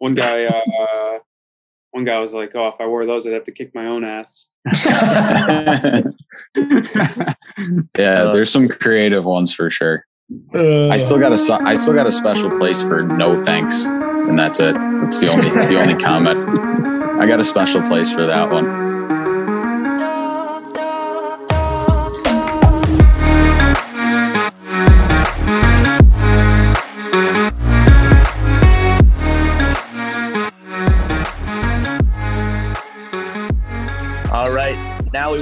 one 0.00 0.14
guy, 0.14 0.46
uh, 0.46 1.18
one 1.92 2.04
guy 2.04 2.18
was 2.18 2.34
like, 2.34 2.50
"Oh, 2.54 2.68
if 2.68 2.74
I 2.80 2.86
wore 2.86 3.06
those, 3.06 3.26
I'd 3.26 3.34
have 3.34 3.44
to 3.44 3.52
kick 3.52 3.74
my 3.74 3.86
own 3.86 4.02
ass." 4.04 4.54
yeah, 7.96 8.30
there's 8.32 8.50
some 8.50 8.68
creative 8.68 9.24
ones 9.24 9.54
for 9.54 9.70
sure. 9.70 10.04
I 10.54 10.96
still 10.96 11.18
got 11.18 11.32
a 11.32 11.58
I 11.64 11.74
still 11.74 11.94
got 11.94 12.06
a 12.06 12.12
special 12.12 12.56
place 12.58 12.82
for 12.82 13.02
no 13.02 13.36
thanks, 13.44 13.84
and 13.84 14.38
that's 14.38 14.58
it. 14.58 14.74
That's 14.74 15.20
the 15.20 15.28
only 15.32 15.50
the 15.50 15.78
only 15.78 15.94
comment. 16.02 16.48
I 17.20 17.26
got 17.26 17.40
a 17.40 17.44
special 17.44 17.82
place 17.82 18.12
for 18.12 18.26
that 18.26 18.50
one. 18.50 18.89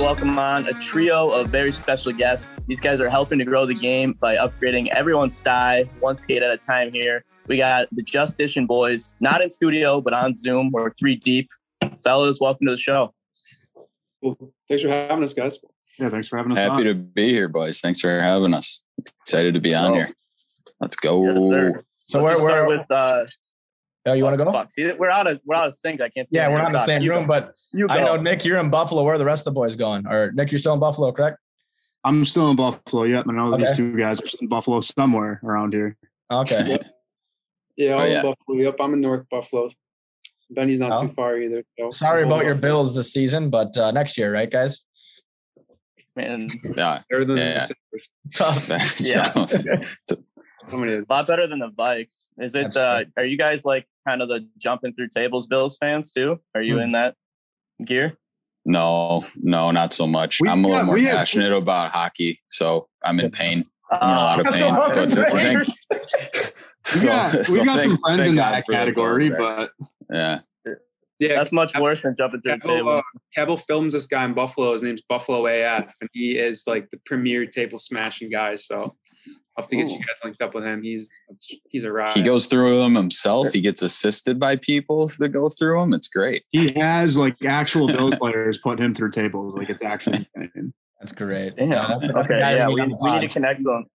Welcome 0.09 0.39
on 0.39 0.67
a 0.67 0.73
trio 0.73 1.29
of 1.31 1.51
very 1.51 1.71
special 1.71 2.11
guests. 2.13 2.63
These 2.67 2.81
guys 2.81 2.99
are 2.99 3.11
helping 3.11 3.39
to 3.41 3.45
grow 3.45 3.67
the 3.67 3.75
game 3.75 4.15
by 4.15 4.37
upgrading 4.37 4.89
everyone's 4.89 5.37
style 5.37 5.85
one 6.01 6.19
skate 6.19 6.43
at 6.43 6.51
a 6.51 6.57
time 6.57 6.91
here. 6.95 7.27
We 7.47 7.59
got 7.59 7.89
the 7.93 8.03
Just 8.03 8.39
Dishing 8.39 8.67
boys, 8.67 9.17
not 9.21 9.43
in 9.43 9.51
studio, 9.51 10.01
but 10.01 10.15
on 10.15 10.35
Zoom. 10.35 10.71
We're 10.73 10.89
three 10.89 11.17
deep. 11.17 11.51
Fellas, 12.03 12.41
welcome 12.41 12.67
to 12.69 12.71
the 12.71 12.79
show. 12.79 13.13
Well, 14.23 14.39
thanks 14.67 14.83
for 14.83 14.89
having 14.89 15.25
us, 15.25 15.35
guys. 15.35 15.59
Yeah, 15.99 16.09
thanks 16.09 16.27
for 16.27 16.39
having 16.39 16.53
us. 16.53 16.59
Happy 16.59 16.73
on. 16.73 16.85
to 16.85 16.95
be 16.95 17.29
here, 17.29 17.49
boys. 17.51 17.83
Thanks 17.83 18.01
for 18.01 18.19
having 18.19 18.55
us. 18.55 18.85
Excited 19.21 19.53
to 19.53 19.61
be 19.61 19.75
on 19.75 19.91
Oh. 19.91 19.95
here. 19.95 20.09
Let's 20.81 20.97
go. 20.97 21.23
Yes, 21.27 21.37
sir. 21.37 21.83
So 22.07 22.23
Let's 22.23 22.25
where, 22.25 22.33
just 22.33 22.47
start 22.47 22.67
where, 22.67 22.79
with 22.79 22.91
uh 22.91 23.25
oh, 24.09 24.15
you 24.15 24.25
want 24.25 24.39
to 24.39 24.45
go? 24.45 24.51
fuck. 24.53 24.71
See, 24.73 24.91
we're 24.93 25.11
out 25.11 25.27
of 25.27 25.41
we're 25.45 25.55
out 25.57 25.69
of 25.69 25.75
sync. 25.75 26.01
I 26.01 26.09
can't 26.09 26.29
see 26.29 26.37
Yeah, 26.37 26.49
we're 26.51 26.59
not 26.59 26.69
in 26.69 26.73
the 26.73 26.85
same 26.85 27.03
You 27.03 27.11
room, 27.13 27.23
go. 27.25 27.29
but 27.29 27.55
you 27.73 27.87
I 27.89 28.01
know 28.03 28.17
Nick, 28.17 28.45
you're 28.45 28.59
in 28.59 28.71
Buffalo. 28.71 29.03
Where 29.03 29.15
are 29.15 29.19
the 29.19 29.25
rest 29.25 29.47
of 29.47 29.55
the 29.55 29.59
boys 29.61 29.77
going? 29.77 30.07
Or 30.07 30.33
Nick, 30.33 30.51
you're 30.53 30.59
still 30.59 30.75
in 30.75 30.81
Buffalo, 30.81 31.13
correct? 31.13 31.39
I'm 32.05 32.25
still 32.25 32.51
in 32.51 32.57
Buffalo. 32.57 33.05
Yep, 33.05 33.27
I 33.29 33.33
know 33.33 33.53
Okay. 33.55 33.65
these 33.65 33.77
two 33.77 33.97
guys 33.97 34.21
are 34.21 34.25
in 34.41 34.49
Buffalo 34.49 34.81
somewhere 34.81 35.41
around 35.45 35.73
here. 35.75 35.97
Okay. 36.33 36.79
Yeah, 37.77 37.95
Oh, 37.95 37.99
I'm 37.99 38.07
in 38.07 38.13
yeah. 38.13 38.23
Buffalo. 38.23 38.59
Yep, 38.59 38.77
I'm 38.81 38.95
in 38.95 39.01
North 39.01 39.25
Buffalo. 39.31 39.71
Benny's 40.51 40.81
not 40.81 40.99
Oh. 40.99 41.03
too 41.03 41.09
far 41.09 41.39
either. 41.39 41.63
So 41.79 41.91
Sorry 41.91 42.23
I'm 42.23 42.29
about 42.29 42.45
your 42.45 42.55
bills 42.55 42.95
this 42.95 43.13
season, 43.13 43.51
but 43.51 43.77
uh, 43.77 43.91
next 43.91 44.17
year, 44.17 44.33
right, 44.33 44.51
guys? 44.51 44.81
Man, 46.17 46.49
Yeah. 46.77 47.03
Better 47.11 47.25
than 47.25 47.37
Yeah. 47.37 47.67
the 47.67 48.07
Tough. 48.35 49.01
Yeah. 49.01 49.85
How 50.71 50.77
many? 50.77 50.93
a 50.95 51.05
lot 51.09 51.27
better 51.27 51.47
than 51.47 51.59
the 51.61 51.69
bikes. 51.69 52.29
Is 52.39 52.55
it 52.55 52.65
That's 52.75 52.77
uh 52.77 53.05
are 53.17 53.25
you 53.25 53.39
guys 53.39 53.65
like 53.65 53.87
kind 54.07 54.23
of 54.23 54.29
the 54.29 54.47
jumping 54.59 54.93
through 54.93 55.09
tables 55.09 55.47
Bills 55.47 55.77
fans 55.81 56.13
too? 56.13 56.41
Are 56.55 56.63
you 56.63 56.75
Hmm. 56.75 56.81
in 56.81 56.93
that 56.93 57.15
gear? 57.85 58.17
no, 58.65 59.25
no, 59.37 59.71
not 59.71 59.95
so 59.95 60.07
much. 60.07 60.41
We 60.43 60.49
I'm 60.49 60.63
a 60.65 60.69
little 60.69 60.85
more 60.85 60.95
we 60.95 61.05
have- 61.05 61.17
passionate 61.17 61.53
about 61.55 61.91
hockey, 61.93 62.39
so 62.51 62.89
I'm 63.03 63.19
in 63.19 63.31
pain. 63.31 63.65
I'm 63.91 64.11
in 64.11 64.17
a 64.17 64.21
lot 64.21 64.41
of 64.41 64.47
pain. 64.55 64.63
a 64.63 64.69
lot 64.69 64.95
but 64.95 65.05
of 65.05 65.13
thank- 65.15 65.69
We 66.93 67.01
so- 67.01 67.09
got, 67.09 67.47
so 67.47 67.53
we 67.55 67.65
got 67.65 67.79
thank- 67.79 67.83
some 67.83 67.99
friends 67.99 68.27
in 68.27 68.37
that 68.37 68.65
category, 68.71 69.31
but 69.31 69.71
yeah, 70.13 70.41
Yeah, 71.19 71.35
That's 71.37 71.51
much 71.53 71.75
worse 71.79 72.03
than 72.03 72.15
jumping 72.19 72.43
through 72.43 72.53
a 72.53 72.59
Cavill, 72.59 72.77
table. 72.77 72.91
uh, 72.99 73.03
Cavill 73.37 73.63
films 73.67 73.95
this 73.95 74.07
guy 74.07 74.25
in 74.27 74.35
Buffalo. 74.35 74.73
His 74.75 74.83
name's 74.83 75.03
Buffalo 75.09 75.47
AF, 75.47 75.91
and 76.03 76.11
he 76.13 76.33
is 76.39 76.65
like 76.67 76.91
the 76.91 76.99
premier 77.07 77.47
table 77.47 77.79
smashing 77.79 78.31
guy. 78.31 78.57
So 78.57 78.95
I'll 79.59 79.65
have 79.65 79.71
to 79.71 79.77
get 79.77 79.91
you 79.91 79.99
guys 79.99 80.17
linked 80.23 80.41
up 80.41 80.55
with 80.55 80.63
him. 80.63 80.85
He's 80.85 81.11
he's 81.69 81.83
a 81.83 81.91
rock. 81.91 82.11
he 82.11 82.23
goes 82.23 82.47
through 82.47 82.79
them 82.79 82.95
himself. 82.95 83.51
He 83.53 83.61
gets 83.61 83.83
assisted 83.83 84.39
by 84.39 84.55
people 84.55 85.11
that 85.19 85.31
go 85.31 85.49
through 85.49 85.81
them. 85.81 85.93
It's 85.93 86.07
great. 86.07 86.45
he 86.51 86.71
has 86.75 87.19
like 87.19 87.35
actual 87.45 87.89
Bills 87.89 88.15
players 88.15 88.59
put 88.59 88.79
him 88.79 88.95
through 88.95 89.11
tables. 89.11 89.55
Like 89.57 89.69
it's 89.69 89.83
actually. 89.83 90.25
That's 91.01 91.11
great. 91.11 91.55
Yeah, 91.59 91.87
that's, 91.89 92.07
that's 92.07 92.31
okay, 92.31 92.39
guy 92.39 92.55
yeah, 92.57 92.69
we 92.69 92.75
we, 92.75 92.83
need 92.83 92.83
on 92.83 92.89
the 92.91 92.97
we 93.01 93.11
need 93.11 93.27
to 93.27 93.33
connect 93.33 93.65
them. 93.65 93.87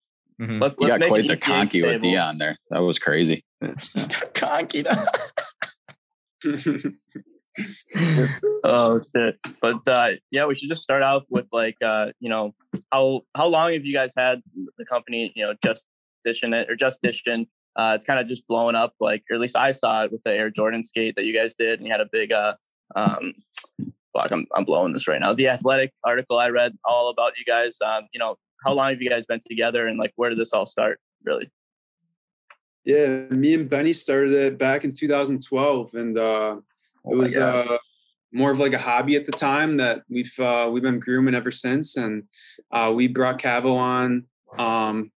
Mhm. 0.41 0.61
Let's, 0.61 0.77
He 0.77 0.83
let's 0.85 0.93
got 0.93 0.99
make 0.99 1.09
quite 1.09 1.21
an 1.21 1.27
the 1.27 1.33
ETA 1.33 1.45
conky 1.45 1.81
with. 1.81 2.01
Dion 2.01 2.37
there. 2.39 2.57
That 2.69 2.79
was 2.79 2.99
crazy. 2.99 3.45
Conky. 4.33 4.83
Oh 8.65 9.01
shit! 9.13 9.37
But 9.61 9.85
uh, 9.87 10.11
yeah, 10.31 10.45
we 10.45 10.55
should 10.55 10.69
just 10.69 10.83
start 10.83 11.03
off 11.03 11.23
with 11.29 11.47
like 11.51 11.75
uh, 11.83 12.13
you 12.21 12.29
know 12.29 12.55
how 12.93 13.21
how 13.35 13.47
long 13.47 13.73
have 13.73 13.83
you 13.83 13.93
guys 13.93 14.13
had 14.15 14.41
the 14.77 14.85
company? 14.85 15.33
You 15.35 15.47
know, 15.47 15.53
just 15.61 15.85
it 16.23 16.69
or 16.69 16.75
just 16.77 17.01
dishing. 17.01 17.47
Uh, 17.75 17.93
it's 17.95 18.05
kind 18.05 18.21
of 18.21 18.27
just 18.29 18.47
blowing 18.47 18.75
up. 18.75 18.93
Like, 19.01 19.23
or 19.29 19.35
at 19.35 19.41
least 19.41 19.57
I 19.57 19.73
saw 19.73 20.03
it 20.03 20.13
with 20.13 20.23
the 20.23 20.31
Air 20.31 20.49
Jordan 20.49 20.81
skate 20.81 21.17
that 21.17 21.25
you 21.25 21.33
guys 21.37 21.55
did, 21.59 21.79
and 21.79 21.85
you 21.85 21.91
had 21.91 22.01
a 22.01 22.07
big 22.11 22.31
uh 22.31 22.55
um. 22.95 23.33
Fuck, 24.13 24.31
I'm 24.31 24.47
I'm 24.55 24.63
blowing 24.63 24.93
this 24.93 25.07
right 25.07 25.19
now. 25.19 25.33
The 25.33 25.49
athletic 25.49 25.91
article 26.05 26.37
I 26.37 26.49
read 26.49 26.77
all 26.85 27.09
about 27.09 27.33
you 27.37 27.43
guys. 27.43 27.77
Um, 27.85 28.07
you 28.13 28.19
know, 28.19 28.37
how 28.65 28.71
long 28.71 28.91
have 28.91 29.01
you 29.01 29.09
guys 29.09 29.25
been 29.25 29.41
together, 29.45 29.87
and 29.87 29.99
like 29.99 30.13
where 30.15 30.29
did 30.29 30.39
this 30.39 30.53
all 30.53 30.65
start? 30.65 30.99
Really? 31.25 31.49
yeah, 32.85 33.25
me 33.29 33.53
and 33.53 33.69
Benny 33.69 33.93
started 33.93 34.33
it 34.33 34.57
back 34.57 34.83
in 34.83 34.93
2012, 34.93 35.95
and 35.95 36.17
uh, 36.17 36.57
it 37.05 37.15
my 37.15 37.21
was 37.23 37.37
uh, 37.37 37.77
more 38.31 38.51
of 38.51 38.59
like 38.59 38.73
a 38.73 38.77
hobby 38.77 39.15
at 39.15 39.25
the 39.25 39.31
time 39.31 39.77
that 39.77 40.03
we've 40.09 40.33
uh, 40.39 40.69
we've 40.71 40.83
been 40.83 40.99
grooming 40.99 41.35
ever 41.35 41.51
since, 41.51 41.97
and 41.97 42.23
uh, 42.71 42.91
we 42.95 43.07
brought 43.07 43.41
Cavo 43.41 43.75
on. 43.75 44.25
Um, 44.57 45.11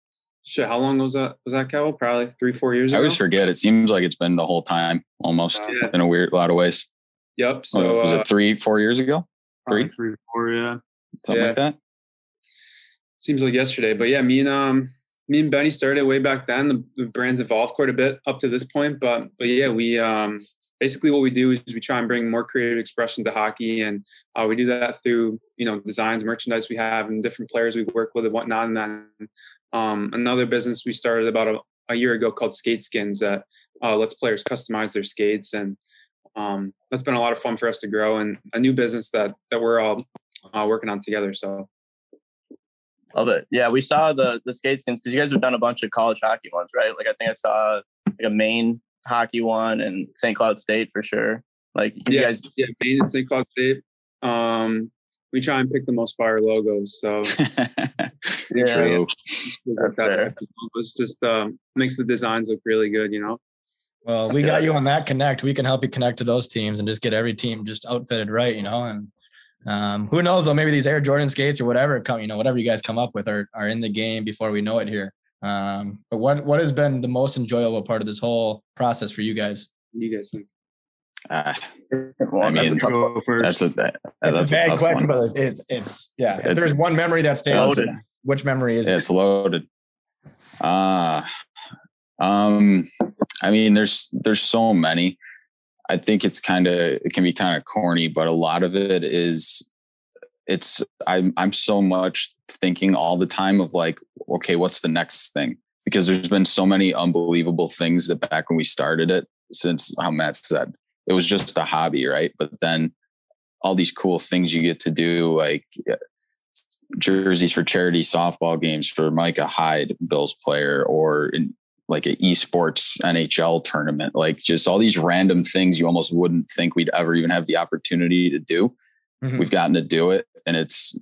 shit, 0.44 0.66
how 0.68 0.78
long 0.78 0.98
was 0.98 1.12
that? 1.14 1.36
Was 1.44 1.52
that 1.52 1.70
Cavo? 1.70 1.92
Probably 1.92 2.26
three, 2.28 2.52
four 2.52 2.74
years 2.74 2.92
ago. 2.92 2.96
I 2.96 3.00
ago. 3.00 3.04
always 3.04 3.16
forget. 3.16 3.48
It 3.48 3.58
seems 3.58 3.90
like 3.90 4.02
it's 4.04 4.16
been 4.16 4.36
the 4.36 4.46
whole 4.46 4.62
time 4.62 5.04
almost 5.20 5.62
Yeah. 5.68 5.90
in 5.92 6.00
a 6.00 6.06
weird 6.06 6.32
lot 6.32 6.50
of 6.50 6.56
ways. 6.56 6.88
Yep. 7.36 7.64
So 7.64 7.78
So 7.80 8.00
was 8.00 8.12
uh, 8.12 8.18
it 8.20 8.26
three, 8.26 8.58
four 8.58 8.78
years 8.80 8.98
ago? 8.98 9.26
Three? 9.68 9.88
three, 9.88 10.14
four, 10.32 10.50
yeah. 10.50 10.76
Something 11.26 11.40
Yeah. 11.42 11.46
like 11.48 11.56
that. 11.56 11.76
seems 13.18 13.42
like 13.42 13.54
yesterday, 13.54 13.94
but 13.94 14.08
yeah, 14.08 14.20
me 14.22 14.40
and 14.40 14.48
um, 14.48 14.88
me 15.28 15.40
and 15.40 15.50
Benny 15.50 15.70
started 15.70 16.04
way 16.04 16.18
back 16.18 16.46
then. 16.46 16.68
The, 16.68 16.84
the 16.96 17.06
brand's 17.06 17.40
evolved 17.40 17.74
quite 17.74 17.88
a 17.88 17.94
bit 17.94 18.20
up 18.26 18.38
to 18.40 18.48
this 18.48 18.64
point, 18.64 19.00
but 19.00 19.28
but 19.38 19.48
yeah, 19.48 19.68
we 19.68 19.98
um, 19.98 20.46
basically 20.80 21.10
what 21.10 21.22
we 21.22 21.30
do 21.30 21.52
is 21.52 21.62
we 21.72 21.80
try 21.80 21.98
and 21.98 22.08
bring 22.08 22.30
more 22.30 22.44
creative 22.44 22.78
expression 22.78 23.24
to 23.24 23.30
hockey, 23.30 23.82
and 23.82 24.04
uh, 24.36 24.46
we 24.46 24.56
do 24.56 24.66
that 24.66 25.02
through 25.02 25.40
you 25.56 25.66
know 25.66 25.80
designs, 25.80 26.24
merchandise 26.24 26.68
we 26.68 26.76
have, 26.76 27.06
and 27.06 27.22
different 27.22 27.50
players 27.50 27.76
we 27.76 27.84
work 27.94 28.10
with 28.14 28.24
and 28.24 28.34
whatnot. 28.34 28.66
And 28.66 28.76
then 28.76 29.06
um, 29.72 30.10
another 30.12 30.46
business 30.46 30.84
we 30.84 30.92
started 30.92 31.28
about 31.28 31.48
a, 31.48 31.58
a 31.90 31.94
year 31.94 32.14
ago 32.14 32.32
called 32.32 32.54
Skate 32.54 32.82
Skins 32.82 33.20
that 33.20 33.44
uh, 33.82 33.96
lets 33.96 34.14
players 34.14 34.42
customize 34.42 34.92
their 34.92 35.02
skates, 35.02 35.54
and 35.54 35.76
um, 36.36 36.72
that's 36.90 37.02
been 37.02 37.14
a 37.14 37.20
lot 37.20 37.32
of 37.32 37.38
fun 37.38 37.56
for 37.56 37.68
us 37.68 37.80
to 37.80 37.88
grow, 37.88 38.18
and 38.18 38.38
a 38.52 38.60
new 38.60 38.72
business 38.72 39.10
that 39.10 39.34
that 39.50 39.60
we're 39.60 39.80
all 39.80 40.04
uh, 40.52 40.66
working 40.68 40.90
on 40.90 41.00
together. 41.00 41.34
So. 41.34 41.68
Love 43.16 43.28
it. 43.28 43.46
Yeah, 43.52 43.68
we 43.68 43.80
saw 43.80 44.12
the 44.12 44.40
the 44.44 44.52
skate 44.52 44.80
skins 44.80 44.98
because 44.98 45.14
you 45.14 45.20
guys 45.20 45.30
have 45.30 45.40
done 45.40 45.54
a 45.54 45.58
bunch 45.58 45.84
of 45.84 45.92
college 45.92 46.18
hockey 46.20 46.50
ones, 46.52 46.70
right? 46.74 46.90
Like 46.98 47.06
I 47.06 47.12
think 47.12 47.30
I 47.30 47.34
saw 47.34 47.80
like 48.08 48.26
a 48.26 48.30
Maine 48.30 48.80
hockey 49.06 49.40
one 49.40 49.80
and 49.80 50.08
St. 50.16 50.36
Cloud 50.36 50.60
State 50.60 50.90
for 50.92 51.02
sure. 51.02 51.42
Like 51.74 51.94
you 51.96 52.02
yeah, 52.08 52.22
guys, 52.22 52.42
yeah, 52.56 52.66
Maine 52.82 53.00
and 53.00 53.10
St. 53.10 53.28
Cloud 53.28 53.46
State. 53.50 53.82
Um, 54.22 54.90
we 55.32 55.40
try 55.40 55.58
and 55.58 55.70
pick 55.70 55.84
the 55.86 55.92
most 55.92 56.16
fire 56.16 56.40
logos. 56.40 57.00
So 57.00 57.22
Yeah. 58.54 58.74
True. 58.74 59.06
That's 59.66 59.96
fair. 59.96 60.34
It's 60.76 60.94
just 60.94 61.22
um, 61.24 61.58
makes 61.74 61.96
the 61.96 62.04
designs 62.04 62.48
look 62.48 62.60
really 62.64 62.88
good, 62.88 63.12
you 63.12 63.20
know. 63.20 63.40
Well, 64.04 64.30
we 64.30 64.42
got 64.42 64.62
you 64.62 64.72
on 64.72 64.84
that 64.84 65.06
connect. 65.06 65.42
We 65.42 65.54
can 65.54 65.64
help 65.64 65.82
you 65.82 65.88
connect 65.88 66.18
to 66.18 66.24
those 66.24 66.46
teams 66.46 66.78
and 66.78 66.86
just 66.86 67.00
get 67.00 67.14
every 67.14 67.34
team 67.34 67.64
just 67.64 67.86
outfitted 67.86 68.30
right, 68.30 68.54
you 68.54 68.62
know. 68.62 68.84
And 68.84 69.08
um, 69.66 70.08
who 70.08 70.22
knows 70.22 70.44
though, 70.44 70.54
maybe 70.54 70.70
these 70.70 70.86
Air 70.86 71.00
Jordan 71.00 71.28
skates 71.28 71.60
or 71.60 71.64
whatever 71.64 71.98
come, 72.00 72.20
you 72.20 72.26
know, 72.26 72.36
whatever 72.36 72.58
you 72.58 72.66
guys 72.66 72.82
come 72.82 72.98
up 72.98 73.14
with 73.14 73.28
are 73.28 73.48
are 73.54 73.68
in 73.68 73.80
the 73.80 73.88
game 73.88 74.22
before 74.22 74.50
we 74.50 74.60
know 74.60 74.78
it 74.78 74.88
here. 74.88 75.14
Um, 75.44 75.98
but 76.10 76.16
what 76.18 76.44
what 76.44 76.58
has 76.60 76.72
been 76.72 77.00
the 77.00 77.08
most 77.08 77.36
enjoyable 77.36 77.82
part 77.82 78.00
of 78.00 78.06
this 78.06 78.18
whole 78.18 78.62
process 78.76 79.10
for 79.12 79.20
you 79.20 79.34
guys? 79.34 79.68
What 79.92 80.00
do 80.00 80.06
you 80.06 80.16
guys 80.16 80.30
think? 80.32 80.46
Ah, 81.30 81.54
well, 82.32 82.44
I 82.44 82.50
that's 82.50 82.72
a 82.72 82.76
tough 82.76 83.22
first. 83.24 83.42
that's 83.44 83.62
a 83.62 83.68
that, 83.76 83.96
It's 84.22 84.38
that's 84.38 84.52
a 84.52 84.54
bad 84.54 84.66
tough 84.66 84.78
question, 84.78 85.06
one. 85.06 85.18
but 85.18 85.24
it's, 85.24 85.36
it's 85.36 85.60
it's 85.68 86.14
yeah. 86.18 86.38
If 86.38 86.46
It- 86.46 86.54
there's 86.56 86.74
one 86.74 86.96
memory 86.96 87.22
that 87.22 87.38
stands, 87.38 87.78
Loaded. 87.78 87.94
which 88.24 88.44
memory 88.44 88.76
is 88.76 88.88
it? 88.88 88.94
It's 88.98 89.10
loaded. 89.10 89.66
Ah, 90.62 91.28
um, 92.20 92.90
I 93.42 93.50
mean, 93.50 93.74
there's 93.74 94.08
there's 94.12 94.40
so 94.42 94.72
many. 94.74 95.18
I 95.90 95.98
think 95.98 96.24
it's 96.24 96.40
kind 96.40 96.66
of 96.66 96.74
it 96.78 97.12
can 97.12 97.24
be 97.24 97.32
kind 97.32 97.56
of 97.56 97.64
corny, 97.64 98.08
but 98.08 98.26
a 98.26 98.32
lot 98.32 98.62
of 98.62 98.74
it 98.74 99.04
is 99.04 99.68
it's 100.46 100.82
I'm 101.06 101.32
I'm 101.36 101.52
so 101.52 101.80
much 101.80 102.34
thinking 102.48 102.94
all 102.94 103.18
the 103.18 103.26
time 103.26 103.60
of 103.60 103.74
like, 103.74 103.98
okay, 104.28 104.56
what's 104.56 104.80
the 104.80 104.88
next 104.88 105.32
thing? 105.32 105.58
Because 105.84 106.06
there's 106.06 106.28
been 106.28 106.44
so 106.44 106.64
many 106.66 106.94
unbelievable 106.94 107.68
things 107.68 108.08
that 108.08 108.28
back 108.28 108.48
when 108.48 108.56
we 108.56 108.64
started 108.64 109.10
it, 109.10 109.26
since 109.52 109.94
how 110.00 110.10
Matt 110.10 110.36
said, 110.36 110.74
it 111.06 111.12
was 111.12 111.26
just 111.26 111.56
a 111.58 111.64
hobby, 111.64 112.06
right? 112.06 112.32
But 112.38 112.60
then 112.60 112.92
all 113.62 113.74
these 113.74 113.92
cool 113.92 114.18
things 114.18 114.54
you 114.54 114.62
get 114.62 114.80
to 114.80 114.90
do, 114.90 115.36
like 115.36 115.64
jerseys 116.98 117.52
for 117.52 117.64
charity 117.64 118.00
softball 118.00 118.60
games 118.60 118.88
for 118.88 119.10
Micah 119.10 119.46
Hyde, 119.46 119.96
Bills 120.06 120.34
player, 120.34 120.82
or 120.84 121.28
in 121.28 121.54
like 121.88 122.06
an 122.06 122.16
esports 122.16 122.98
NHL 123.02 123.62
tournament, 123.62 124.14
like 124.14 124.38
just 124.38 124.66
all 124.66 124.78
these 124.78 124.96
random 124.96 125.38
things 125.38 125.78
you 125.78 125.86
almost 125.86 126.14
wouldn't 126.14 126.48
think 126.50 126.74
we'd 126.74 126.90
ever 126.90 127.14
even 127.14 127.30
have 127.30 127.46
the 127.46 127.56
opportunity 127.56 128.30
to 128.30 128.38
do. 128.38 128.74
Mm-hmm. 129.24 129.38
We've 129.38 129.50
gotten 129.50 129.74
to 129.74 129.82
do 129.82 130.10
it, 130.10 130.26
and 130.46 130.56
it's 130.56 130.98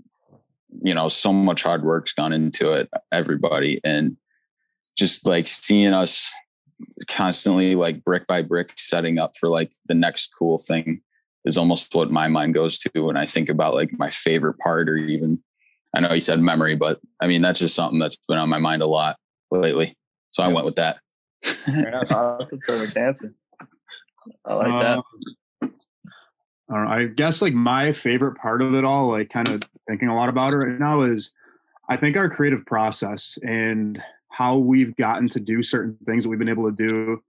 you 0.80 0.94
know 0.94 1.08
so 1.08 1.32
much 1.32 1.62
hard 1.62 1.82
work's 1.82 2.12
gone 2.12 2.32
into 2.32 2.72
it, 2.72 2.88
everybody, 3.10 3.80
and 3.84 4.16
just 4.96 5.26
like 5.26 5.46
seeing 5.46 5.92
us 5.92 6.32
constantly 7.08 7.74
like 7.74 8.04
brick 8.04 8.26
by 8.26 8.42
brick 8.42 8.72
setting 8.76 9.18
up 9.18 9.36
for 9.36 9.48
like 9.48 9.72
the 9.86 9.94
next 9.94 10.28
cool 10.38 10.58
thing 10.58 11.00
is 11.44 11.58
almost 11.58 11.94
what 11.94 12.10
my 12.10 12.28
mind 12.28 12.54
goes 12.54 12.78
to 12.78 13.00
when 13.00 13.16
I 13.16 13.26
think 13.26 13.48
about 13.48 13.74
like 13.74 13.90
my 13.98 14.10
favorite 14.10 14.58
part 14.58 14.88
or 14.88 14.96
even 14.96 15.42
I 15.94 16.00
know 16.00 16.12
you 16.12 16.20
said 16.20 16.40
memory, 16.40 16.76
but 16.76 17.00
I 17.20 17.26
mean 17.26 17.42
that's 17.42 17.58
just 17.58 17.74
something 17.74 17.98
that's 17.98 18.16
been 18.28 18.38
on 18.38 18.48
my 18.48 18.58
mind 18.58 18.82
a 18.82 18.86
lot 18.86 19.16
lately. 19.50 19.96
So 20.30 20.42
I 20.42 20.48
went 20.48 20.64
with 20.64 20.76
that. 20.76 20.98
perfect 22.66 22.96
answer. 22.96 23.34
I 24.44 24.54
like 24.54 24.82
that. 24.82 25.02
I, 26.72 26.96
I 26.96 27.06
guess 27.06 27.42
like 27.42 27.54
my 27.54 27.92
favorite 27.92 28.36
part 28.36 28.62
of 28.62 28.74
it 28.74 28.84
all, 28.84 29.10
like 29.10 29.30
kind 29.30 29.48
of 29.48 29.62
thinking 29.88 30.08
a 30.08 30.16
lot 30.16 30.28
about 30.28 30.54
it 30.54 30.58
right 30.58 30.78
now, 30.78 31.02
is 31.02 31.32
I 31.88 31.96
think 31.96 32.16
our 32.16 32.28
creative 32.28 32.64
process 32.66 33.38
and 33.42 34.02
how 34.28 34.56
we've 34.56 34.96
gotten 34.96 35.28
to 35.28 35.40
do 35.40 35.62
certain 35.62 35.96
things 36.06 36.24
that 36.24 36.30
we've 36.30 36.38
been 36.38 36.48
able 36.48 36.70
to 36.70 36.76
do. 36.76 37.22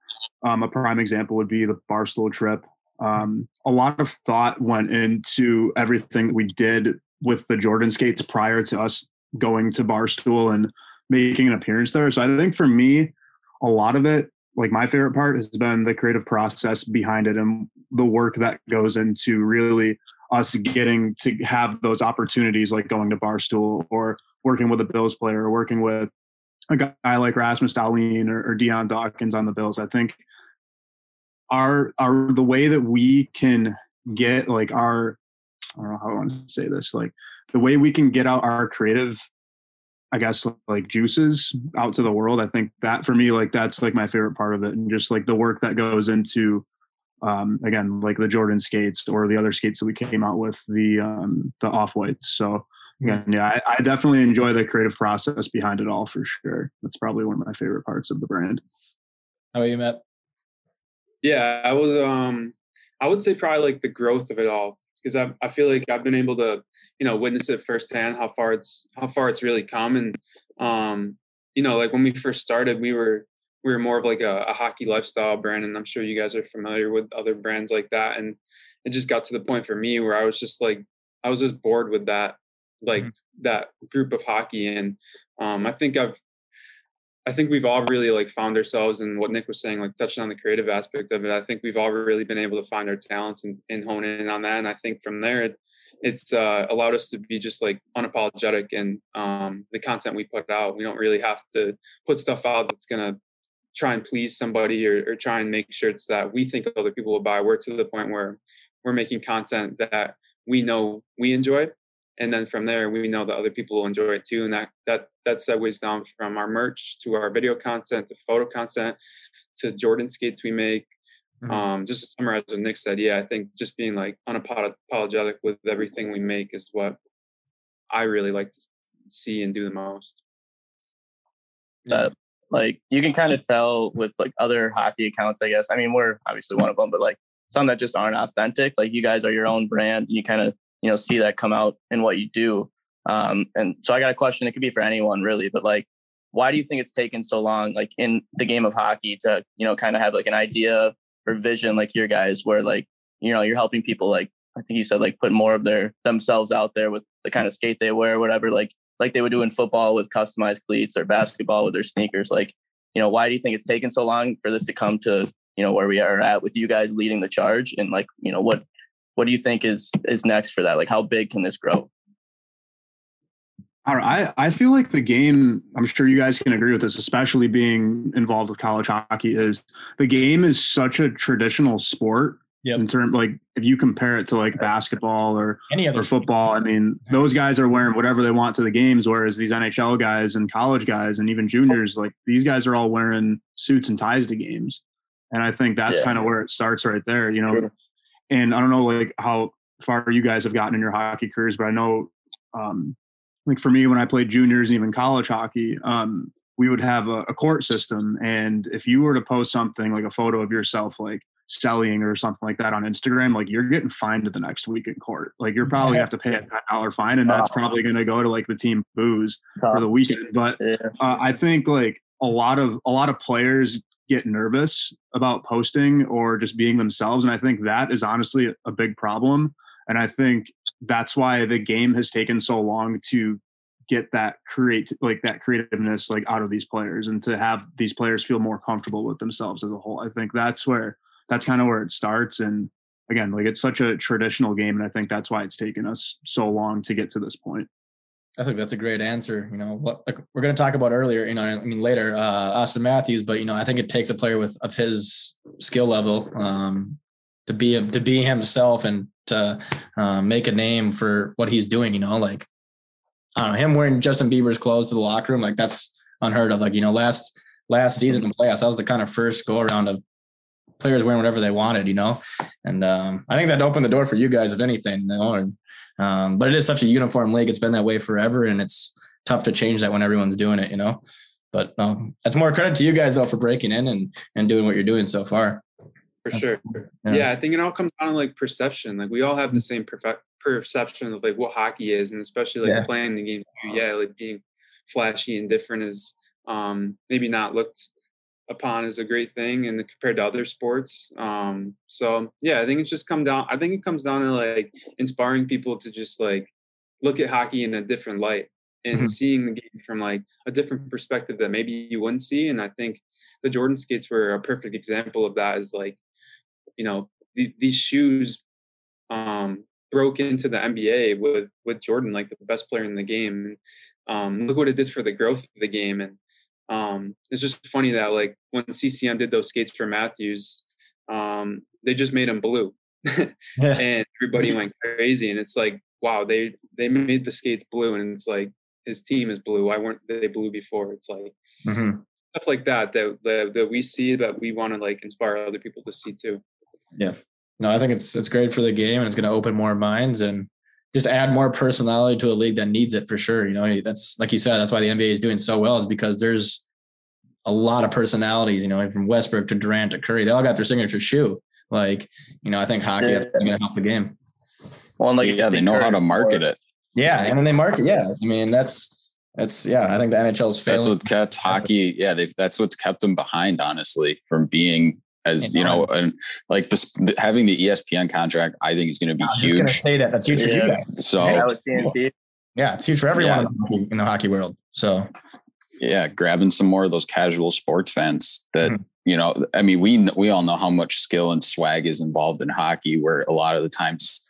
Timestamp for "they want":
188.24-188.56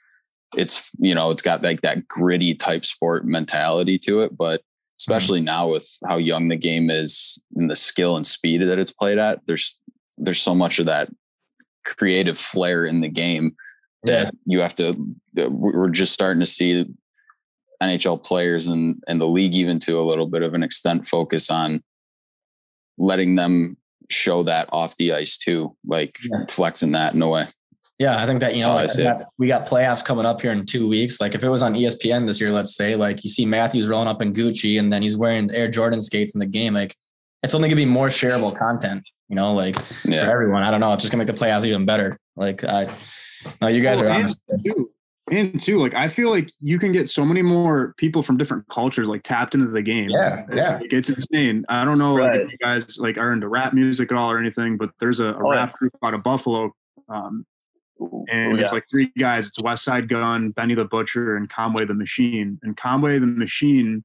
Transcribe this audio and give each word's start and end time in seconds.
it's 0.56 0.90
you 1.00 1.16
know 1.16 1.32
it's 1.32 1.42
got 1.42 1.64
like 1.64 1.82
that 1.82 2.08
gritty 2.08 2.56
type 2.56 2.86
sport 2.86 3.26
mentality 3.26 3.98
to 4.00 4.22
it, 4.22 4.38
but 4.38 4.62
especially 5.00 5.40
mm-hmm. 5.40 5.46
now 5.46 5.68
with 5.70 5.98
how 6.08 6.18
young 6.18 6.48
the 6.48 6.56
game 6.56 6.90
is 6.90 7.44
and 7.56 7.70
the 7.70 7.76
skill 7.76 8.16
and 8.16 8.26
speed 8.26 8.62
that 8.62 8.80
it's 8.80 8.92
played 8.92 9.18
at, 9.18 9.40
there's 9.46 9.80
there's 10.18 10.42
so 10.42 10.56
much 10.56 10.80
of 10.80 10.86
that 10.86 11.10
creative 11.86 12.38
flair 12.38 12.86
in 12.86 13.02
the 13.02 13.10
game 13.10 13.56
that 14.04 14.26
yeah. 14.26 14.30
you 14.46 14.60
have 14.60 14.76
to 14.76 14.94
we're 15.36 15.90
just 15.90 16.14
starting 16.14 16.40
to 16.40 16.46
see 16.46 16.86
NHL 17.82 18.24
players 18.24 18.68
and 18.68 19.02
and 19.08 19.20
the 19.20 19.28
league 19.28 19.54
even 19.54 19.80
to 19.80 20.00
a 20.00 20.04
little 20.04 20.28
bit 20.28 20.42
of 20.42 20.54
an 20.54 20.64
extent 20.64 21.06
focus 21.06 21.50
on 21.50 21.84
letting 22.98 23.36
them 23.36 23.78
show 24.10 24.44
that 24.44 24.70
off 24.72 24.96
the 24.98 25.14
ice 25.14 25.38
too, 25.38 25.76
like 25.86 26.18
yeah. 26.24 26.46
flexing 26.48 26.92
that 26.94 27.14
in 27.14 27.22
a 27.22 27.28
way. 27.28 27.48
Yeah, 28.00 28.22
I 28.22 28.26
think 28.26 28.40
that 28.42 28.56
you 28.56 28.62
know 28.62 28.76
that 28.76 29.28
we 29.38 29.48
got 29.48 29.68
playoffs 29.68 30.04
coming 30.04 30.26
up 30.26 30.42
here 30.42 30.52
in 30.52 30.66
two 30.66 30.90
weeks. 30.90 31.22
Like 31.22 31.36
if 31.36 31.44
it 31.44 31.50
was 31.50 31.62
on 31.62 31.74
ESPN 31.74 32.28
this 32.28 32.42
year, 32.42 32.52
let's 32.52 32.76
say, 32.76 32.96
like 32.96 33.24
you 33.24 33.30
see 33.30 33.46
Matthews 33.46 33.88
rolling 33.88 34.08
up 34.08 34.22
in 34.22 34.34
Gucci 34.34 34.80
and 34.80 34.92
then 34.92 35.02
he's 35.02 35.16
wearing 35.16 35.50
Air 35.54 35.70
Jordan 35.70 36.02
skates 36.02 36.34
in 36.34 36.40
the 36.40 36.46
game, 36.46 36.74
like 36.74 36.96
it's 37.44 37.54
only 37.54 37.70
gonna 37.70 37.78
be 37.78 37.86
more 37.86 38.08
shareable 38.08 38.58
content 38.58 39.04
you 39.34 39.36
know, 39.36 39.54
like 39.54 39.76
yeah. 40.06 40.26
for 40.26 40.32
everyone. 40.32 40.62
I 40.62 40.70
don't 40.70 40.80
know. 40.80 40.94
It's 40.94 41.02
just 41.02 41.12
gonna 41.12 41.26
make 41.26 41.36
the 41.36 41.44
playoffs 41.44 41.66
even 41.66 41.86
better. 41.86 42.20
Like 42.36 42.64
I 42.64 42.94
no, 43.62 43.68
you 43.68 43.82
guys 43.82 44.00
oh, 44.00 44.06
are 44.06 44.10
honest. 44.10 44.44
Too. 44.64 44.92
And 45.32 45.60
too, 45.60 45.80
like 45.80 45.96
I 45.96 46.08
feel 46.08 46.30
like 46.30 46.52
you 46.60 46.78
can 46.78 46.92
get 46.92 47.10
so 47.10 47.26
many 47.26 47.42
more 47.42 47.96
people 47.98 48.22
from 48.22 48.38
different 48.38 48.68
cultures 48.68 49.08
like 49.08 49.24
tapped 49.24 49.56
into 49.56 49.72
the 49.72 49.82
game. 49.82 50.10
Yeah, 50.10 50.46
yeah, 50.54 50.80
it's 50.84 51.10
insane. 51.10 51.66
I 51.68 51.84
don't 51.84 51.98
know 51.98 52.16
right. 52.16 52.42
like, 52.42 52.46
if 52.46 52.52
you 52.52 52.58
guys 52.60 52.98
like 53.00 53.18
are 53.18 53.34
into 53.34 53.48
rap 53.48 53.74
music 53.74 54.12
at 54.12 54.18
all 54.18 54.30
or 54.30 54.38
anything, 54.38 54.78
but 54.78 54.92
there's 55.00 55.20
a, 55.20 55.28
a 55.28 55.44
oh, 55.44 55.50
rap 55.50 55.70
yeah. 55.70 55.78
group 55.80 55.98
out 56.04 56.14
of 56.14 56.22
Buffalo, 56.22 56.72
um, 57.10 57.44
and 58.00 58.52
there's 58.52 58.60
yeah. 58.60 58.72
like 58.72 58.86
three 58.88 59.12
guys. 59.18 59.48
It's 59.48 59.60
Westside 59.60 60.10
Gun, 60.10 60.52
Benny 60.52 60.76
the 60.76 60.86
Butcher, 60.86 61.38
and 61.38 61.50
Conway 61.50 61.86
the 61.86 61.96
Machine. 61.96 62.60
And 62.62 62.78
Conway 62.78 63.18
the 63.18 63.26
Machine, 63.26 64.04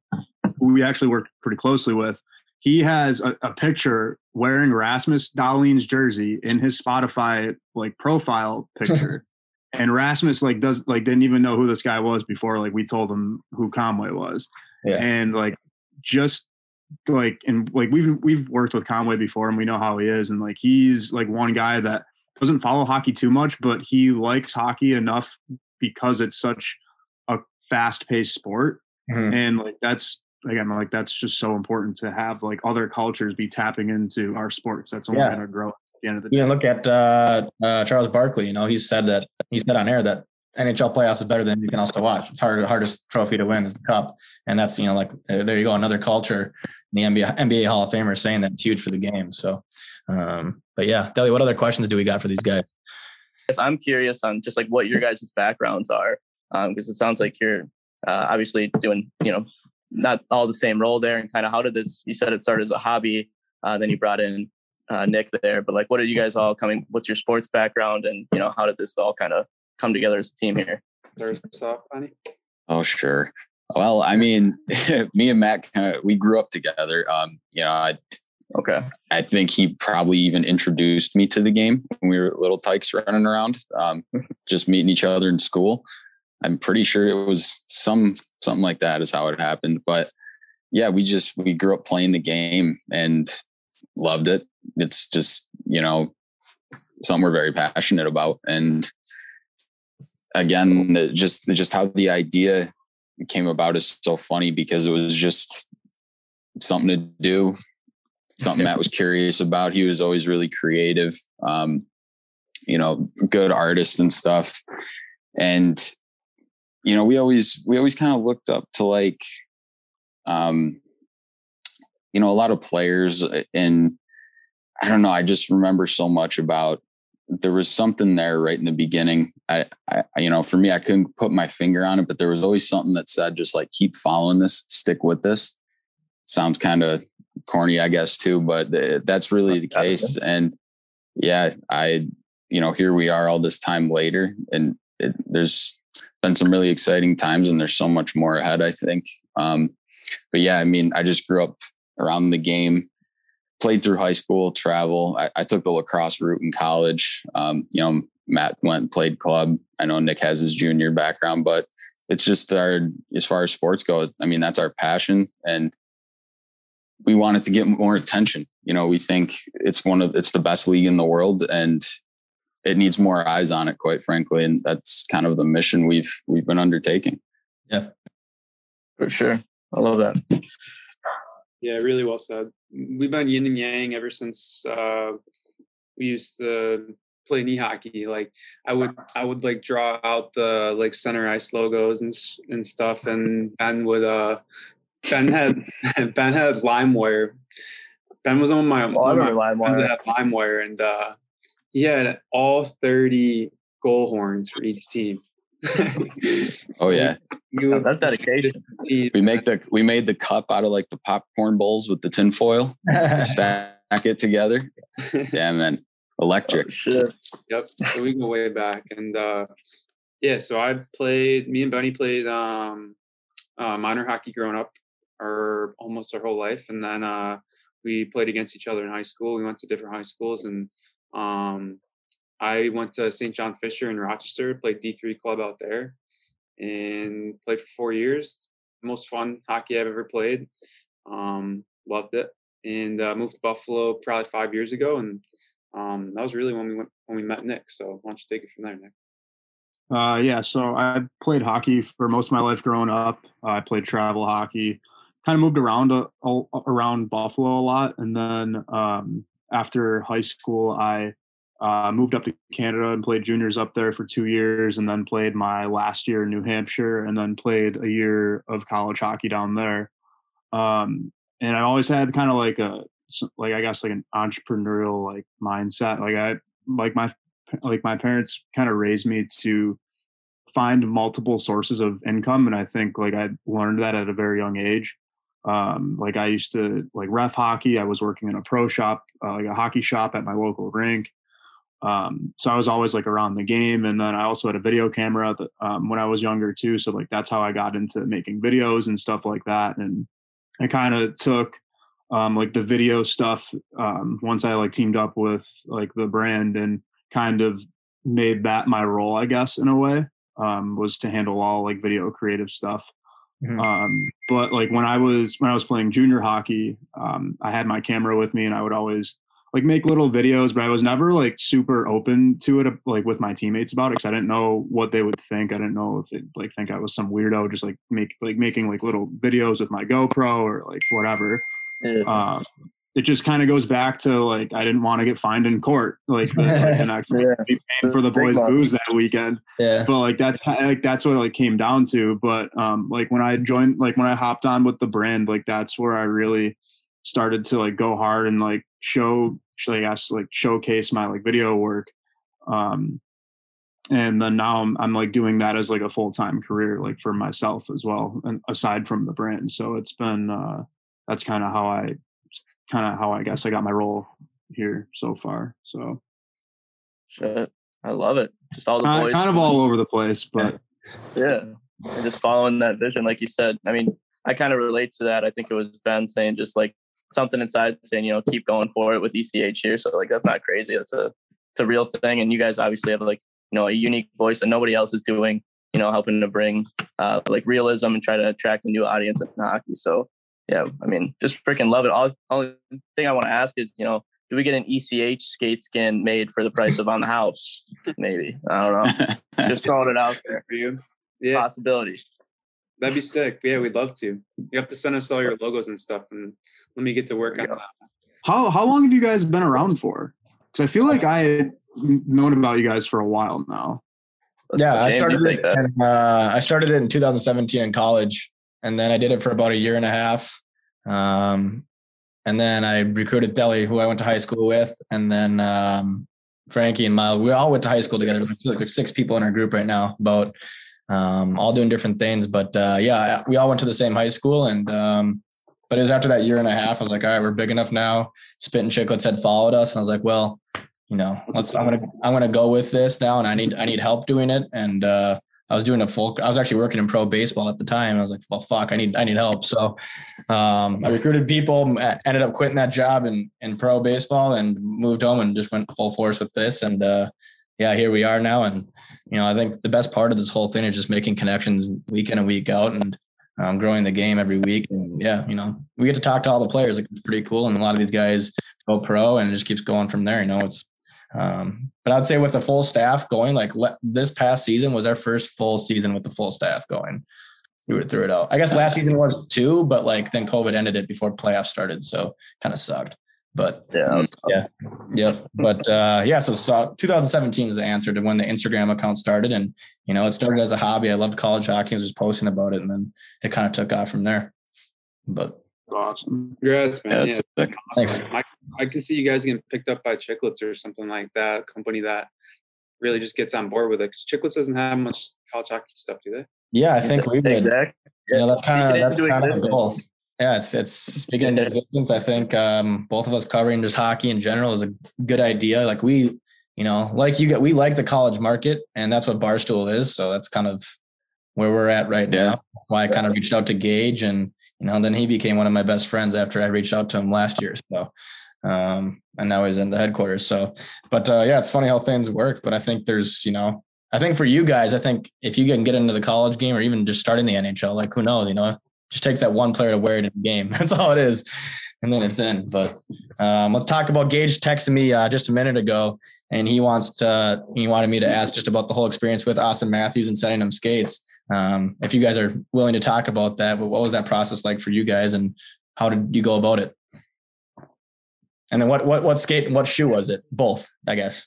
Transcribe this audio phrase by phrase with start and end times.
[0.59, 2.23] who we actually worked pretty closely with,
[2.61, 9.25] he has a, a, picture wearing Rasmus Dahlin's jersey in his Spotify like profile picture.
[9.73, 12.85] and Rasmus like does like didn't even know who this guy was before like we
[12.85, 14.49] told him who Conway was.
[14.85, 14.99] Yeah.
[15.01, 15.57] And like
[16.03, 16.47] just
[17.07, 20.31] like and like we've we've worked with Conway before and we know how he is
[20.31, 22.05] and like he's like one guy that
[22.41, 25.37] doesn't follow hockey too much but he likes hockey enough
[25.81, 26.77] because it's such
[27.29, 27.37] a
[27.69, 29.35] fast-paced sport mm-hmm.
[29.35, 33.49] and like that's again like that's just so important to have like other cultures be
[33.49, 34.91] tapping into our sports.
[34.91, 35.29] That's only yeah.
[35.29, 37.85] going to grow at the end of the day you know look at uh, uh,
[37.85, 40.25] charles barkley you know he said that he said on air that
[40.59, 42.29] nhl playoffs is better than you can also watch.
[42.31, 44.17] It's hard hardest trophy to win is the cup.
[44.47, 46.53] And that's you know like uh, there you go another culture
[46.93, 49.63] the nba nba hall of famer saying that it's huge for the game so
[50.09, 52.75] um but yeah Deli, what other questions do we got for these guys?
[53.49, 56.19] Yes, i'm curious on just like what your guys' backgrounds are
[56.51, 57.63] because um, it sounds like you're
[58.07, 59.45] uh, obviously doing you know
[59.91, 62.43] not all the same role there and kind of how did this you said it
[62.43, 63.31] started as a hobby
[63.63, 64.51] uh, then you brought in
[64.91, 68.05] uh, nick there but like what are you guys all coming what's your sports background
[68.05, 69.47] and you know how did this all kind of
[69.79, 70.83] come together as a team here?
[72.69, 73.33] Oh sure.
[73.75, 74.59] Well i mean
[75.15, 77.99] me and matt kind of we grew up together um you know i
[78.59, 78.81] okay.
[79.11, 82.95] I think he probably even introduced me to the game when we were little tykes
[82.95, 84.05] running around um
[84.49, 85.85] just meeting each other in school
[86.45, 89.83] I'm pretty sure it was some something like that is how it happened.
[89.85, 90.11] But
[90.71, 93.29] yeah, we just we grew up playing the game and
[93.97, 94.47] loved it.
[94.77, 96.15] It's just you know
[97.03, 98.91] something we're very passionate about, and
[100.35, 102.73] again, just just how the idea
[103.29, 105.69] came about is so funny because it was just
[106.61, 107.57] something to do,
[108.39, 109.73] something Matt was curious about.
[109.73, 111.85] He was always really creative, um,
[112.67, 114.63] you know, good artist and stuff.
[115.39, 115.93] And
[116.85, 119.23] you know, we always we always kind of looked up to like,
[120.27, 120.81] um,
[122.13, 123.99] you know, a lot of players, uh, and
[124.81, 125.11] I don't know.
[125.11, 126.83] I just remember so much about
[127.29, 129.33] there was something there right in the beginning.
[129.49, 132.31] I, I, you know, for me, I couldn't put my finger on it, but there
[132.31, 135.59] was always something that said, just like keep following this, stick with this.
[136.25, 137.05] Sounds kind of
[137.47, 138.71] corny, I guess, too, but
[139.05, 140.17] that's really the case.
[140.17, 140.57] And
[141.17, 142.07] yeah, I,
[142.49, 145.83] you know, here we are all this time later, and it, there's
[146.23, 148.63] been some really exciting times, and there's so much more ahead.
[148.63, 149.05] I think.
[149.37, 149.71] Um,
[150.33, 151.57] but yeah, I mean, I just grew up
[151.99, 152.89] around the game
[153.61, 155.17] played through high school, travel.
[155.19, 157.23] I, I took the lacrosse route in college.
[157.35, 159.59] Um, you know, Matt went and played club.
[159.79, 161.67] I know Nick has his junior background, but
[162.09, 164.15] it's just our as far as sports goes.
[164.21, 165.73] I mean, that's our passion, and
[167.05, 168.47] we want it to get more attention.
[168.65, 171.85] You know, we think it's one of it's the best league in the world, and
[172.65, 173.79] it needs more eyes on it.
[173.79, 177.21] Quite frankly, and that's kind of the mission we've we've been undertaking.
[177.71, 177.89] Yeah,
[178.97, 179.43] for sure.
[179.75, 180.43] I love that.
[181.61, 182.51] Yeah, really well said.
[182.71, 185.13] We've been yin and yang ever since uh,
[185.97, 186.95] we used to
[187.27, 188.07] play knee hockey.
[188.07, 188.33] Like
[188.67, 192.13] I would, I would like draw out the like center ice logos and
[192.49, 194.39] and stuff, and Ben would uh,
[195.11, 195.65] Ben had
[196.15, 197.33] Ben had LimeWire.
[198.25, 201.15] Ben was on my, oh, one of my friends that had LimeWire, and uh,
[201.73, 203.51] he had all thirty
[203.83, 205.21] goal horns for each team.
[206.81, 207.17] oh yeah,
[207.51, 208.63] you, that's dedication.
[208.89, 212.11] We make the we made the cup out of like the popcorn bowls with the
[212.11, 212.77] tin foil,
[213.25, 214.71] stack it together.
[215.31, 215.85] Damn man,
[216.21, 216.69] electric.
[216.87, 217.03] Oh,
[217.51, 217.59] yep.
[217.59, 219.47] So we go way back, and uh,
[220.21, 220.39] yeah.
[220.39, 221.49] So I played.
[221.49, 222.95] Me and Bunny played um,
[223.59, 224.71] uh, minor hockey growing up,
[225.21, 227.39] or almost our whole life, and then uh,
[227.85, 229.35] we played against each other in high school.
[229.35, 230.69] We went to different high schools, and
[231.15, 231.81] um,
[232.41, 233.35] I went to St.
[233.35, 235.95] John Fisher in Rochester, played D3 club out there,
[236.59, 238.49] and played for four years.
[238.83, 240.49] Most fun hockey I've ever played.
[241.11, 242.31] Um, loved it,
[242.65, 245.21] and uh, moved to Buffalo probably five years ago, and
[245.75, 247.71] um, that was really when we went when we met Nick.
[247.71, 248.93] So why don't you take it from there, Nick?
[249.91, 253.25] Uh, yeah, so I played hockey for most of my life growing up.
[253.43, 254.81] Uh, I played travel hockey,
[255.25, 256.07] kind of moved around a,
[256.67, 261.13] around Buffalo a lot, and then um, after high school, I
[261.61, 265.05] uh, moved up to Canada and played juniors up there for two years, and then
[265.05, 269.29] played my last year in New Hampshire, and then played a year of college hockey
[269.29, 269.91] down there.
[270.53, 272.85] Um, and I always had kind of like a
[273.37, 276.01] like I guess like an entrepreneurial like mindset.
[276.01, 277.13] Like I like my
[277.63, 279.79] like my parents kind of raised me to
[280.55, 284.39] find multiple sources of income, and I think like I learned that at a very
[284.39, 284.97] young age.
[285.45, 287.79] Um, like I used to like ref hockey.
[287.79, 290.71] I was working in a pro shop, uh, like a hockey shop at my local
[290.71, 291.11] rink.
[291.81, 294.61] Um, so I was always like around the game, and then I also had a
[294.61, 296.77] video camera that, um, when I was younger too.
[296.77, 299.77] So like that's how I got into making videos and stuff like that.
[299.77, 300.07] And
[300.61, 301.57] I kind of took
[302.11, 306.57] um, like the video stuff um, once I like teamed up with like the brand
[306.57, 307.63] and kind of
[308.05, 311.83] made that my role, I guess, in a way, um, was to handle all like
[311.83, 312.91] video creative stuff.
[313.43, 313.61] Mm-hmm.
[313.61, 317.67] Um, but like when I was when I was playing junior hockey, um, I had
[317.67, 319.17] my camera with me, and I would always
[319.55, 323.21] like make little videos, but I was never like super open to it, like with
[323.21, 325.53] my teammates about it, because I didn't know what they would think.
[325.53, 328.37] I didn't know if they like think I was some weirdo, just like make like
[328.37, 331.43] making like little videos with my GoPro or like whatever.
[331.81, 332.03] Yeah.
[332.03, 332.45] Um,
[332.99, 335.61] it just kind of goes back to like I didn't want to get fined in
[335.61, 337.35] court, like, the, like and actually yeah.
[337.47, 339.41] be paying for the boys' booze that weekend.
[339.61, 339.85] Yeah.
[339.87, 342.19] But like that, like that's what it like came down to.
[342.21, 345.45] But um, like when I joined, like when I hopped on with the brand, like
[345.47, 346.59] that's where I really
[347.05, 351.23] started to like go hard and like show actually I guess like showcase my like
[351.25, 351.87] video work
[352.47, 353.01] um
[353.91, 357.13] and then now I'm, I'm like doing that as like a full-time career like for
[357.13, 360.65] myself as well and aside from the brand so it's been uh
[361.07, 361.95] that's kind of how i
[362.71, 364.07] kind of how i guess i got my role
[364.55, 366.01] here so far so
[367.09, 367.51] Shit.
[367.85, 370.61] i love it just all the boys kind of all over the place but
[371.17, 371.41] yeah
[371.85, 375.05] and just following that vision like you said i mean i kind of relate to
[375.05, 376.75] that i think it was ben saying just like
[377.13, 379.79] something inside saying, you know, keep going for it with ECH here.
[379.79, 380.77] So like that's not crazy.
[380.77, 382.21] That's a it's a real thing.
[382.21, 385.03] And you guys obviously have like, you know, a unique voice that nobody else is
[385.03, 385.43] doing.
[385.75, 386.67] you know, helping to bring
[386.99, 389.75] uh, like realism and try to attract a new audience in hockey.
[389.75, 390.09] So
[390.49, 391.91] yeah, I mean, just freaking love it.
[391.91, 392.55] All only
[392.97, 396.05] thing I want to ask is, you know, do we get an ECH skate skin
[396.05, 397.63] made for the price of on the house?
[397.97, 399.49] Maybe I don't know.
[399.49, 400.79] just throwing it out there for you.
[401.21, 402.01] Yeah, possibility.
[402.81, 403.41] That'd be sick.
[403.43, 404.21] Yeah, we'd love to.
[404.37, 406.33] You have to send us all your logos and stuff, and
[406.77, 407.59] let me get to work on that.
[408.25, 410.15] How how long have you guys been around for?
[410.53, 413.83] Because I feel like I had known about you guys for a while now.
[414.57, 415.45] Yeah, I started it.
[415.45, 418.31] In, uh, I started it in 2017 in college,
[418.63, 420.41] and then I did it for about a year and a half.
[420.87, 421.65] Um,
[422.27, 426.07] and then I recruited Deli, who I went to high school with, and then um,
[426.51, 427.23] Frankie and Miles.
[427.23, 428.21] We all went to high school together.
[428.21, 430.37] Like, like six people in our group right now, about
[430.89, 432.27] um, all doing different things.
[432.27, 435.23] But uh, yeah, we all went to the same high school, and um,
[435.71, 436.79] but it was after that year and a half.
[436.79, 438.13] I was like, all right, we're big enough now.
[438.39, 440.41] Spit and Chiclets had followed us, and I was like, well,
[440.89, 441.55] you know, let's.
[441.55, 444.31] I'm gonna I'm gonna go with this now, and I need I need help doing
[444.31, 444.45] it.
[444.53, 446.19] And uh, I was doing a full.
[446.23, 447.97] I was actually working in pro baseball at the time.
[447.97, 449.45] I was like, well, fuck, I need I need help.
[449.45, 449.77] So
[450.29, 455.03] um, I recruited people, ended up quitting that job in in pro baseball, and moved
[455.03, 456.63] home and just went full force with this.
[456.63, 457.11] And uh,
[457.59, 458.45] yeah, here we are now.
[458.45, 458.69] And
[459.11, 461.67] you know, I think the best part of this whole thing is just making connections
[461.89, 462.99] week in and week out, and
[463.39, 464.67] um, growing the game every week.
[464.71, 466.77] And yeah, you know, we get to talk to all the players.
[466.77, 467.47] Like, it's pretty cool.
[467.47, 468.33] And a lot of these guys
[468.69, 470.21] go pro and it just keeps going from there.
[470.21, 470.65] You know, it's,
[471.15, 474.87] um, but I'd say with the full staff going, like le- this past season was
[474.87, 477.05] our first full season with the full staff going.
[477.67, 478.29] We were through it out.
[478.31, 481.85] I guess last season was two, but like then COVID ended it before playoffs started.
[481.85, 482.97] So kind of sucked.
[483.35, 484.47] But yeah, yeah,
[484.95, 485.29] yep.
[485.35, 489.33] But uh, yeah, so, so 2017 is the answer to when the Instagram account started,
[489.33, 490.91] and you know it started as a hobby.
[490.91, 491.75] I loved college hockey.
[491.75, 492.93] I was just posting about it, and then
[493.23, 494.33] it kind of took off from there.
[495.07, 495.41] But
[495.73, 497.09] awesome, congrats, man!
[497.09, 498.07] Yeah, yeah awesome.
[498.13, 498.23] I,
[498.59, 501.47] I can see you guys getting picked up by Chiclets or something like that.
[501.47, 502.09] Company that
[502.81, 505.99] really just gets on board with it because Chiclets doesn't have much college hockey stuff,
[506.05, 506.25] do they?
[506.53, 507.47] Yeah, I think we did.
[507.47, 507.93] Exactly.
[508.09, 509.79] You know, that's kind of that's kind of the goal.
[510.21, 511.91] Yeah, it's it's speaking into existence.
[511.91, 514.73] I think um, both of us covering just hockey in general is a
[515.07, 515.65] good idea.
[515.65, 516.19] Like we,
[516.57, 519.95] you know, like you get, we like the college market, and that's what Barstool is.
[519.95, 520.65] So that's kind of
[521.35, 522.25] where we're at right yeah.
[522.25, 522.31] now.
[522.55, 525.37] That's why I kind of reached out to Gage, and you know, then he became
[525.37, 527.55] one of my best friends after I reached out to him last year.
[527.73, 527.93] So,
[528.43, 530.27] um, and now he's in the headquarters.
[530.27, 530.55] So,
[530.91, 532.43] but uh, yeah, it's funny how things work.
[532.43, 535.47] But I think there's, you know, I think for you guys, I think if you
[535.47, 538.29] can get into the college game or even just starting the NHL, like who knows,
[538.29, 538.59] you know,
[538.91, 540.49] just takes that one player to wear it in the game.
[540.59, 541.25] That's all it is.
[541.83, 542.51] And then it's in.
[542.51, 542.81] But
[543.21, 545.99] um, let's talk about Gage texted me uh, just a minute ago,
[546.33, 547.45] and he wants to.
[547.55, 550.41] He wanted me to ask just about the whole experience with Auston Matthews and sending
[550.41, 551.07] him skates.
[551.31, 554.45] Um, if you guys are willing to talk about that, but what was that process
[554.45, 555.35] like for you guys, and
[555.77, 556.75] how did you go about it?
[558.51, 560.25] And then what what what skate what shoe was it?
[560.33, 561.27] Both, I guess.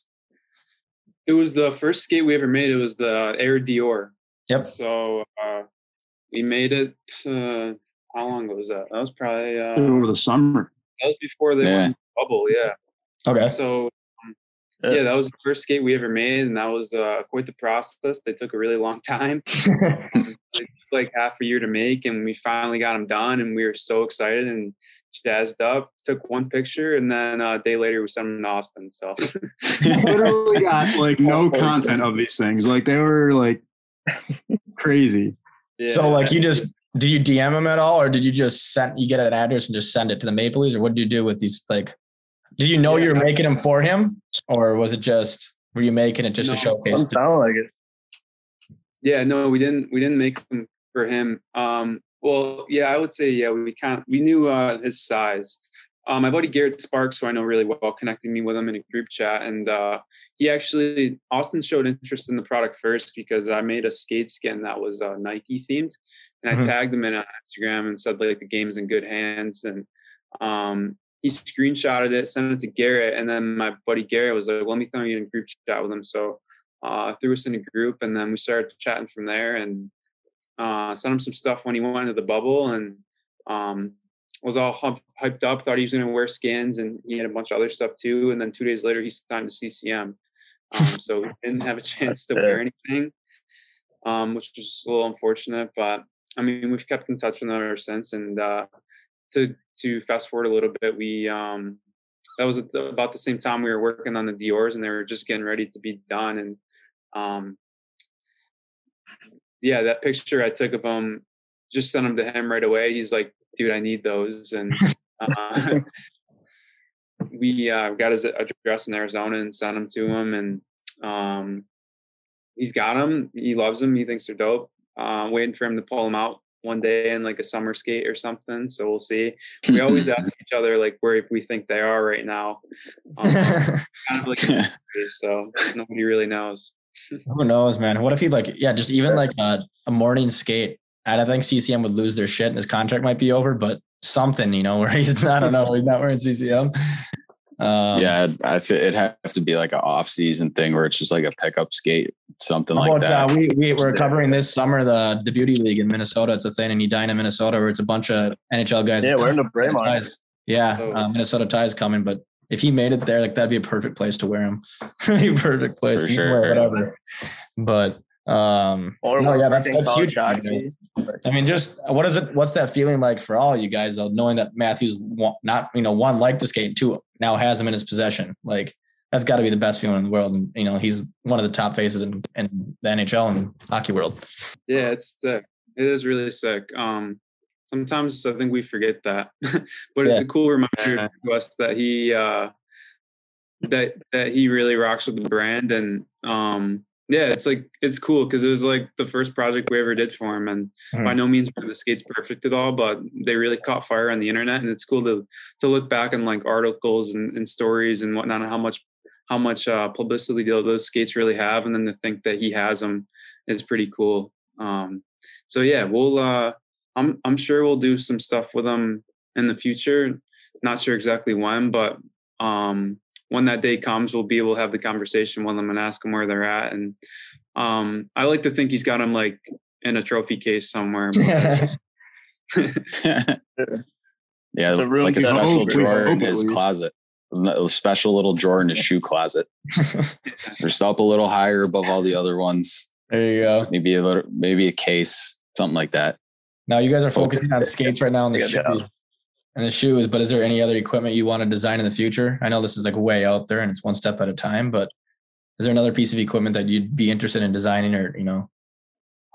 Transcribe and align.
It 1.28 1.34
was 1.34 1.54
the 1.54 1.72
first 1.72 2.04
skate 2.04 2.26
we 2.26 2.34
ever 2.34 2.48
made. 2.48 2.72
It 2.72 2.78
was 2.78 2.98
the 2.98 3.36
Air 3.38 3.60
Dior. 3.60 4.10
Yep. 4.50 4.64
So 4.64 5.24
uh, 5.42 5.64
we 6.34 6.42
made 6.42 6.74
it. 6.74 6.96
Uh, 7.26 7.78
how 8.16 8.28
long 8.28 8.46
ago 8.46 8.56
was 8.56 8.70
that? 8.70 8.86
That 8.92 9.00
was 9.00 9.12
probably 9.12 9.60
uh, 9.60 9.76
over 9.76 10.08
the 10.08 10.16
summer. 10.16 10.72
That 11.00 11.08
was 11.08 11.16
before 11.22 11.56
they 11.56 11.68
yeah. 11.68 11.78
went 11.78 11.98
bubble. 12.18 12.48
Yeah. 12.50 12.74
Okay. 13.28 13.50
So 13.50 13.90
yeah. 14.84 14.91
yeah. 14.91 15.04
that 15.04 15.13
was 15.13 15.28
the 15.28 15.38
first 15.44 15.63
skate 15.63 15.84
we 15.84 15.96
ever 15.96 16.10
made, 16.10 16.41
and 16.41 16.58
that 16.58 16.65
was 16.65 16.94
uh, 16.94 17.24
quite 17.30 17.46
the 17.46 17.54
process. 17.54 18.20
They 18.26 18.34
took 18.34 18.54
a 18.54 18.58
really 18.58 18.76
long 18.76 19.02
time, 19.08 19.44
like 20.91 21.12
half 21.15 21.38
a 21.41 21.46
year 21.46 21.60
to 21.60 21.67
make, 21.67 22.06
and 22.06 22.26
we 22.26 22.34
finally 22.34 22.80
got 22.80 22.94
them 22.94 23.08
done, 23.08 23.41
and 23.41 23.56
we 23.56 23.63
were 23.63 23.74
so 23.74 24.04
excited 24.04 24.48
and 24.48 24.74
jazzed 25.26 25.62
up. 25.62 25.91
Took 26.06 26.30
one 26.30 26.50
picture, 26.50 26.96
and 26.96 27.12
then 27.12 27.41
uh, 27.41 27.56
a 27.56 27.60
day 27.60 27.78
later 27.78 28.02
we 28.02 28.08
sent 28.08 28.28
them 28.28 28.44
to 28.44 28.48
Austin. 28.48 28.89
So 28.89 29.15
literally 29.82 30.62
got 30.62 30.96
like 31.00 31.20
no 31.20 31.50
content 31.50 32.02
of 32.02 32.17
these 32.17 32.38
things. 32.38 32.65
Like 32.65 32.86
they 32.86 32.98
were 32.98 33.34
like 33.34 33.62
crazy. 34.76 35.36
So 35.88 36.10
like 36.10 36.32
you 36.32 36.39
just 36.39 36.65
do 36.98 37.08
you 37.08 37.20
DM 37.20 37.52
them 37.52 37.67
at 37.67 37.80
all, 37.80 38.02
or 38.02 38.10
did 38.10 38.24
you 38.24 38.32
just 38.32 38.74
send 38.74 39.00
you 39.00 39.08
get 39.08 39.20
an 39.20 39.34
address 39.34 39.67
and 39.67 39.76
just 39.76 39.94
send 39.94 40.12
it 40.12 40.20
to 40.20 40.26
the 40.26 40.32
Maple 40.32 40.62
Leafs, 40.62 40.76
or 40.76 40.82
what 40.82 40.94
do 40.94 41.02
you 41.02 41.08
do 41.08 41.24
with 41.24 41.39
these? 41.39 41.63
Like, 41.70 41.96
do 42.58 42.67
you 42.67 42.78
know 42.78 42.98
yeah, 42.98 43.06
you're 43.06 43.15
making 43.15 43.44
them 43.44 43.58
for 43.58 43.82
him, 43.82 44.22
or 44.52 44.76
was 44.76 44.94
it 44.94 45.00
just 45.00 45.54
were 45.74 45.82
you 45.82 45.92
making 45.92 46.26
it 46.26 46.32
just 46.32 46.50
no, 46.50 46.56
to 46.56 46.60
showcase? 46.60 46.92
Doesn't 46.92 47.08
sound 47.08 47.40
like 47.40 47.56
it. 47.56 47.72
Yeah, 49.02 49.24
no, 49.24 49.50
we 49.50 49.58
didn't. 49.58 49.90
We 49.92 50.00
didn't 50.00 50.18
make 50.18 50.48
them 50.50 50.68
for 50.94 51.08
him. 51.08 51.40
Um, 51.56 52.02
well, 52.22 52.66
yeah, 52.70 52.86
I 52.86 52.98
would 52.98 53.12
say 53.12 53.30
yeah. 53.32 53.50
We 53.50 53.74
kind 53.74 54.04
we 54.08 54.20
knew 54.20 54.48
uh, 54.48 54.80
his 54.80 55.02
size, 55.02 55.60
um, 56.08 56.24
my 56.24 56.30
buddy 56.30 56.48
Garrett 56.48 56.80
Sparks, 56.80 57.20
who 57.20 57.28
I 57.28 57.32
know 57.32 57.42
really 57.42 57.64
well, 57.64 57.94
connected 57.94 58.30
me 58.32 58.42
with 58.42 58.56
him 58.56 58.70
in 58.70 58.76
a 58.76 58.84
group 58.92 59.08
chat, 59.10 59.44
and 59.44 59.70
uh, 59.70 60.00
he 60.36 60.50
actually 60.50 61.20
Austin 61.32 61.62
showed 61.62 61.88
interest 61.88 62.30
in 62.30 62.36
the 62.36 62.44
product 62.44 62.78
first 62.80 63.14
because 63.16 63.50
I 63.50 63.62
made 63.62 63.86
a 63.86 63.92
skate 63.92 64.30
skin 64.30 64.62
that 64.64 64.80
was 64.80 65.02
uh, 65.02 65.16
Nike 65.18 65.60
themed, 65.60 65.94
and 66.44 66.52
I 66.52 66.56
mm-hmm. 66.56 66.66
tagged 66.66 66.94
him 66.94 67.06
in 67.06 67.14
on 67.14 67.24
Instagram 67.24 67.88
and 67.88 68.00
said 68.00 68.20
like 68.20 68.40
the 68.40 68.48
game's 68.48 68.78
in 68.78 68.88
good 68.88 69.04
hands, 69.04 69.64
and 69.64 69.88
um, 70.42 70.98
he 71.21 71.29
screenshotted 71.29 72.12
it, 72.12 72.27
sent 72.27 72.51
it 72.51 72.60
to 72.60 72.67
Garrett, 72.67 73.17
and 73.17 73.29
then 73.29 73.55
my 73.55 73.73
buddy 73.86 74.03
Garrett 74.03 74.36
was 74.36 74.47
like, 74.47 74.65
"Let 74.65 74.77
me 74.77 74.88
throw 74.88 75.03
you 75.03 75.17
in 75.17 75.23
a 75.23 75.27
group 75.27 75.47
chat 75.67 75.81
with 75.81 75.91
him." 75.91 76.03
So 76.03 76.39
uh, 76.84 77.13
threw 77.21 77.34
us 77.34 77.45
in 77.45 77.55
a 77.55 77.60
group, 77.60 77.97
and 78.01 78.15
then 78.15 78.31
we 78.31 78.38
started 78.38 78.73
chatting 78.79 79.07
from 79.07 79.25
there, 79.25 79.57
and 79.57 79.91
uh, 80.57 80.95
sent 80.95 81.13
him 81.13 81.19
some 81.19 81.34
stuff 81.34 81.65
when 81.65 81.75
he 81.75 81.81
went 81.81 82.10
into 82.10 82.13
the 82.13 82.21
bubble, 82.21 82.71
and 82.71 82.97
um, 83.47 83.93
was 84.43 84.57
all 84.57 84.73
hyped 85.21 85.43
up, 85.43 85.62
thought 85.62 85.77
he 85.77 85.84
was 85.84 85.93
going 85.93 86.05
to 86.05 86.12
wear 86.12 86.27
skins, 86.27 86.79
and 86.79 86.99
he 87.05 87.17
had 87.17 87.25
a 87.25 87.34
bunch 87.34 87.51
of 87.51 87.57
other 87.57 87.69
stuff 87.69 87.91
too. 87.99 88.31
And 88.31 88.41
then 88.41 88.51
two 88.51 88.65
days 88.65 88.84
later, 88.84 89.01
he 89.01 89.10
signed 89.10 89.49
to 89.49 89.55
CCM. 89.55 90.15
Um, 90.79 90.99
so 90.99 91.25
didn't 91.43 91.62
have 91.62 91.77
a 91.77 91.81
chance 91.93 92.25
to 92.27 92.36
wear 92.36 92.62
anything, 92.62 93.12
um, 94.05 94.34
which 94.34 94.51
was 94.55 94.84
a 94.88 94.89
little 94.89 95.05
unfortunate. 95.05 95.69
But 95.75 96.03
I 96.38 96.41
mean, 96.41 96.71
we've 96.71 96.88
kept 96.88 97.10
in 97.10 97.17
touch 97.17 97.41
with 97.41 97.49
him 97.49 97.55
ever 97.55 97.77
since. 97.77 98.13
And 98.13 98.39
uh, 98.39 98.65
to 99.34 99.55
to 99.82 100.02
fast 100.02 100.30
forward 100.30 100.46
a 100.46 100.54
little 100.54 100.74
bit, 100.82 100.98
we 100.98 101.28
um, 101.30 101.78
that 102.38 102.46
was 102.46 102.58
about 102.58 103.12
the 103.12 103.17
same 103.17 103.38
time 103.38 103.62
we 103.62 103.70
were 103.70 103.82
working 103.82 104.15
on 104.15 104.26
the 104.26 104.34
Dior's, 104.34 104.76
and 104.76 104.84
they 104.84 104.89
were 104.89 105.04
just 105.04 105.28
getting 105.28 105.44
ready 105.44 105.65
to 105.67 105.80
be 105.80 106.02
done. 106.10 106.38
And 106.39 106.58
um, 107.13 107.58
yeah, 109.62 109.84
that 109.84 110.02
picture 110.02 110.44
I 110.44 110.50
took 110.50 110.74
of 110.74 110.84
him, 110.84 111.26
just 111.72 111.91
sent 111.91 112.06
him 112.06 112.17
to 112.17 112.32
him 112.32 112.52
right 112.52 112.63
away. 112.63 112.94
He's 112.94 113.12
like, 113.12 113.34
dude, 113.56 113.72
I 113.72 113.80
need 113.80 114.04
those. 114.04 114.54
And 114.54 114.74
uh, 115.20 115.80
we 117.32 117.70
uh, 117.70 117.91
got 117.91 118.12
his 118.12 118.26
address 118.26 118.88
in 118.88 118.94
Arizona 118.94 119.39
and 119.39 119.54
sent 119.54 119.76
them 119.76 119.88
to 119.91 120.08
him. 120.08 120.34
And 120.34 120.62
um, 121.04 121.65
he's 122.56 122.72
got 122.72 122.96
them. 122.96 123.30
He 123.34 123.56
loves 123.56 123.80
them. 123.80 123.96
He 123.96 124.06
thinks 124.06 124.28
they're 124.28 124.36
dope. 124.36 124.72
Uh, 124.98 125.30
waiting 125.32 125.56
for 125.56 125.65
him 125.65 125.76
to 125.78 125.82
pull 125.82 126.04
them 126.04 126.15
out 126.15 126.41
one 126.62 126.82
day 126.82 127.12
in 127.12 127.24
like 127.24 127.39
a 127.39 127.43
summer 127.43 127.74
skate 127.74 128.08
or 128.08 128.15
something. 128.15 128.67
So 128.67 128.89
we'll 128.89 129.00
see. 129.00 129.34
We 129.67 129.80
always 129.80 130.10
ask 130.10 130.32
each 130.41 130.54
other 130.56 130.78
like 130.78 130.97
where 131.02 131.26
we 131.32 131.41
think 131.41 131.67
they 131.67 131.80
are 131.80 132.04
right 132.04 132.26
now. 132.26 132.60
Um, 133.17 133.32
kind 134.10 134.21
of 134.21 134.28
like 134.28 134.39
so 135.10 135.52
nobody 135.76 136.04
really 136.04 136.28
knows. 136.28 136.74
Who 137.10 137.45
knows, 137.45 137.80
man? 137.80 138.02
What 138.02 138.13
if 138.13 138.19
he 138.19 138.30
like 138.30 138.60
yeah, 138.60 138.74
just 138.74 138.91
even 138.91 139.15
like 139.15 139.32
a, 139.39 139.60
a 139.88 139.91
morning 139.91 140.30
skate. 140.30 140.80
I 141.04 141.24
think 141.26 141.43
CCM 141.43 141.82
would 141.82 141.93
lose 141.93 142.15
their 142.15 142.28
shit 142.28 142.47
and 142.47 142.56
his 142.56 142.67
contract 142.67 143.04
might 143.04 143.17
be 143.17 143.32
over, 143.32 143.56
but 143.56 143.80
something, 144.04 144.54
you 144.54 144.62
know, 144.62 144.80
where 144.80 144.89
he's 144.89 145.26
I 145.26 145.39
don't 145.39 145.52
know, 145.52 145.74
he's 145.74 145.84
not 145.84 146.00
wearing 146.00 146.19
CCM. 146.19 146.71
Um, 147.62 148.02
yeah, 148.02 148.28
I 148.43 148.56
it 148.56 148.95
have 148.95 149.34
to 149.34 149.39
be 149.39 149.56
like 149.56 149.71
an 149.71 149.82
off 149.84 150.08
season 150.08 150.50
thing 150.50 150.74
where 150.74 150.88
it's 150.88 150.97
just 150.97 151.12
like 151.12 151.26
a 151.26 151.32
pickup 151.32 151.71
skate, 151.71 152.15
something 152.39 152.76
like 152.76 152.89
about, 152.89 153.02
that. 153.02 153.32
Uh, 153.32 153.36
we 153.36 153.50
we 153.56 153.74
were 153.74 153.93
covering 153.93 154.32
this 154.32 154.52
summer 154.52 154.84
the 154.84 155.21
the 155.24 155.32
beauty 155.32 155.58
league 155.58 155.78
in 155.78 155.88
Minnesota. 155.88 156.34
It's 156.34 156.45
a 156.45 156.52
thing 156.52 156.71
in 156.71 156.82
Edina, 156.82 157.13
Minnesota, 157.13 157.60
where 157.60 157.69
it's 157.69 157.80
a 157.80 157.86
bunch 157.86 158.10
of 158.10 158.36
NHL 158.52 158.88
guys. 158.88 159.06
Yeah, 159.06 159.13
we're 159.15 159.30
in 159.30 159.36
the 159.36 159.43
Braemar. 159.43 160.02
Yeah, 160.47 160.76
oh. 160.80 160.91
uh, 160.93 161.10
Minnesota 161.10 161.45
ties 161.45 161.76
coming, 161.76 162.04
but 162.04 162.26
if 162.50 162.62
he 162.62 162.71
made 162.71 162.93
it 162.93 163.02
there, 163.02 163.21
like 163.21 163.36
that'd 163.36 163.52
be 163.52 163.58
a 163.58 163.62
perfect 163.62 163.95
place 163.95 164.17
to 164.17 164.28
wear 164.28 164.41
him. 164.41 164.63
a 164.82 165.36
perfect 165.36 165.80
place 165.80 166.02
to 166.02 166.10
sure. 166.10 166.41
wear 166.41 166.50
whatever. 166.50 166.97
But 167.58 168.02
um, 168.27 168.97
or 169.01 169.21
no, 169.21 169.34
yeah, 169.36 169.49
that's, 169.49 169.69
that's 169.71 169.93
huge. 169.93 170.17
I 170.17 170.39
mean, 171.25 171.45
just 171.45 171.79
what 171.89 172.05
is 172.05 172.17
it? 172.17 172.34
What's 172.36 172.51
that 172.53 172.69
feeling 172.69 172.99
like 172.99 173.19
for 173.19 173.36
all 173.36 173.57
you 173.57 173.69
guys 173.69 173.95
though, 173.95 174.10
knowing 174.10 174.36
that 174.38 174.55
Matthews 174.55 175.01
not 175.43 175.69
you 175.73 175.81
know 175.81 175.91
one 175.91 176.19
liked 176.19 176.39
the 176.39 176.47
skate, 176.47 176.75
two 176.75 177.01
now 177.19 177.36
has 177.36 177.60
him 177.60 177.67
in 177.67 177.73
his 177.73 177.84
possession? 177.84 178.36
Like 178.43 178.75
that's 179.12 179.23
got 179.23 179.38
to 179.38 179.43
be 179.43 179.49
the 179.49 179.57
best 179.57 179.81
feeling 179.81 179.97
in 179.97 180.03
the 180.03 180.10
world, 180.10 180.36
and 180.36 180.51
you 180.55 180.63
know 180.63 180.77
he's 180.77 181.01
one 181.23 181.39
of 181.39 181.43
the 181.43 181.51
top 181.51 181.75
faces 181.75 182.03
in, 182.03 182.21
in 182.36 182.77
the 182.81 182.89
NHL 182.89 183.36
and 183.36 183.53
hockey 183.69 183.91
world. 183.91 184.23
Yeah, 184.67 184.89
it's 184.89 185.15
sick. 185.19 185.45
It 185.75 185.86
is 185.86 186.05
really 186.05 186.31
sick. 186.31 186.69
Um, 186.75 187.19
sometimes 187.67 188.25
I 188.25 188.34
think 188.34 188.51
we 188.51 188.62
forget 188.62 189.01
that, 189.03 189.31
but 189.41 190.07
it's 190.07 190.15
yeah. 190.15 190.21
a 190.21 190.25
cool 190.25 190.49
reminder 190.49 191.10
to 191.25 191.31
us 191.31 191.55
that 191.55 191.75
he 191.75 192.13
uh, 192.13 192.49
that 193.62 193.95
that 194.13 194.27
he 194.27 194.47
really 194.47 194.75
rocks 194.75 195.07
with 195.07 195.21
the 195.21 195.27
brand 195.27 195.71
and 195.71 196.05
um 196.23 196.86
yeah, 197.12 197.28
it's 197.28 197.45
like 197.45 197.69
it's 197.82 198.00
cool 198.00 198.26
because 198.26 198.45
it 198.45 198.50
was 198.50 198.63
like 198.63 198.88
the 198.95 199.06
first 199.06 199.36
project 199.36 199.67
we 199.69 199.82
ever 199.82 199.93
did 199.93 200.13
for 200.13 200.34
him, 200.34 200.47
and 200.47 200.67
mm-hmm. 200.95 201.04
by 201.04 201.13
no 201.13 201.28
means 201.28 201.50
were 201.58 201.67
the 201.67 201.76
skates 201.76 202.04
perfect 202.08 202.45
at 202.45 202.54
all, 202.54 202.71
but 202.71 203.02
they 203.26 203.36
really 203.36 203.58
caught 203.58 203.86
fire 203.86 204.10
on 204.10 204.21
the 204.21 204.30
internet, 204.30 204.62
and 204.62 204.69
it's 204.69 204.86
cool 204.86 205.04
to 205.04 205.28
to 205.60 205.67
look 205.67 205.89
back 205.89 206.13
on 206.13 206.24
like 206.24 206.45
articles 206.45 207.13
and, 207.13 207.36
and 207.36 207.45
stories 207.45 208.02
and 208.02 208.15
whatnot, 208.15 208.41
and 208.41 208.50
how 208.50 208.58
much 208.58 208.86
how 209.28 209.38
much 209.38 209.67
uh, 209.67 209.89
publicity 209.89 210.43
those 210.43 210.86
skates 210.86 211.17
really 211.17 211.36
have, 211.36 211.65
and 211.65 211.76
then 211.76 211.86
to 211.86 211.93
think 211.93 212.24
that 212.24 212.39
he 212.39 212.50
has 212.52 212.80
them 212.80 213.06
is 213.45 213.62
pretty 213.62 213.88
cool. 213.88 214.32
Um, 214.58 215.04
so 215.50 215.62
yeah, 215.62 215.84
we'll 215.84 216.17
uh, 216.17 216.54
I'm 216.95 217.19
I'm 217.26 217.36
sure 217.36 217.65
we'll 217.65 217.76
do 217.76 217.97
some 217.97 218.19
stuff 218.19 218.56
with 218.56 218.63
them 218.63 219.04
in 219.36 219.47
the 219.47 219.56
future. 219.56 220.21
Not 220.63 220.80
sure 220.80 220.95
exactly 220.95 221.34
when, 221.34 221.71
but 221.71 221.97
um, 222.39 223.02
when 223.32 223.46
that 223.46 223.62
day 223.62 223.78
comes, 223.78 224.13
we'll 224.13 224.24
be 224.24 224.39
able 224.39 224.56
to 224.56 224.60
have 224.60 224.74
the 224.74 224.78
conversation 224.78 225.46
with 225.46 225.56
them 225.56 225.70
and 225.70 225.80
ask 225.80 226.02
them 226.02 226.12
where 226.12 226.28
they're 226.28 226.44
at. 226.44 226.74
And 226.74 226.96
um, 227.56 228.10
I 228.13 228.26
like 228.26 228.44
to 228.44 228.50
think 228.50 228.72
he's 228.72 228.84
got 228.84 228.98
them 228.98 229.13
like 229.13 229.39
in 229.84 229.96
a 229.96 230.04
trophy 230.04 230.36
case 230.36 230.70
somewhere. 230.70 231.12
yeah, 232.56 233.38
like 234.74 235.15
a 235.15 235.22
special 235.22 235.65
drawer 235.65 236.08
in 236.08 236.20
his 236.20 236.44
closet. 236.44 236.91
A 237.34 237.70
special 237.70 238.13
little 238.13 238.34
drawer 238.34 238.60
in 238.60 238.67
his 238.67 238.80
shoe 238.80 239.00
closet. 239.00 239.48
Just 240.60 240.82
up 240.82 241.00
a 241.00 241.04
little 241.04 241.30
higher 241.30 241.62
above 241.62 241.86
all 241.86 242.02
the 242.02 242.15
other 242.15 242.36
ones. 242.36 242.91
There 243.10 243.34
you 243.34 243.44
go. 243.44 243.65
Maybe 243.72 243.96
a 243.96 244.04
little, 244.04 244.24
maybe 244.30 244.67
a 244.67 244.74
case, 244.74 245.39
something 245.56 245.74
like 245.74 245.91
that. 245.91 246.17
Now 246.67 246.80
you 246.80 246.91
guys 246.91 247.06
are 247.06 247.10
focusing 247.10 247.54
on 247.54 247.63
skates 247.63 248.02
right 248.02 248.12
now 248.12 248.28
in 248.28 248.34
the 248.34 248.39
shoes 248.39 248.82
and 249.56 249.66
the 249.66 249.72
shoes, 249.72 250.08
but 250.08 250.22
is 250.22 250.30
there 250.30 250.44
any 250.44 250.62
other 250.62 250.76
equipment 250.76 251.16
you 251.16 251.26
want 251.26 251.44
to 251.44 251.50
design 251.50 251.80
in 251.80 251.86
the 251.86 251.92
future? 251.92 252.40
I 252.42 252.50
know 252.50 252.62
this 252.62 252.78
is 252.78 252.86
like 252.86 252.96
way 252.96 253.26
out 253.26 253.48
there 253.48 253.60
and 253.60 253.70
it's 253.70 253.84
one 253.84 253.96
step 253.96 254.22
at 254.22 254.30
a 254.30 254.34
time, 254.34 254.72
but 254.72 254.90
is 255.60 255.66
there 255.66 255.72
another 255.72 255.92
piece 255.92 256.14
of 256.14 256.20
equipment 256.20 256.54
that 256.54 256.68
you'd 256.68 256.96
be 256.96 257.12
interested 257.12 257.44
in 257.44 257.52
designing 257.52 257.94
or, 257.94 258.18
you 258.18 258.24
know? 258.24 258.50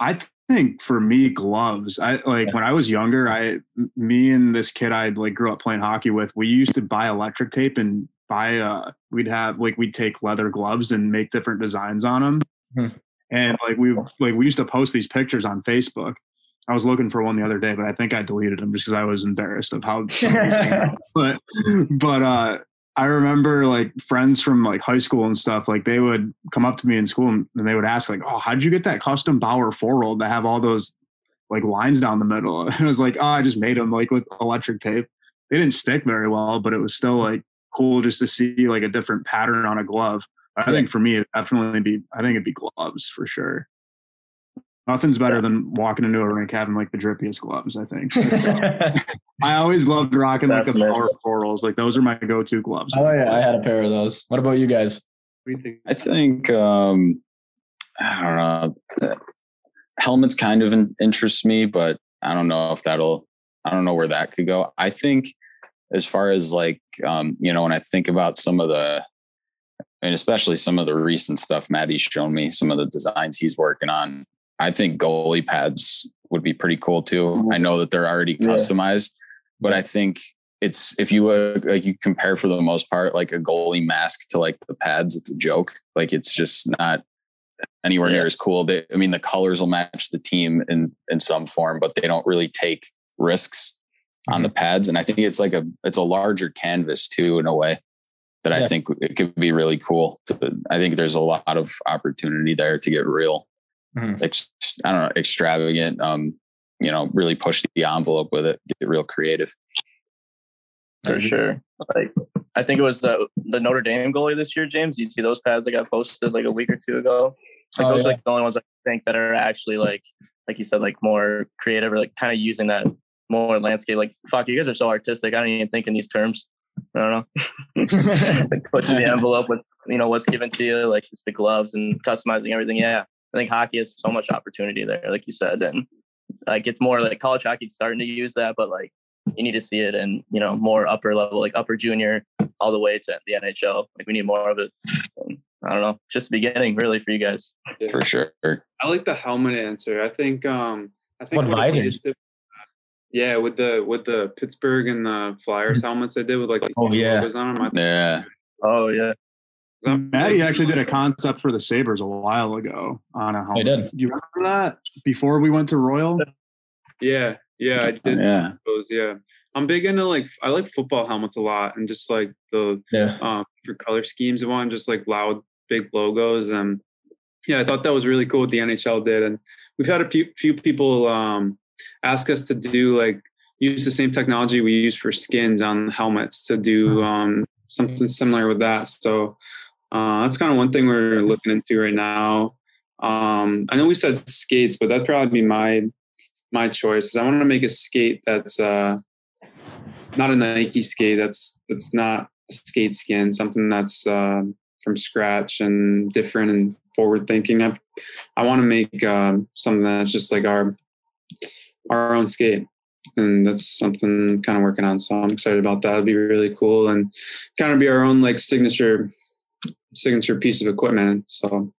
I 0.00 0.18
think 0.48 0.80
for 0.80 1.00
me, 1.00 1.28
gloves. 1.28 1.98
I 1.98 2.12
like 2.26 2.48
yeah. 2.48 2.54
when 2.54 2.64
I 2.64 2.72
was 2.72 2.90
younger, 2.90 3.30
I, 3.30 3.58
me 3.96 4.30
and 4.30 4.54
this 4.54 4.70
kid 4.70 4.92
I 4.92 5.10
like 5.10 5.34
grew 5.34 5.52
up 5.52 5.60
playing 5.60 5.80
hockey 5.80 6.10
with, 6.10 6.32
we 6.34 6.46
used 6.46 6.74
to 6.74 6.82
buy 6.82 7.08
electric 7.08 7.50
tape 7.50 7.78
and 7.78 8.08
buy, 8.28 8.58
uh, 8.58 8.92
we'd 9.10 9.28
have 9.28 9.60
like, 9.60 9.76
we'd 9.76 9.94
take 9.94 10.22
leather 10.22 10.48
gloves 10.48 10.92
and 10.92 11.12
make 11.12 11.30
different 11.30 11.60
designs 11.60 12.04
on 12.04 12.22
them. 12.22 12.42
Hmm. 12.74 12.96
And 13.30 13.58
like 13.68 13.76
we, 13.76 13.92
like 13.92 14.34
we 14.34 14.44
used 14.44 14.58
to 14.58 14.64
post 14.64 14.92
these 14.92 15.06
pictures 15.06 15.44
on 15.44 15.62
Facebook 15.62 16.14
I 16.68 16.74
was 16.74 16.84
looking 16.84 17.10
for 17.10 17.22
one 17.22 17.36
the 17.36 17.44
other 17.44 17.58
day, 17.58 17.74
but 17.74 17.84
I 17.84 17.92
think 17.92 18.12
I 18.12 18.22
deleted 18.22 18.58
them 18.58 18.72
just 18.72 18.86
because 18.86 18.98
I 18.98 19.04
was 19.04 19.24
embarrassed 19.24 19.72
of 19.72 19.84
how. 19.84 20.06
but 21.14 21.40
but 21.90 22.22
uh, 22.22 22.58
I 22.96 23.04
remember 23.04 23.66
like 23.66 23.92
friends 24.08 24.42
from 24.42 24.64
like 24.64 24.80
high 24.80 24.98
school 24.98 25.26
and 25.26 25.38
stuff. 25.38 25.68
Like 25.68 25.84
they 25.84 26.00
would 26.00 26.34
come 26.50 26.64
up 26.64 26.76
to 26.78 26.88
me 26.88 26.96
in 26.96 27.06
school 27.06 27.28
and, 27.28 27.46
they 27.54 27.74
would 27.74 27.84
ask 27.84 28.08
like, 28.08 28.22
"Oh, 28.26 28.38
how'd 28.38 28.64
you 28.64 28.70
get 28.70 28.84
that 28.84 29.00
custom 29.00 29.38
Bauer 29.38 29.70
four 29.70 29.96
roll 29.96 30.18
to 30.18 30.28
have 30.28 30.44
all 30.44 30.60
those 30.60 30.96
like 31.50 31.62
lines 31.62 32.00
down 32.00 32.18
the 32.18 32.24
middle?" 32.24 32.62
And 32.66 32.74
I 32.80 32.84
was 32.84 33.00
like, 33.00 33.16
"Oh, 33.20 33.26
I 33.26 33.42
just 33.42 33.58
made 33.58 33.76
them 33.76 33.92
like 33.92 34.10
with 34.10 34.24
electric 34.40 34.80
tape. 34.80 35.06
They 35.50 35.58
didn't 35.58 35.74
stick 35.74 36.04
very 36.04 36.28
well, 36.28 36.58
but 36.58 36.72
it 36.72 36.78
was 36.78 36.96
still 36.96 37.18
like 37.18 37.42
cool 37.76 38.02
just 38.02 38.18
to 38.18 38.26
see 38.26 38.66
like 38.66 38.82
a 38.82 38.88
different 38.88 39.24
pattern 39.24 39.66
on 39.66 39.78
a 39.78 39.84
glove." 39.84 40.22
I 40.56 40.72
think 40.72 40.88
for 40.88 40.98
me, 40.98 41.18
it 41.18 41.28
definitely 41.34 41.80
be. 41.80 42.02
I 42.14 42.22
think 42.22 42.30
it'd 42.30 42.44
be 42.44 42.54
gloves 42.54 43.08
for 43.08 43.26
sure. 43.26 43.68
Nothing's 44.86 45.18
better 45.18 45.40
than 45.40 45.74
walking 45.74 46.04
into 46.04 46.20
a 46.20 46.32
rink 46.32 46.52
having 46.52 46.74
like 46.74 46.92
the 46.92 46.98
drippiest 46.98 47.40
gloves. 47.40 47.76
I 47.76 47.84
think. 47.84 48.16
I 49.42 49.56
always 49.56 49.88
loved 49.88 50.14
rocking 50.14 50.48
like 50.48 50.66
the 50.66 50.72
Bauer 50.72 51.08
corals. 51.24 51.62
Like 51.62 51.76
those 51.76 51.96
are 51.96 52.02
my 52.02 52.14
go-to 52.14 52.62
gloves. 52.62 52.94
Oh 52.96 53.12
yeah, 53.12 53.32
I 53.32 53.40
had 53.40 53.54
a 53.54 53.60
pair 53.60 53.82
of 53.82 53.90
those. 53.90 54.24
What 54.28 54.38
about 54.38 54.58
you 54.58 54.66
guys? 54.66 55.00
I 55.86 55.94
think 55.94 56.50
um, 56.50 57.20
I 58.00 58.22
don't 58.22 58.36
know. 59.00 59.16
Helmets 59.98 60.34
kind 60.34 60.62
of 60.62 60.90
interest 61.00 61.44
me, 61.44 61.66
but 61.66 61.98
I 62.22 62.34
don't 62.34 62.48
know 62.48 62.72
if 62.72 62.82
that'll. 62.82 63.26
I 63.64 63.70
don't 63.70 63.84
know 63.84 63.94
where 63.94 64.08
that 64.08 64.32
could 64.32 64.46
go. 64.46 64.72
I 64.78 64.90
think 64.90 65.34
as 65.92 66.06
far 66.06 66.30
as 66.30 66.52
like 66.52 66.80
um, 67.04 67.36
you 67.40 67.52
know, 67.52 67.62
when 67.62 67.72
I 67.72 67.80
think 67.80 68.08
about 68.08 68.38
some 68.38 68.60
of 68.60 68.68
the 68.68 69.02
and 70.02 70.14
especially 70.14 70.56
some 70.56 70.78
of 70.78 70.86
the 70.86 70.94
recent 70.94 71.38
stuff 71.38 71.70
Maddie's 71.70 72.02
shown 72.02 72.34
me, 72.34 72.50
some 72.50 72.70
of 72.70 72.78
the 72.78 72.86
designs 72.86 73.38
he's 73.38 73.56
working 73.56 73.88
on. 73.88 74.26
I 74.58 74.70
think 74.70 75.00
goalie 75.00 75.46
pads 75.46 76.10
would 76.30 76.42
be 76.42 76.52
pretty 76.52 76.76
cool 76.76 77.02
too. 77.02 77.24
Mm-hmm. 77.24 77.52
I 77.52 77.58
know 77.58 77.78
that 77.78 77.90
they're 77.90 78.08
already 78.08 78.36
customized, 78.38 79.12
yeah. 79.14 79.60
but 79.60 79.72
I 79.72 79.82
think 79.82 80.20
it's 80.60 80.98
if 80.98 81.12
you 81.12 81.28
uh, 81.28 81.60
like 81.64 81.84
you 81.84 81.96
compare 82.02 82.36
for 82.36 82.48
the 82.48 82.60
most 82.62 82.90
part 82.90 83.14
like 83.14 83.32
a 83.32 83.38
goalie 83.38 83.84
mask 83.84 84.28
to 84.30 84.38
like 84.38 84.56
the 84.68 84.74
pads, 84.74 85.16
it's 85.16 85.30
a 85.30 85.36
joke. 85.36 85.74
Like 85.94 86.12
it's 86.12 86.34
just 86.34 86.68
not 86.78 87.02
anywhere 87.84 88.08
yeah. 88.08 88.16
near 88.16 88.26
as 88.26 88.36
cool. 88.36 88.64
They, 88.64 88.84
I 88.92 88.96
mean, 88.96 89.10
the 89.10 89.18
colors 89.18 89.60
will 89.60 89.68
match 89.68 90.10
the 90.10 90.18
team 90.18 90.62
in 90.68 90.94
in 91.08 91.20
some 91.20 91.46
form, 91.46 91.78
but 91.80 91.94
they 91.94 92.06
don't 92.06 92.26
really 92.26 92.48
take 92.48 92.86
risks 93.18 93.78
mm-hmm. 94.28 94.34
on 94.34 94.42
the 94.42 94.48
mm-hmm. 94.48 94.56
pads. 94.56 94.88
And 94.88 94.98
I 94.98 95.04
think 95.04 95.18
it's 95.18 95.40
like 95.40 95.52
a 95.52 95.64
it's 95.84 95.98
a 95.98 96.02
larger 96.02 96.48
canvas 96.48 97.08
too 97.08 97.38
in 97.38 97.46
a 97.46 97.54
way 97.54 97.80
that 98.44 98.52
yeah. 98.52 98.64
I 98.64 98.68
think 98.68 98.86
it 99.00 99.16
could 99.16 99.34
be 99.34 99.52
really 99.52 99.78
cool. 99.78 100.20
To, 100.26 100.56
I 100.70 100.78
think 100.78 100.96
there's 100.96 101.14
a 101.14 101.20
lot 101.20 101.44
of 101.46 101.74
opportunity 101.86 102.54
there 102.54 102.78
to 102.78 102.90
get 102.90 103.06
real 103.06 103.46
mm-hmm. 103.96 104.22
ex, 104.22 104.50
I 104.84 104.92
don't 104.92 105.02
know, 105.02 105.12
extravagant. 105.16 106.00
Um, 106.00 106.34
you 106.80 106.90
know, 106.90 107.08
really 107.14 107.34
push 107.34 107.64
the 107.74 107.84
envelope 107.84 108.28
with 108.32 108.44
it, 108.44 108.60
get 108.80 108.88
real 108.88 109.04
creative. 109.04 109.54
For 111.06 111.20
sure. 111.20 111.62
Like 111.94 112.12
I 112.54 112.62
think 112.62 112.78
it 112.78 112.82
was 112.82 113.00
the 113.00 113.28
the 113.36 113.60
Notre 113.60 113.80
Dame 113.80 114.12
goalie 114.12 114.36
this 114.36 114.56
year, 114.56 114.66
James. 114.66 114.98
You 114.98 115.04
see 115.04 115.22
those 115.22 115.40
pads 115.40 115.64
that 115.64 115.72
got 115.72 115.90
posted 115.90 116.32
like 116.32 116.44
a 116.44 116.50
week 116.50 116.70
or 116.70 116.76
two 116.76 116.96
ago. 116.96 117.36
Like 117.78 117.86
oh, 117.86 117.90
those 117.90 117.98
yeah. 117.98 118.10
are 118.10 118.12
like 118.12 118.24
the 118.24 118.30
only 118.30 118.42
ones 118.42 118.56
I 118.56 118.62
think 118.84 119.04
that 119.04 119.16
are 119.16 119.34
actually 119.34 119.78
like 119.78 120.02
like 120.48 120.58
you 120.58 120.64
said, 120.64 120.80
like 120.80 120.96
more 121.02 121.46
creative 121.58 121.92
or 121.92 121.98
like 121.98 122.14
kind 122.16 122.32
of 122.32 122.38
using 122.38 122.68
that 122.68 122.86
more 123.28 123.58
landscape. 123.60 123.96
Like 123.96 124.14
fuck, 124.30 124.48
you 124.48 124.56
guys 124.56 124.68
are 124.68 124.74
so 124.74 124.88
artistic. 124.88 125.34
I 125.34 125.40
don't 125.40 125.48
even 125.48 125.68
think 125.68 125.86
in 125.86 125.94
these 125.94 126.08
terms. 126.08 126.46
I 126.94 126.98
don't 126.98 127.10
know. 127.10 127.26
like 128.50 128.64
pushing 128.72 128.96
the 128.96 129.10
envelope 129.10 129.48
with 129.48 129.60
you 129.86 129.98
know 129.98 130.08
what's 130.08 130.26
given 130.26 130.50
to 130.50 130.64
you, 130.64 130.86
like 130.86 131.04
just 131.10 131.24
the 131.24 131.32
gloves 131.32 131.74
and 131.74 132.02
customizing 132.04 132.52
everything. 132.52 132.76
Yeah, 132.76 133.04
I 133.36 133.40
think 133.40 133.50
hockey 133.50 133.78
has 133.78 133.94
so 133.96 134.10
much 134.10 134.30
opportunity 134.30 134.84
there, 134.84 135.04
like 135.10 135.26
you 135.26 135.32
said, 135.32 135.62
and 135.62 135.86
like 136.46 136.66
it's 136.66 136.80
more 136.80 137.00
like 137.00 137.20
college 137.20 137.42
hockey's 137.42 137.74
starting 137.74 137.98
to 137.98 138.04
use 138.04 138.34
that, 138.34 138.54
but 138.56 138.70
like 138.70 138.92
you 139.36 139.42
need 139.42 139.52
to 139.52 139.60
see 139.60 139.80
it 139.80 139.94
in 139.94 140.24
you 140.30 140.40
know 140.40 140.56
more 140.56 140.86
upper 140.86 141.14
level, 141.14 141.38
like 141.38 141.52
upper 141.54 141.76
junior, 141.76 142.24
all 142.60 142.72
the 142.72 142.78
way 142.78 142.98
to 142.98 143.20
the 143.26 143.34
NHL. 143.34 143.86
Like 143.98 144.06
we 144.06 144.14
need 144.14 144.26
more 144.26 144.50
of 144.50 144.58
it. 144.58 144.72
And 145.18 145.38
I 145.62 145.74
don't 145.74 145.82
know, 145.82 145.98
just 146.10 146.30
the 146.30 146.38
beginning 146.38 146.76
really 146.76 146.98
for 146.98 147.10
you 147.10 147.18
guys. 147.18 147.52
Yeah. 147.78 147.90
For 147.90 148.04
sure. 148.04 148.32
I 148.42 148.88
like 148.88 149.04
the 149.04 149.14
helmet 149.14 149.54
answer. 149.54 150.00
I 150.00 150.08
think 150.08 150.46
um 150.46 150.92
I 151.20 151.26
think 151.26 151.42
what 151.42 151.56
visors? 151.56 152.00
To, 152.00 152.14
yeah, 153.12 153.36
with 153.36 153.56
the 153.56 153.84
with 153.86 154.04
the 154.04 154.32
Pittsburgh 154.36 154.88
and 154.88 155.04
the 155.04 155.38
Flyers 155.44 155.78
mm-hmm. 155.78 155.86
helmets 155.86 156.14
they 156.14 156.22
did 156.22 156.36
with 156.36 156.50
like 156.50 156.62
the 156.62 156.72
oh, 156.76 156.92
yeah. 156.92 157.22
on 157.34 157.54
them. 157.54 157.70
yeah. 157.74 158.22
Oh 158.62 158.88
yeah. 158.88 159.12
Maddie 159.84 160.42
actually 160.42 160.66
did 160.66 160.78
a 160.78 160.84
concept 160.84 161.40
for 161.40 161.52
the 161.52 161.60
Sabres 161.60 162.00
a 162.00 162.06
while 162.06 162.54
ago 162.54 163.00
on 163.14 163.34
a 163.34 163.44
helmet. 163.44 163.66
I 163.68 163.76
did. 163.76 163.90
You 163.92 164.08
remember 164.08 164.48
that 164.50 164.78
before 165.04 165.38
we 165.40 165.50
went 165.50 165.68
to 165.70 165.76
Royal? 165.76 166.18
Yeah, 167.00 167.36
yeah, 167.58 167.84
I 167.84 167.90
did 167.92 168.18
Yeah. 168.18 168.52
those. 168.64 168.88
Yeah, 168.90 169.14
I'm 169.54 169.66
big 169.66 169.84
into 169.84 170.04
like 170.04 170.26
I 170.42 170.48
like 170.50 170.66
football 170.68 171.06
helmets 171.06 171.36
a 171.36 171.40
lot, 171.40 171.76
and 171.76 171.86
just 171.86 172.10
like 172.10 172.32
the 172.52 172.82
Yeah. 172.92 173.18
um 173.20 173.44
for 173.64 173.74
color 173.74 174.02
schemes 174.02 174.42
of 174.42 174.48
one, 174.48 174.70
just 174.70 174.88
like 174.88 175.06
loud 175.06 175.42
big 175.68 175.88
logos, 175.92 176.50
and 176.50 176.80
yeah, 177.46 177.60
I 177.60 177.64
thought 177.64 177.82
that 177.82 177.92
was 177.92 178.06
really 178.06 178.26
cool 178.26 178.40
what 178.40 178.50
the 178.50 178.58
NHL 178.58 179.04
did, 179.04 179.22
and 179.22 179.38
we've 179.78 179.86
had 179.88 180.00
a 180.00 180.08
few 180.10 180.32
few 180.36 180.54
people 180.54 181.06
um 181.06 181.58
ask 182.02 182.30
us 182.30 182.44
to 182.46 182.54
do 182.54 182.96
like 182.98 183.20
use 183.58 183.84
the 183.84 183.90
same 183.90 184.10
technology 184.10 184.60
we 184.60 184.72
use 184.72 184.96
for 184.96 185.12
skins 185.12 185.60
on 185.62 185.88
helmets 185.90 186.46
to 186.46 186.56
do 186.56 187.02
um 187.02 187.44
something 187.68 188.08
similar 188.08 188.46
with 188.48 188.58
that. 188.60 188.86
So 188.88 189.36
uh, 189.92 190.22
that's 190.22 190.36
kind 190.36 190.52
of 190.52 190.58
one 190.58 190.70
thing 190.70 190.86
we're 190.86 191.20
looking 191.20 191.52
into 191.52 191.80
right 191.80 191.94
now. 191.94 192.54
Um, 193.02 193.66
I 193.68 193.76
know 193.76 193.86
we 193.86 193.94
said 193.94 194.28
skates, 194.28 194.76
but 194.76 194.88
that'd 194.88 195.06
probably 195.06 195.40
be 195.40 195.46
my 195.46 195.82
my 196.52 196.68
choice. 196.68 197.14
I 197.16 197.22
want 197.22 197.38
to 197.40 197.44
make 197.44 197.62
a 197.62 197.68
skate 197.68 198.22
that's 198.24 198.58
uh, 198.58 198.98
not 200.16 200.30
a 200.30 200.36
Nike 200.36 200.82
skate. 200.82 201.18
That's 201.18 201.60
that's 201.68 201.92
not 201.92 202.28
a 202.50 202.54
skate 202.54 202.94
skin. 202.94 203.32
Something 203.32 203.68
that's 203.68 204.06
uh, 204.06 204.42
from 204.82 204.96
scratch 204.96 205.60
and 205.60 206.12
different 206.12 206.50
and 206.50 206.72
forward 206.94 207.26
thinking. 207.26 207.62
I 207.62 207.76
I 208.36 208.44
want 208.44 208.60
to 208.60 208.66
make 208.66 209.04
um, 209.04 209.48
something 209.54 209.84
that's 209.84 210.12
just 210.12 210.32
like 210.32 210.44
our 210.44 210.76
our 211.90 212.14
own 212.14 212.26
skate. 212.26 212.66
And 213.16 213.46
that's 213.46 213.78
something 213.78 214.42
kind 214.42 214.58
of 214.58 214.62
working 214.62 214.84
on. 214.84 214.98
So 214.98 215.14
I'm 215.14 215.30
excited 215.30 215.58
about 215.58 215.80
that. 215.82 215.94
It'd 215.94 216.04
be 216.04 216.14
really 216.14 216.54
cool 216.54 216.88
and 216.88 217.14
kind 217.58 217.72
of 217.72 217.78
be 217.78 217.88
our 217.88 218.02
own 218.02 218.20
like 218.20 218.38
signature 218.38 219.10
signature 219.96 220.36
piece 220.36 220.62
of 220.62 220.68
equipment. 220.68 221.28
So 221.28 221.72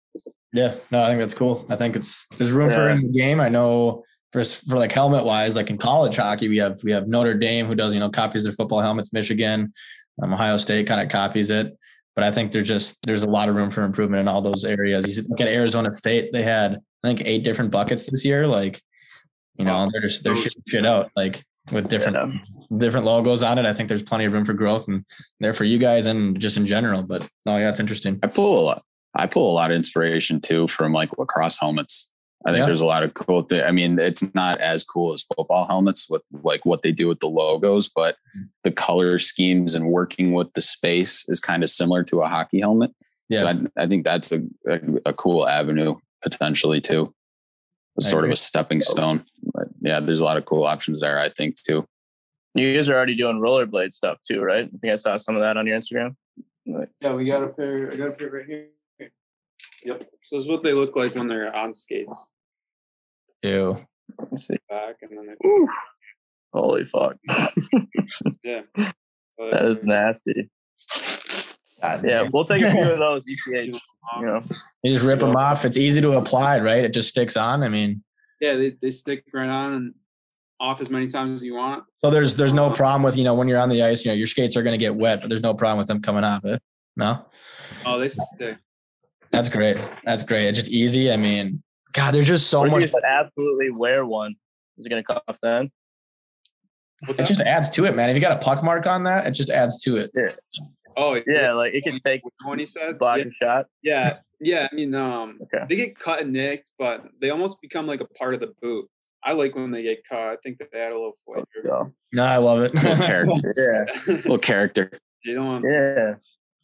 Yeah, 0.53 0.75
no, 0.91 1.03
I 1.03 1.07
think 1.07 1.19
that's 1.19 1.33
cool. 1.33 1.65
I 1.69 1.75
think 1.75 1.95
it's 1.95 2.27
there's 2.37 2.51
room 2.51 2.69
for 2.69 2.89
it 2.89 2.93
in 2.95 3.11
the 3.11 3.17
game. 3.17 3.39
I 3.39 3.49
know 3.49 4.03
for 4.31 4.43
for 4.43 4.77
like 4.77 4.91
helmet 4.91 5.23
wise, 5.23 5.51
like 5.51 5.69
in 5.69 5.77
college 5.77 6.15
hockey, 6.15 6.49
we 6.49 6.57
have 6.57 6.77
we 6.83 6.91
have 6.91 7.07
Notre 7.07 7.33
Dame 7.33 7.65
who 7.65 7.75
does 7.75 7.93
you 7.93 7.99
know 7.99 8.09
copies 8.09 8.43
their 8.43 8.53
football 8.53 8.81
helmets. 8.81 9.13
Michigan, 9.13 9.73
um, 10.21 10.33
Ohio 10.33 10.57
State 10.57 10.87
kind 10.87 11.01
of 11.01 11.09
copies 11.09 11.49
it. 11.49 11.77
But 12.15 12.23
I 12.23 12.31
think 12.31 12.51
there's 12.51 12.67
just 12.67 13.05
there's 13.05 13.23
a 13.23 13.29
lot 13.29 13.47
of 13.47 13.55
room 13.55 13.69
for 13.69 13.83
improvement 13.83 14.21
in 14.21 14.27
all 14.27 14.41
those 14.41 14.65
areas. 14.65 15.17
You 15.17 15.23
look 15.29 15.39
at 15.41 15.47
Arizona 15.47 15.93
State; 15.93 16.33
they 16.33 16.43
had 16.43 16.79
I 17.03 17.07
think 17.07 17.25
eight 17.25 17.43
different 17.43 17.71
buckets 17.71 18.09
this 18.09 18.25
year. 18.25 18.47
Like, 18.47 18.81
you 19.57 19.65
know, 19.65 19.87
they're 19.91 20.01
just 20.01 20.23
they're 20.23 20.35
shooting 20.35 20.63
shit 20.67 20.85
out 20.85 21.11
like 21.15 21.43
with 21.71 21.87
different 21.89 22.17
different 22.75 23.05
logos 23.05 23.43
on 23.43 23.57
it. 23.57 23.65
I 23.65 23.73
think 23.73 23.89
there's 23.89 24.03
plenty 24.03 24.25
of 24.25 24.33
room 24.33 24.45
for 24.45 24.53
growth 24.53 24.87
and 24.87 25.05
there 25.39 25.53
for 25.53 25.63
you 25.63 25.77
guys 25.77 26.05
and 26.07 26.39
just 26.39 26.57
in 26.57 26.65
general. 26.65 27.03
But 27.03 27.21
oh 27.45 27.57
yeah, 27.57 27.69
it's 27.69 27.79
interesting. 27.79 28.19
I 28.23 28.27
pull 28.27 28.59
a 28.59 28.63
lot. 28.63 28.83
I 29.15 29.27
pull 29.27 29.49
a 29.51 29.53
lot 29.53 29.71
of 29.71 29.77
inspiration 29.77 30.39
too 30.39 30.67
from 30.67 30.93
like 30.93 31.09
lacrosse 31.17 31.57
helmets. 31.57 32.13
I 32.45 32.51
think 32.51 32.59
Yeah. 32.59 32.65
there's 32.67 32.81
a 32.81 32.85
lot 32.85 33.03
of 33.03 33.13
cool. 33.13 33.43
Th- 33.43 33.63
I 33.63 33.71
mean, 33.71 33.97
it's 33.99 34.23
not 34.35 34.61
as 34.61 34.83
cool 34.83 35.11
as 35.11 35.23
football 35.23 35.65
helmets 35.65 36.07
with 36.09 36.21
like 36.43 36.65
what 36.65 36.81
they 36.81 36.91
do 36.91 37.07
with 37.07 37.19
the 37.19 37.29
logos, 37.29 37.89
but 37.89 38.15
mm-hmm. 38.15 38.43
the 38.63 38.71
color 38.71 39.17
schemes 39.17 39.73
and 39.73 39.89
working 39.89 40.33
with 40.33 40.53
the 40.53 40.61
space 40.61 41.27
is 41.29 41.39
kind 41.39 41.63
of 41.63 41.69
similar 41.69 42.03
to 42.03 42.21
a 42.21 42.27
hockey 42.27 42.59
helmet. 42.59 42.91
Yeah, 43.27 43.39
So 43.39 43.47
I, 43.47 43.83
I 43.83 43.87
think 43.87 44.03
that's 44.03 44.31
a, 44.31 44.43
a, 44.69 44.79
a 45.07 45.13
cool 45.13 45.47
avenue 45.47 45.95
potentially 46.21 46.79
too. 46.79 47.13
Sort 47.99 48.25
of 48.25 48.29
a 48.29 48.35
stepping 48.35 48.83
stone. 48.83 49.25
But 49.55 49.69
yeah, 49.81 49.99
there's 49.99 50.21
a 50.21 50.25
lot 50.25 50.37
of 50.37 50.45
cool 50.45 50.65
options 50.65 51.01
there. 51.01 51.19
I 51.19 51.29
think 51.29 51.55
too. 51.55 51.87
You 52.55 52.73
guys 52.75 52.89
are 52.89 52.95
already 52.95 53.15
doing 53.15 53.39
rollerblade 53.39 53.93
stuff 53.93 54.17
too, 54.29 54.41
right? 54.41 54.65
I 54.65 54.77
think 54.79 54.91
I 54.93 54.95
saw 54.95 55.17
some 55.17 55.35
of 55.35 55.41
that 55.41 55.57
on 55.57 55.67
your 55.67 55.77
Instagram. 55.79 56.15
Like, 56.65 56.89
Yeah, 57.01 57.13
we 57.13 57.25
got 57.25 57.43
a 57.43 57.47
pair. 57.49 57.91
I 57.91 57.95
got 57.95 58.07
a 58.07 58.11
pair 58.11 58.29
right 58.31 58.45
here. 58.45 58.67
Yep. 59.83 60.09
So 60.23 60.35
this 60.37 60.43
is 60.45 60.47
what 60.49 60.63
they 60.63 60.73
look 60.73 60.95
like 60.95 61.15
when 61.15 61.27
they're 61.27 61.55
on 61.55 61.73
skates. 61.73 62.29
ew. 63.43 63.85
let 64.19 64.31
me 64.31 64.37
see. 64.37 64.57
Back 64.69 64.95
and 65.03 65.11
then 65.17 65.27
they, 65.41 65.47
Oof. 65.47 65.69
Holy 66.53 66.85
fuck. 66.85 67.15
yeah. 68.43 68.61
So 68.77 68.85
That 69.51 69.65
is 69.65 69.83
nasty. 69.83 70.49
God 71.81 72.03
Yeah, 72.03 72.23
damn. 72.23 72.31
we'll 72.31 72.45
take 72.45 72.63
a 72.63 72.71
few 72.71 72.91
of 72.91 72.97
those 72.99 73.23
EPH. 73.25 73.79
You 74.19 74.25
know, 74.25 74.41
You 74.83 74.93
just 74.93 75.05
rip 75.05 75.19
them 75.19 75.35
off. 75.35 75.63
It's 75.65 75.77
easy 75.77 76.01
to 76.01 76.13
apply, 76.13 76.59
right? 76.59 76.83
It 76.83 76.93
just 76.93 77.09
sticks 77.09 77.37
on. 77.37 77.61
I 77.61 77.69
mean, 77.69 78.03
yeah, 78.41 78.55
they, 78.55 78.71
they 78.81 78.89
stick 78.89 79.23
right 79.33 79.49
on 79.49 79.73
and 79.73 79.93
off 80.59 80.81
as 80.81 80.89
many 80.89 81.07
times 81.07 81.31
as 81.31 81.43
you 81.43 81.53
want. 81.55 81.83
so 82.03 82.09
there's 82.09 82.35
there's 82.35 82.53
no 82.53 82.69
problem 82.71 83.03
with 83.03 83.15
you 83.15 83.23
know 83.23 83.33
when 83.35 83.47
you're 83.47 83.59
on 83.59 83.69
the 83.69 83.81
ice, 83.83 84.03
you 84.03 84.11
know 84.11 84.15
your 84.15 84.27
skates 84.27 84.55
are 84.57 84.63
going 84.63 84.73
to 84.73 84.77
get 84.83 84.95
wet, 84.95 85.21
but 85.21 85.29
there's 85.29 85.41
no 85.41 85.53
problem 85.53 85.77
with 85.77 85.87
them 85.87 86.01
coming 86.01 86.23
off 86.23 86.45
it. 86.45 86.61
No, 86.95 87.25
Oh, 87.85 87.99
they 87.99 88.09
stick. 88.09 88.57
that's 89.31 89.49
great. 89.49 89.77
That's 90.03 90.23
great. 90.23 90.47
It's 90.47 90.57
just 90.59 90.71
easy. 90.71 91.11
I 91.11 91.17
mean, 91.17 91.61
God, 91.93 92.13
there's 92.13 92.27
just 92.27 92.47
so 92.49 92.61
or 92.61 92.67
much. 92.67 92.81
you 92.81 92.87
just 92.87 93.03
absolutely 93.07 93.69
wear 93.71 94.05
one. 94.05 94.35
Is 94.77 94.85
it 94.85 94.89
gonna 94.89 95.03
cuff 95.03 95.37
then? 95.43 95.69
What's 97.05 97.19
It 97.19 97.23
that? 97.23 97.27
just 97.27 97.41
adds 97.41 97.69
to 97.71 97.85
it, 97.85 97.95
man. 97.95 98.09
If 98.09 98.15
you 98.15 98.21
got 98.21 98.31
a 98.31 98.39
puck 98.43 98.63
mark 98.63 98.87
on 98.87 99.03
that, 99.03 99.27
it 99.27 99.31
just 99.31 99.51
adds 99.51 99.81
to 99.83 99.97
it. 99.97 100.11
oh, 100.95 101.21
Yeah, 101.27 101.53
like 101.53 101.73
it 101.75 101.83
can 101.83 101.99
take 101.99 102.21
Twenty 102.43 102.65
said. 102.65 102.97
block 102.97 103.19
Yeah, 103.19 103.25
a 103.25 103.31
shot. 103.31 103.65
yeah, 103.83 104.17
yeah. 104.39 104.67
I 104.71 104.75
mean, 104.75 104.95
um, 104.95 105.37
Okay. 105.43 105.65
they 105.69 105.75
get 105.75 105.99
cut 105.99 106.21
and 106.21 106.33
nicked, 106.33 106.71
but 106.79 107.03
they 107.21 107.29
almost 107.29 107.61
become 107.61 107.85
like 107.85 108.01
a 108.01 108.05
part 108.07 108.33
of 108.33 108.39
the 108.39 108.53
boot. 108.61 108.89
I 109.23 109.33
like 109.33 109.55
when 109.55 109.71
they 109.71 109.83
get 109.83 110.07
caught. 110.07 110.33
I 110.33 110.35
think 110.43 110.57
that 110.59 110.69
they 110.71 110.79
add 110.79 110.91
a 110.91 110.95
little 110.95 111.17
oh, 111.29 111.33
flavor. 111.33 111.47
So, 111.63 111.93
No, 112.13 112.23
I 112.23 112.37
love 112.37 112.61
it. 112.61 112.73
Little 112.73 112.95
character. 112.95 113.53
yeah, 113.57 114.13
little 114.13 114.37
character. 114.37 114.91
you 115.23 115.35
don't 115.35 115.45
want 115.45 115.65
yeah. 115.67 116.15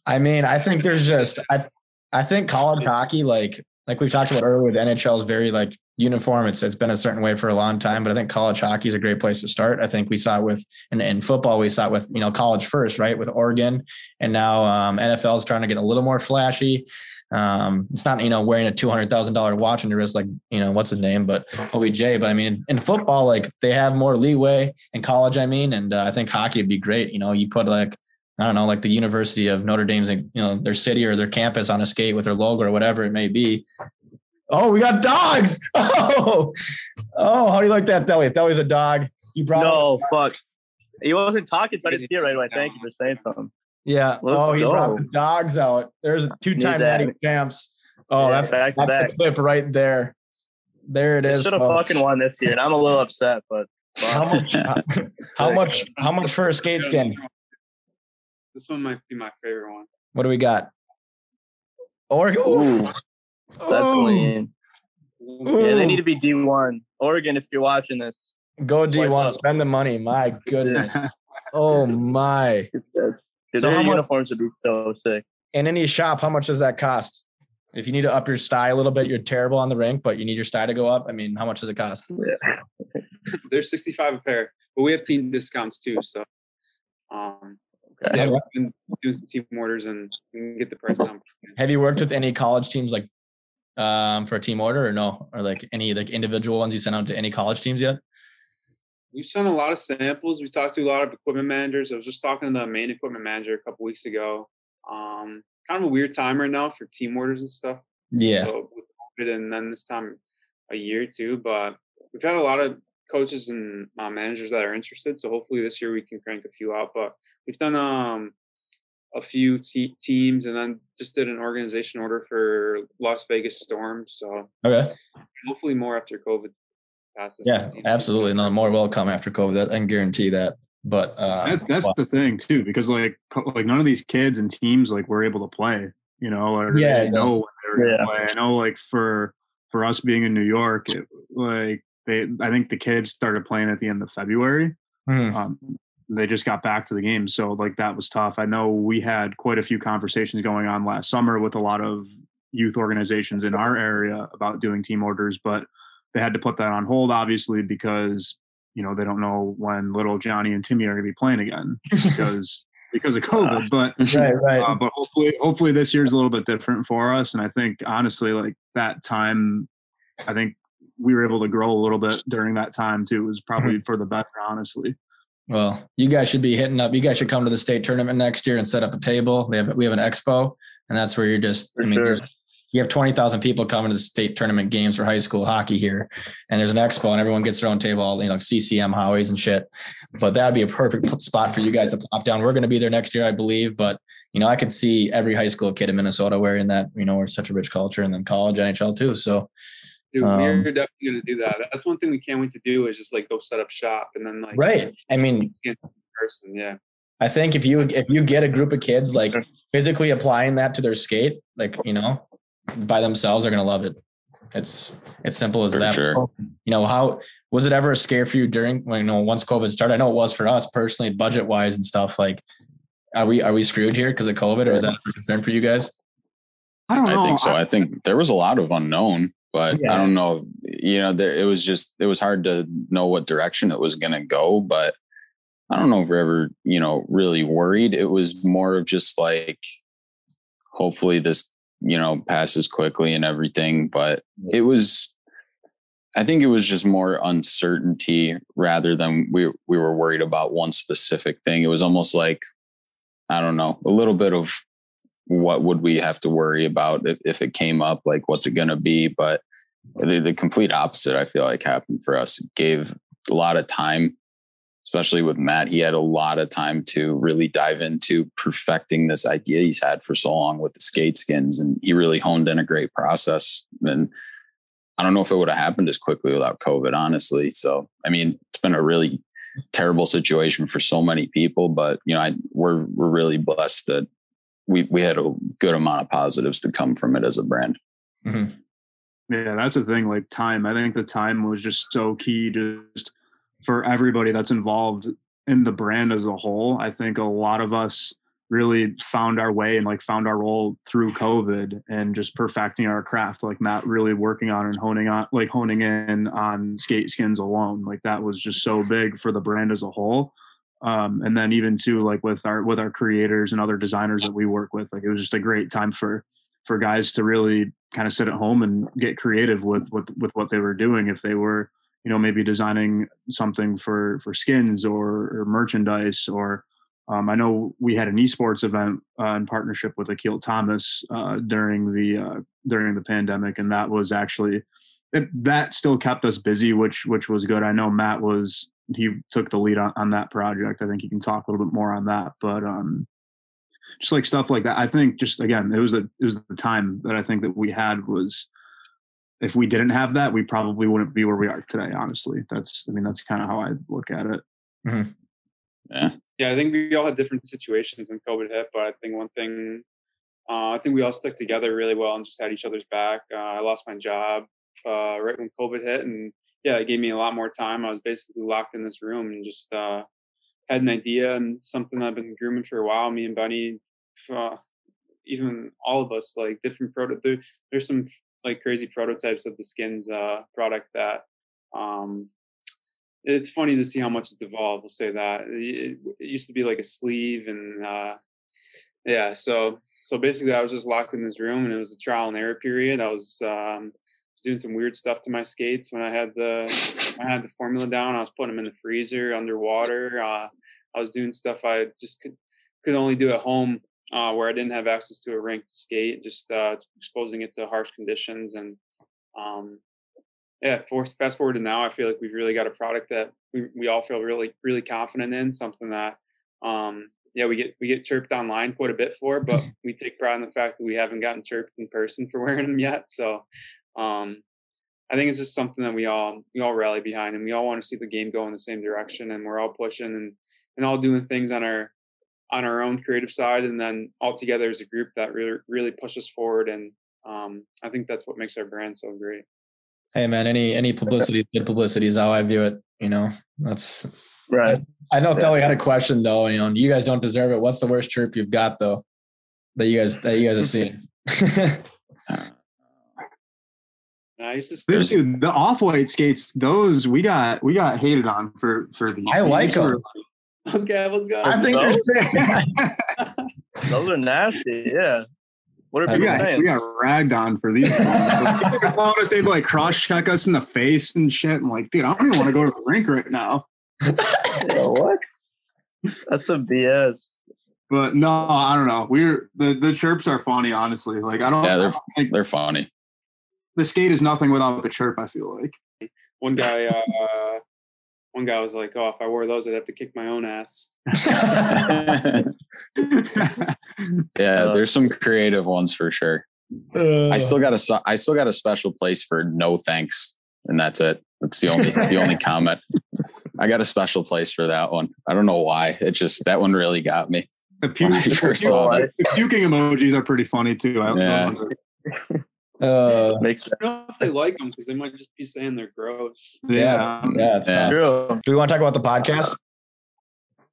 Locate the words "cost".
76.78-77.24, 81.76-82.04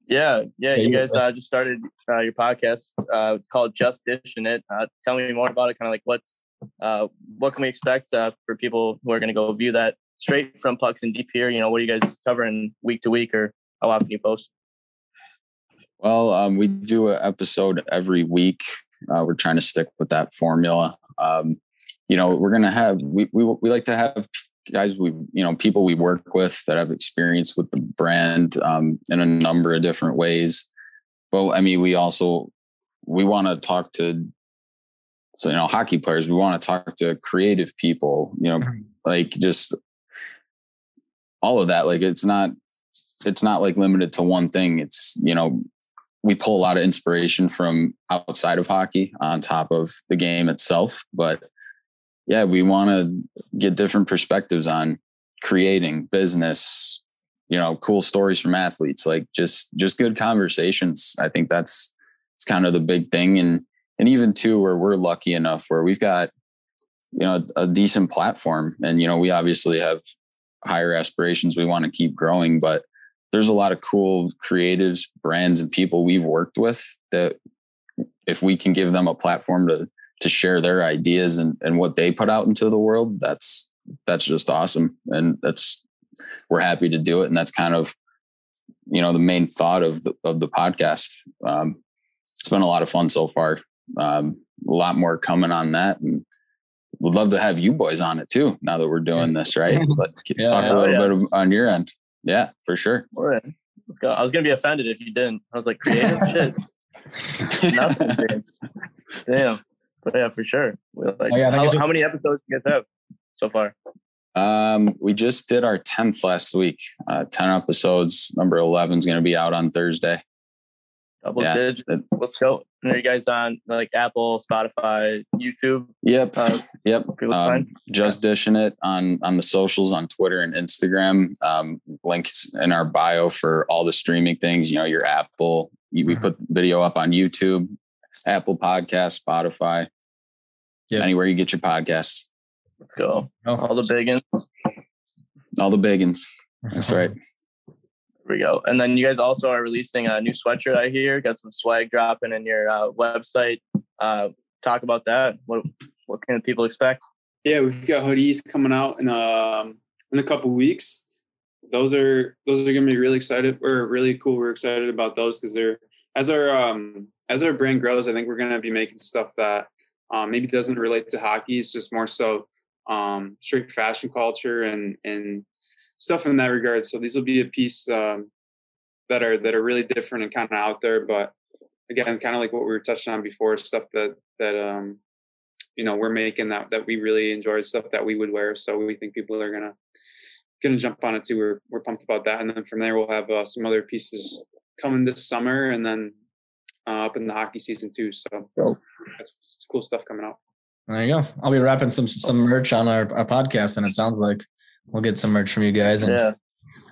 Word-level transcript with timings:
Yeah, 0.07 0.39
yeah. 0.39 0.45
Yeah, 0.57 0.75
You 0.77 0.89
you- 0.89 0.97
guys 0.97 1.13
uh, 1.13 1.31
just 1.31 1.47
started 1.47 1.79
uh, 2.09 2.19
your 2.19 2.33
podcast 2.33 2.93
uh, 3.13 3.37
called 3.51 3.75
Just 3.75 4.01
Dishing 4.05 4.45
It. 4.45 4.63
Uh, 4.73 4.87
tell 5.05 5.15
me 5.15 5.31
more 5.31 5.49
about 5.49 5.69
it. 5.69 5.77
Kind 5.79 5.87
of 5.87 5.91
like 5.91 6.01
what's 6.05 6.41
uh, 6.81 7.07
what 7.37 7.53
can 7.53 7.61
we 7.63 7.67
expect 7.69 8.13
uh, 8.13 8.31
for 8.45 8.55
people 8.55 8.99
who 9.03 9.11
are 9.11 9.19
going 9.19 9.29
to 9.29 9.33
go 9.33 9.51
view 9.53 9.71
that 9.71 9.95
straight 10.17 10.59
from 10.61 10.77
Pucks 10.77 11.01
and 11.03 11.13
Deep 11.13 11.29
here? 11.33 11.49
You 11.49 11.59
know, 11.59 11.69
what 11.69 11.81
are 11.81 11.83
you 11.85 11.99
guys 11.99 12.17
covering 12.27 12.73
week 12.81 13.01
to 13.03 13.09
week, 13.09 13.33
or 13.33 13.53
how 13.81 13.89
often 13.91 14.09
you 14.09 14.19
post? 14.19 14.49
Well, 15.99 16.31
um, 16.31 16.57
we 16.57 16.67
do 16.67 17.09
an 17.09 17.19
episode 17.21 17.83
every 17.91 18.23
week. 18.23 18.63
Uh, 19.09 19.23
we're 19.25 19.35
trying 19.35 19.55
to 19.55 19.61
stick 19.61 19.87
with 19.99 20.09
that 20.09 20.33
formula. 20.33 20.97
Um, 21.17 21.61
you 22.11 22.17
know, 22.17 22.35
we're 22.35 22.51
gonna 22.51 22.73
have 22.73 23.01
we, 23.01 23.29
we 23.31 23.45
we 23.61 23.69
like 23.69 23.85
to 23.85 23.95
have 23.95 24.27
guys 24.69 24.97
we 24.97 25.11
you 25.31 25.41
know 25.41 25.55
people 25.55 25.85
we 25.85 25.95
work 25.95 26.33
with 26.33 26.61
that 26.65 26.75
have 26.75 26.91
experience 26.91 27.55
with 27.55 27.71
the 27.71 27.77
brand 27.79 28.61
um, 28.63 28.99
in 29.09 29.21
a 29.21 29.25
number 29.25 29.73
of 29.73 29.81
different 29.81 30.17
ways. 30.17 30.69
Well, 31.31 31.53
I 31.53 31.61
mean, 31.61 31.79
we 31.79 31.95
also 31.95 32.51
we 33.05 33.23
want 33.23 33.47
to 33.47 33.65
talk 33.65 33.93
to 33.93 34.27
so 35.37 35.47
you 35.47 35.55
know 35.55 35.67
hockey 35.67 35.99
players. 35.99 36.27
We 36.27 36.35
want 36.35 36.61
to 36.61 36.65
talk 36.65 36.97
to 36.97 37.15
creative 37.15 37.71
people. 37.77 38.35
You 38.41 38.59
know, 38.59 38.65
like 39.05 39.29
just 39.29 39.73
all 41.41 41.61
of 41.61 41.69
that. 41.69 41.85
Like 41.85 42.01
it's 42.01 42.25
not 42.25 42.49
it's 43.25 43.41
not 43.41 43.61
like 43.61 43.77
limited 43.77 44.11
to 44.13 44.21
one 44.21 44.49
thing. 44.49 44.79
It's 44.79 45.17
you 45.23 45.33
know 45.33 45.63
we 46.23 46.35
pull 46.35 46.57
a 46.57 46.59
lot 46.59 46.75
of 46.75 46.83
inspiration 46.83 47.47
from 47.47 47.93
outside 48.09 48.59
of 48.59 48.67
hockey 48.67 49.13
on 49.21 49.39
top 49.39 49.71
of 49.71 49.93
the 50.09 50.17
game 50.17 50.49
itself. 50.49 51.05
But 51.13 51.41
yeah, 52.27 52.43
we 52.43 52.61
want 52.61 52.89
to 52.89 53.57
get 53.57 53.75
different 53.75 54.07
perspectives 54.07 54.67
on 54.67 54.99
creating 55.43 56.07
business, 56.11 57.01
you 57.49 57.57
know, 57.57 57.75
cool 57.77 58.01
stories 58.01 58.39
from 58.39 58.55
athletes, 58.55 59.05
like 59.05 59.25
just 59.33 59.69
just 59.75 59.97
good 59.97 60.17
conversations. 60.17 61.15
I 61.19 61.29
think 61.29 61.49
that's 61.49 61.93
it's 62.35 62.45
kind 62.45 62.65
of 62.65 62.73
the 62.73 62.79
big 62.79 63.11
thing. 63.11 63.39
And 63.39 63.61
and 63.99 64.07
even 64.07 64.33
too 64.33 64.59
where 64.59 64.77
we're 64.77 64.95
lucky 64.95 65.33
enough 65.33 65.65
where 65.67 65.83
we've 65.83 65.99
got, 65.99 66.31
you 67.11 67.19
know, 67.19 67.45
a 67.55 67.67
decent 67.67 68.11
platform. 68.11 68.75
And, 68.81 68.99
you 69.01 69.07
know, 69.07 69.17
we 69.17 69.29
obviously 69.29 69.79
have 69.79 69.99
higher 70.65 70.93
aspirations. 70.93 71.55
We 71.55 71.65
want 71.65 71.85
to 71.85 71.91
keep 71.91 72.15
growing, 72.15 72.59
but 72.59 72.83
there's 73.31 73.47
a 73.47 73.53
lot 73.53 73.71
of 73.71 73.81
cool 73.81 74.31
creatives, 74.43 75.01
brands, 75.21 75.59
and 75.59 75.69
people 75.71 76.03
we've 76.03 76.23
worked 76.23 76.57
with 76.57 76.83
that 77.11 77.35
if 78.27 78.41
we 78.41 78.57
can 78.57 78.73
give 78.73 78.91
them 78.91 79.07
a 79.07 79.15
platform 79.15 79.67
to 79.67 79.87
to 80.21 80.29
share 80.29 80.61
their 80.61 80.83
ideas 80.83 81.37
and, 81.37 81.57
and 81.61 81.77
what 81.77 81.95
they 81.95 82.11
put 82.11 82.29
out 82.29 82.47
into 82.47 82.69
the 82.69 82.77
world, 82.77 83.19
that's 83.19 83.69
that's 84.07 84.25
just 84.25 84.49
awesome. 84.49 84.97
And 85.07 85.37
that's 85.41 85.85
we're 86.49 86.61
happy 86.61 86.89
to 86.89 86.97
do 86.97 87.21
it. 87.23 87.27
And 87.27 87.37
that's 87.37 87.51
kind 87.51 87.75
of 87.75 87.95
you 88.87 89.01
know 89.01 89.13
the 89.13 89.19
main 89.19 89.47
thought 89.47 89.83
of 89.83 90.03
the 90.03 90.13
of 90.23 90.39
the 90.39 90.47
podcast. 90.47 91.11
Um, 91.45 91.81
it's 92.39 92.49
been 92.49 92.61
a 92.61 92.67
lot 92.67 92.81
of 92.81 92.89
fun 92.89 93.09
so 93.09 93.27
far. 93.27 93.59
Um, 93.97 94.37
a 94.67 94.71
lot 94.73 94.95
more 94.97 95.17
coming 95.17 95.51
on 95.51 95.71
that 95.73 95.99
and 96.01 96.23
would 96.99 97.15
love 97.15 97.31
to 97.31 97.39
have 97.39 97.57
you 97.59 97.73
boys 97.73 97.99
on 97.99 98.19
it 98.19 98.29
too 98.29 98.57
now 98.61 98.77
that 98.77 98.87
we're 98.87 98.99
doing 98.99 99.33
this 99.33 99.57
right 99.57 99.79
but 99.97 100.13
Yeah, 100.37 100.47
talk 100.47 100.63
yeah. 100.65 100.71
a 100.71 100.77
little 100.77 101.01
Oh, 101.01 101.17
bit 101.21 101.27
on 101.31 101.51
your 101.51 101.67
end 101.67 101.91
yeah 102.23 102.51
for 102.63 102.75
sure 102.75 103.07
All 103.15 103.25
right, 103.25 103.43
let's 103.87 103.97
go. 103.97 104.09
I 104.11 104.21
was 104.21 104.31
gonna 104.31 104.43
be 104.43 104.51
offended 104.51 104.85
if 104.87 104.99
you 105.01 105.11
didn't. 105.13 105.41
I 105.51 105.57
was 105.57 105.65
like, 105.65 105.79
creative 105.79 106.19
shit. 106.31 107.73
Nothing, 107.73 108.09
James. 108.29 108.57
Damn. 109.25 109.59
But 110.03 110.15
yeah, 110.15 110.29
for 110.29 110.43
sure. 110.43 110.77
Like, 110.95 111.15
Oh, 111.19 111.35
yeah, 111.35 111.51
how, 111.51 111.63
just- 111.65 111.77
how 111.77 111.87
many 111.87 112.03
episodes 112.03 112.41
do 112.41 112.55
you 112.55 112.59
guys 112.59 112.71
have 112.73 112.83
so 113.35 113.49
far? 113.49 113.75
Um, 114.33 114.95
we 114.99 115.13
just 115.13 115.49
did 115.49 115.63
our 115.63 115.77
10th 115.77 116.23
last 116.23 116.53
week. 116.55 116.79
Uh, 117.07 117.25
10 117.29 117.49
episodes. 117.49 118.33
Number 118.37 118.57
11 118.57 118.97
is 118.99 119.05
going 119.05 119.17
to 119.17 119.21
be 119.21 119.35
out 119.35 119.53
on 119.53 119.71
Thursday. 119.71 120.23
Double 121.23 121.43
Yeah. 121.43 121.53
digit. 121.53 121.85
Let's 122.17 122.37
go. 122.37 122.63
And 122.81 122.93
are 122.93 122.97
you 122.97 123.03
guys 123.03 123.27
on 123.27 123.59
like 123.67 123.89
Apple, 123.93 124.41
Spotify, 124.49 125.23
YouTube? 125.35 125.87
Yep. 126.01 126.35
Uh, 126.37 126.59
yep. 126.83 127.05
Um, 127.07 127.17
find? 127.29 127.75
just 127.91 128.21
dishing 128.23 128.55
it 128.55 128.75
on, 128.81 129.19
on 129.21 129.35
the 129.35 129.43
socials 129.43 129.93
on 129.93 130.07
Twitter 130.07 130.41
and 130.41 130.55
Instagram. 130.55 131.35
Um, 131.43 131.79
links 132.03 132.51
in 132.59 132.71
our 132.71 132.85
bio 132.85 133.29
for 133.29 133.67
all 133.69 133.83
the 133.83 133.93
streaming 133.93 134.37
things, 134.37 134.71
you 134.71 134.77
know, 134.79 134.85
your 134.85 135.05
Apple, 135.05 135.69
we 135.91 136.03
Mhm. 136.05 136.21
put 136.21 136.37
video 136.49 136.81
up 136.81 136.97
on 136.97 137.11
YouTube, 137.11 137.67
Apple 138.25 138.57
podcast, 138.57 139.21
Spotify, 139.21 139.87
Yeah. 140.89 141.03
anywhere 141.03 141.25
you 141.25 141.35
get 141.35 141.51
your 141.51 141.59
podcasts, 141.61 142.25
Let's 142.79 142.93
go. 142.95 143.29
Oh. 143.45 143.55
All 143.57 143.75
the 143.75 143.83
big 143.83 144.07
ones. 144.07 144.23
all 145.61 145.69
the 145.69 145.77
biggins. 145.77 146.19
That's 146.63 146.89
right. 146.99 147.11
There 147.67 148.37
we 148.37 148.39
go. 148.39 148.61
And 148.65 148.79
then 148.79 148.97
you 148.97 149.05
guys 149.05 149.19
also 149.19 149.49
are 149.49 149.61
releasing 149.61 150.07
a 150.07 150.19
new 150.21 150.31
sweatshirt. 150.31 150.75
I 150.77 150.89
hear 150.89 151.21
got 151.21 151.37
some 151.39 151.51
swag 151.51 151.89
dropping 151.91 152.33
in 152.33 152.45
your 152.45 152.69
uh, 152.69 152.89
website. 152.91 153.61
Uh, 153.99 154.29
talk 154.63 154.83
about 154.83 155.05
that. 155.05 155.37
What 155.45 155.63
what 156.07 156.25
can 156.25 156.41
people 156.41 156.65
expect? 156.65 157.03
Yeah, 157.43 157.59
we've 157.61 157.85
got 157.85 158.03
hoodies 158.03 158.41
coming 158.43 158.71
out 158.73 158.99
in 158.99 159.09
um 159.09 159.77
in 160.11 160.19
a 160.19 160.23
couple 160.23 160.49
weeks. 160.51 161.03
Those 161.71 161.93
are 161.93 162.35
those 162.47 162.67
are 162.67 162.73
gonna 162.73 162.85
be 162.85 162.97
really 162.97 163.17
excited. 163.17 163.59
We're 163.61 163.85
really 163.87 164.17
cool. 164.17 164.37
We're 164.37 164.51
excited 164.51 164.89
about 164.89 165.15
those 165.15 165.39
because 165.39 165.53
they're 165.53 165.79
as 166.15 166.29
our 166.29 166.49
um 166.49 167.07
as 167.29 167.43
our 167.43 167.53
brand 167.53 167.81
grows. 167.81 168.07
I 168.07 168.13
think 168.13 168.27
we're 168.27 168.37
gonna 168.37 168.59
be 168.59 168.71
making 168.71 168.97
stuff 168.97 169.31
that 169.37 169.67
um, 170.13 170.31
maybe 170.31 170.47
doesn't 170.47 170.79
relate 170.79 171.07
to 171.09 171.19
hockey. 171.19 171.59
It's 171.59 171.71
just 171.71 171.93
more 171.93 172.07
so 172.07 172.47
um, 172.89 173.37
straight 173.41 173.71
fashion 173.71 174.09
culture 174.09 174.63
and 174.63 174.97
and 175.03 175.45
stuff 175.97 176.25
in 176.25 176.37
that 176.37 176.47
regard. 176.47 176.85
So 176.85 176.99
these 176.99 177.15
will 177.15 177.23
be 177.23 177.41
a 177.41 177.45
piece 177.45 177.87
um, 177.87 178.29
that 179.09 179.23
are 179.23 179.37
that 179.37 179.55
are 179.55 179.63
really 179.63 179.83
different 179.83 180.23
and 180.23 180.33
kind 180.33 180.49
of 180.51 180.57
out 180.57 180.81
there, 180.81 181.05
but 181.05 181.33
again, 181.89 182.19
kind 182.19 182.35
of 182.35 182.41
like 182.41 182.53
what 182.53 182.63
we 182.63 182.69
were 182.69 182.79
touching 182.79 183.13
on 183.13 183.21
before, 183.21 183.57
stuff 183.57 183.83
that 183.93 184.15
that 184.39 184.55
um, 184.55 184.97
you 185.75 185.83
know 185.83 185.95
we're 185.95 186.09
making 186.09 186.49
that 186.49 186.69
that 186.71 186.85
we 186.85 186.95
really 186.97 187.31
enjoy, 187.31 187.61
stuff 187.61 187.85
that 187.91 188.05
we 188.05 188.15
would 188.15 188.31
wear. 188.31 188.55
So 188.55 188.77
we 188.77 188.95
think 188.95 189.13
people 189.13 189.41
are 189.41 189.51
gonna 189.51 189.73
gonna 190.63 190.77
jump 190.77 191.03
on 191.03 191.15
it 191.15 191.23
too. 191.23 191.37
We're 191.37 191.61
we're 191.69 191.81
pumped 191.81 192.03
about 192.03 192.25
that, 192.25 192.41
and 192.41 192.49
then 192.49 192.65
from 192.65 192.79
there 192.79 192.97
we'll 192.97 193.09
have 193.09 193.29
uh, 193.29 193.45
some 193.45 193.65
other 193.65 193.83
pieces 193.83 194.45
coming 194.81 195.05
this 195.05 195.27
summer, 195.27 195.69
and 195.71 195.85
then 195.85 196.13
uh, 196.87 197.05
up 197.05 197.17
in 197.17 197.27
the 197.27 197.33
hockey 197.33 197.59
season 197.59 197.91
too. 197.95 198.11
So 198.11 198.49
Cool. 198.59 198.77
that's 199.17 199.65
cool 199.71 199.81
stuff 199.81 200.03
coming 200.07 200.25
up. 200.25 200.39
There 200.87 201.05
you 201.05 201.13
go. 201.13 201.27
I'll 201.43 201.51
be 201.51 201.59
wrapping 201.59 201.89
some 201.91 202.07
some 202.07 202.37
merch 202.37 202.73
on 202.73 202.87
our, 202.87 203.11
our 203.15 203.25
podcast, 203.25 203.77
and 203.77 203.85
it 203.85 203.93
sounds 203.93 204.19
like 204.19 204.41
we'll 204.87 205.01
get 205.03 205.17
some 205.17 205.31
merch 205.31 205.51
from 205.53 205.63
you 205.63 205.71
guys 205.71 206.01
and 206.01 206.11
Yeah, 206.11 206.31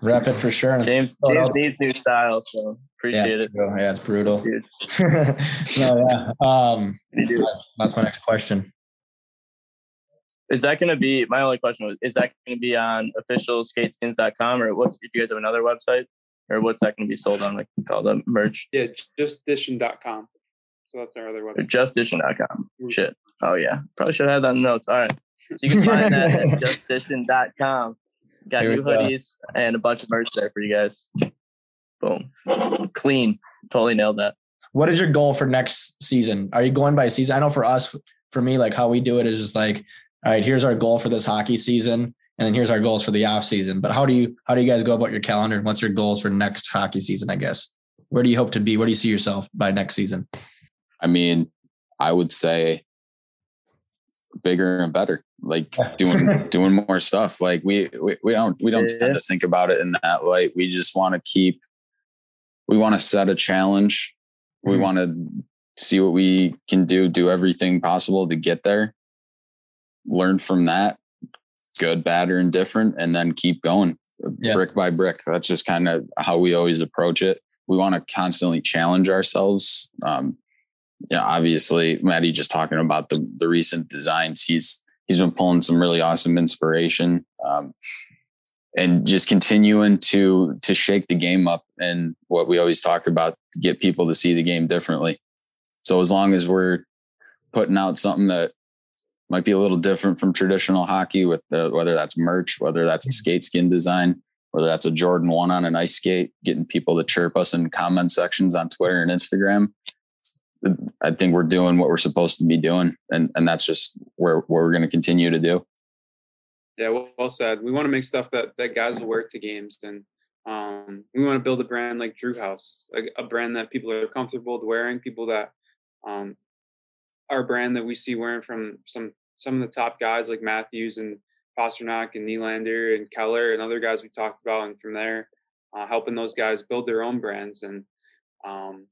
wrap 0.01 0.27
it 0.27 0.33
for 0.33 0.51
sure. 0.51 0.77
James. 0.83 1.17
James 1.25 1.35
no. 1.35 1.47
needs 1.53 1.75
new 1.79 1.93
style, 1.99 2.41
so 2.41 2.79
appreciate 2.99 3.25
it's 3.31 3.39
it. 3.41 3.53
brutal. 3.53 3.77
yeah, 3.77 3.89
it's 3.89 3.99
brutal. 3.99 4.45
No, 4.45 5.35
yeah. 5.77 6.31
Um, 6.45 6.95
that's 7.77 7.95
my 7.95 8.03
next 8.03 8.19
question. 8.19 8.71
Is 10.51 10.61
that 10.63 10.79
going 10.79 10.89
to 10.89 10.95
be 10.95 11.25
my 11.25 11.41
only 11.41 11.57
question? 11.59 11.85
Was 11.87 11.97
is 12.01 12.13
that 12.15 12.31
going 12.47 12.57
to 12.57 12.59
be 12.59 12.75
on 12.75 13.11
officialskateskins.com 13.29 14.63
or 14.63 14.73
what's 14.75 14.97
if 15.01 15.11
you 15.13 15.21
guys 15.21 15.29
have 15.29 15.37
another 15.37 15.61
website 15.61 16.05
or 16.49 16.61
what's 16.61 16.79
that 16.81 16.95
going 16.97 17.07
to 17.07 17.09
be 17.11 17.15
sold 17.15 17.41
on 17.41 17.55
like 17.55 17.67
call 17.87 18.03
the 18.03 18.11
uh, 18.11 18.19
merch 18.25 18.67
Yeah, 18.71 18.87
justdition.com. 19.19 20.27
So 20.87 20.97
that's 20.99 21.15
our 21.17 21.29
other 21.29 21.47
or 21.47 21.53
website. 21.53 21.67
justdition.com? 21.67 22.69
Mm-hmm. 22.81 22.89
Shit. 22.89 23.15
Oh 23.41 23.53
yeah, 23.55 23.79
probably 23.95 24.13
should 24.13 24.27
have 24.27 24.35
had 24.35 24.43
that 24.43 24.55
in 24.55 24.61
notes. 24.61 24.87
All 24.87 24.99
right, 24.99 25.11
so 25.11 25.55
you 25.61 25.69
can 25.69 25.83
find 25.83 26.13
that 26.13 26.31
at 26.53 26.59
justdition.com. 26.61 27.95
Got 28.49 28.61
Here 28.63 28.71
we 28.71 28.75
new 28.77 28.83
go. 28.83 28.89
hoodies 28.91 29.35
and 29.53 29.75
a 29.75 29.79
bunch 29.79 30.01
of 30.03 30.09
merch 30.09 30.29
there 30.33 30.49
for 30.53 30.61
you 30.61 30.73
guys. 30.73 31.07
Boom, 32.01 32.31
clean. 32.93 33.37
Totally 33.71 33.93
nailed 33.93 34.17
that. 34.19 34.35
what 34.71 34.89
is 34.89 34.97
your 34.99 35.11
goal 35.11 35.33
for 35.33 35.45
next 35.45 36.01
season? 36.01 36.49
Are 36.53 36.63
you 36.63 36.71
going 36.71 36.95
by 36.95 37.07
season? 37.09 37.35
I 37.35 37.39
know 37.39 37.49
for 37.49 37.65
us, 37.65 37.93
for 38.31 38.41
me, 38.41 38.57
like 38.57 38.73
how 38.73 38.87
we 38.89 39.01
do 39.01 39.19
it 39.19 39.27
is 39.27 39.37
just 39.39 39.55
like, 39.55 39.83
all 40.25 40.31
right, 40.31 40.43
here's 40.43 40.63
our 40.63 40.75
goal 40.75 40.97
for 40.99 41.09
this 41.09 41.25
hockey 41.25 41.57
season, 41.57 42.15
and 42.39 42.45
then 42.47 42.53
here's 42.53 42.69
our 42.69 42.79
goals 42.79 43.03
for 43.03 43.11
the 43.11 43.25
off 43.25 43.43
season. 43.43 43.81
But 43.81 43.91
how 43.91 44.05
do 44.05 44.13
you 44.13 44.35
how 44.45 44.55
do 44.55 44.61
you 44.61 44.67
guys 44.67 44.81
go 44.83 44.95
about 44.95 45.11
your 45.11 45.19
calendar? 45.19 45.57
and 45.57 45.65
What's 45.65 45.81
your 45.81 45.91
goals 45.91 46.21
for 46.21 46.29
next 46.29 46.67
hockey 46.69 46.99
season? 47.01 47.29
I 47.29 47.35
guess. 47.35 47.69
Where 48.09 48.23
do 48.23 48.29
you 48.29 48.37
hope 48.37 48.51
to 48.51 48.59
be? 48.59 48.77
Where 48.77 48.87
do 48.87 48.91
you 48.91 48.95
see 48.95 49.09
yourself 49.09 49.47
by 49.53 49.69
next 49.71 49.93
season? 49.95 50.27
I 51.01 51.07
mean, 51.07 51.51
I 51.99 52.11
would 52.11 52.31
say 52.31 52.83
bigger 54.43 54.79
and 54.79 54.93
better, 54.93 55.23
like 55.41 55.75
doing 55.97 56.47
doing 56.49 56.73
more 56.87 56.99
stuff. 56.99 57.41
Like 57.41 57.61
we 57.63 57.89
we, 58.01 58.17
we 58.23 58.31
don't 58.33 58.57
we 58.63 58.71
don't 58.71 58.89
Yeah. 58.91 58.97
tend 58.99 59.15
to 59.15 59.21
think 59.21 59.43
about 59.43 59.69
it 59.69 59.79
in 59.81 59.95
that 60.03 60.25
light. 60.25 60.53
We 60.55 60.71
just 60.71 60.95
want 60.95 61.13
to 61.15 61.21
keep. 61.21 61.61
We 62.67 62.77
want 62.77 62.93
to 62.95 62.99
set 62.99 63.29
a 63.29 63.35
challenge. 63.35 64.15
We 64.63 64.75
Mhm. 64.75 64.79
want 64.81 64.97
to 64.97 65.83
see 65.83 65.99
what 65.99 66.11
we 66.13 66.55
can 66.69 66.85
do. 66.85 67.07
Do 67.09 67.29
everything 67.29 67.81
possible 67.81 68.27
to 68.29 68.35
get 68.35 68.63
there. 68.63 68.93
Learn 70.05 70.37
from 70.37 70.63
that, 70.63 70.97
good, 71.77 72.03
bad, 72.03 72.29
or 72.29 72.39
indifferent, 72.39 72.95
and 72.97 73.15
then 73.15 73.33
keep 73.33 73.61
going 73.61 73.97
Yeah. 74.41 74.53
brick 74.53 74.73
by 74.73 74.89
brick. 74.89 75.21
That's 75.25 75.47
just 75.47 75.65
kind 75.65 75.87
of 75.87 76.07
how 76.17 76.37
we 76.37 76.53
always 76.53 76.81
approach 76.81 77.21
it. 77.21 77.41
We 77.67 77.77
want 77.77 77.95
to 77.95 78.13
constantly 78.13 78.61
challenge 78.61 79.09
ourselves. 79.09 79.89
Um, 80.03 80.37
yeah, 81.11 81.21
obviously, 81.21 81.99
Maddie 82.01 82.31
just 82.31 82.51
talking 82.51 82.79
about 82.79 83.09
the 83.09 83.25
the 83.37 83.47
recent 83.47 83.87
designs. 83.89 84.43
He's 84.43 84.83
he's 85.07 85.19
been 85.19 85.31
pulling 85.31 85.61
some 85.61 85.79
really 85.79 86.01
awesome 86.01 86.37
inspiration, 86.37 87.25
um, 87.45 87.73
and 88.77 89.05
just 89.07 89.27
continuing 89.27 89.97
to 89.99 90.57
to 90.63 90.73
shake 90.75 91.07
the 91.07 91.15
game 91.15 91.47
up. 91.47 91.63
And 91.77 92.15
what 92.27 92.47
we 92.49 92.57
always 92.57 92.81
talk 92.81 93.07
about, 93.07 93.35
get 93.61 93.79
people 93.79 94.07
to 94.07 94.13
see 94.13 94.33
the 94.33 94.43
game 94.43 94.67
differently. 94.67 95.17
So 95.83 96.01
as 96.01 96.11
long 96.11 96.33
as 96.33 96.47
we're 96.47 96.79
putting 97.53 97.77
out 97.77 97.97
something 97.97 98.27
that 98.27 98.51
might 99.29 99.45
be 99.45 99.51
a 99.51 99.59
little 99.59 99.77
different 99.77 100.19
from 100.19 100.33
traditional 100.33 100.85
hockey, 100.85 101.25
with 101.25 101.41
the, 101.49 101.69
whether 101.71 101.93
that's 101.93 102.17
merch, 102.17 102.59
whether 102.59 102.85
that's 102.85 103.07
a 103.07 103.11
skate 103.11 103.43
skin 103.43 103.69
design, 103.69 104.21
whether 104.51 104.67
that's 104.67 104.85
a 104.85 104.91
Jordan 104.91 105.29
one 105.29 105.51
on 105.51 105.65
an 105.65 105.75
ice 105.75 105.95
skate, 105.95 106.31
getting 106.43 106.65
people 106.65 106.97
to 106.97 107.03
chirp 107.03 107.37
us 107.37 107.53
in 107.53 107.69
comment 107.69 108.11
sections 108.11 108.55
on 108.55 108.69
Twitter 108.69 109.01
and 109.01 109.11
Instagram. 109.11 109.71
I 111.01 111.11
think 111.11 111.33
we're 111.33 111.43
doing 111.43 111.77
what 111.77 111.87
we're 111.87 111.97
supposed 111.97 112.37
to 112.39 112.43
be 112.43 112.57
doing, 112.57 112.95
and 113.09 113.31
and 113.35 113.47
that's 113.47 113.65
just 113.65 113.97
where, 114.15 114.39
where 114.39 114.63
we're 114.63 114.71
going 114.71 114.81
to 114.81 114.89
continue 114.89 115.29
to 115.29 115.39
do. 115.39 115.65
Yeah, 116.77 116.89
well, 116.89 117.09
well 117.17 117.29
said. 117.29 117.61
We 117.63 117.71
want 117.71 117.85
to 117.85 117.89
make 117.89 118.03
stuff 118.03 118.29
that 118.31 118.53
that 118.57 118.75
guys 118.75 118.99
will 118.99 119.07
wear 119.07 119.23
to 119.23 119.39
games, 119.39 119.79
and 119.83 120.03
um, 120.45 121.05
we 121.13 121.23
want 121.23 121.37
to 121.37 121.43
build 121.43 121.61
a 121.61 121.63
brand 121.63 121.99
like 121.99 122.17
Drew 122.17 122.37
House, 122.37 122.89
like 122.91 123.13
a 123.17 123.23
brand 123.23 123.55
that 123.55 123.69
people 123.69 123.91
are 123.91 124.07
comfortable 124.07 124.55
with 124.59 124.67
wearing, 124.67 124.99
people 124.99 125.27
that 125.27 125.51
um, 126.05 126.35
our 127.29 127.43
brand 127.43 127.75
that 127.77 127.85
we 127.85 127.95
see 127.95 128.15
wearing 128.15 128.41
from 128.41 128.79
some 128.85 129.13
some 129.39 129.55
of 129.55 129.61
the 129.61 129.73
top 129.73 129.99
guys 129.99 130.29
like 130.29 130.41
Matthews 130.41 130.97
and 130.97 131.17
Pastrnak 131.57 132.15
and 132.15 132.27
Nylander 132.27 132.95
and 132.95 133.09
Keller 133.09 133.53
and 133.53 133.61
other 133.61 133.79
guys 133.79 134.03
we 134.03 134.09
talked 134.09 134.41
about, 134.41 134.67
and 134.67 134.79
from 134.79 134.93
there, 134.93 135.29
uh, 135.75 135.87
helping 135.87 136.15
those 136.15 136.33
guys 136.33 136.63
build 136.63 136.87
their 136.87 137.03
own 137.03 137.19
brands 137.19 137.63
and 137.63 137.83
um, 138.45 138.85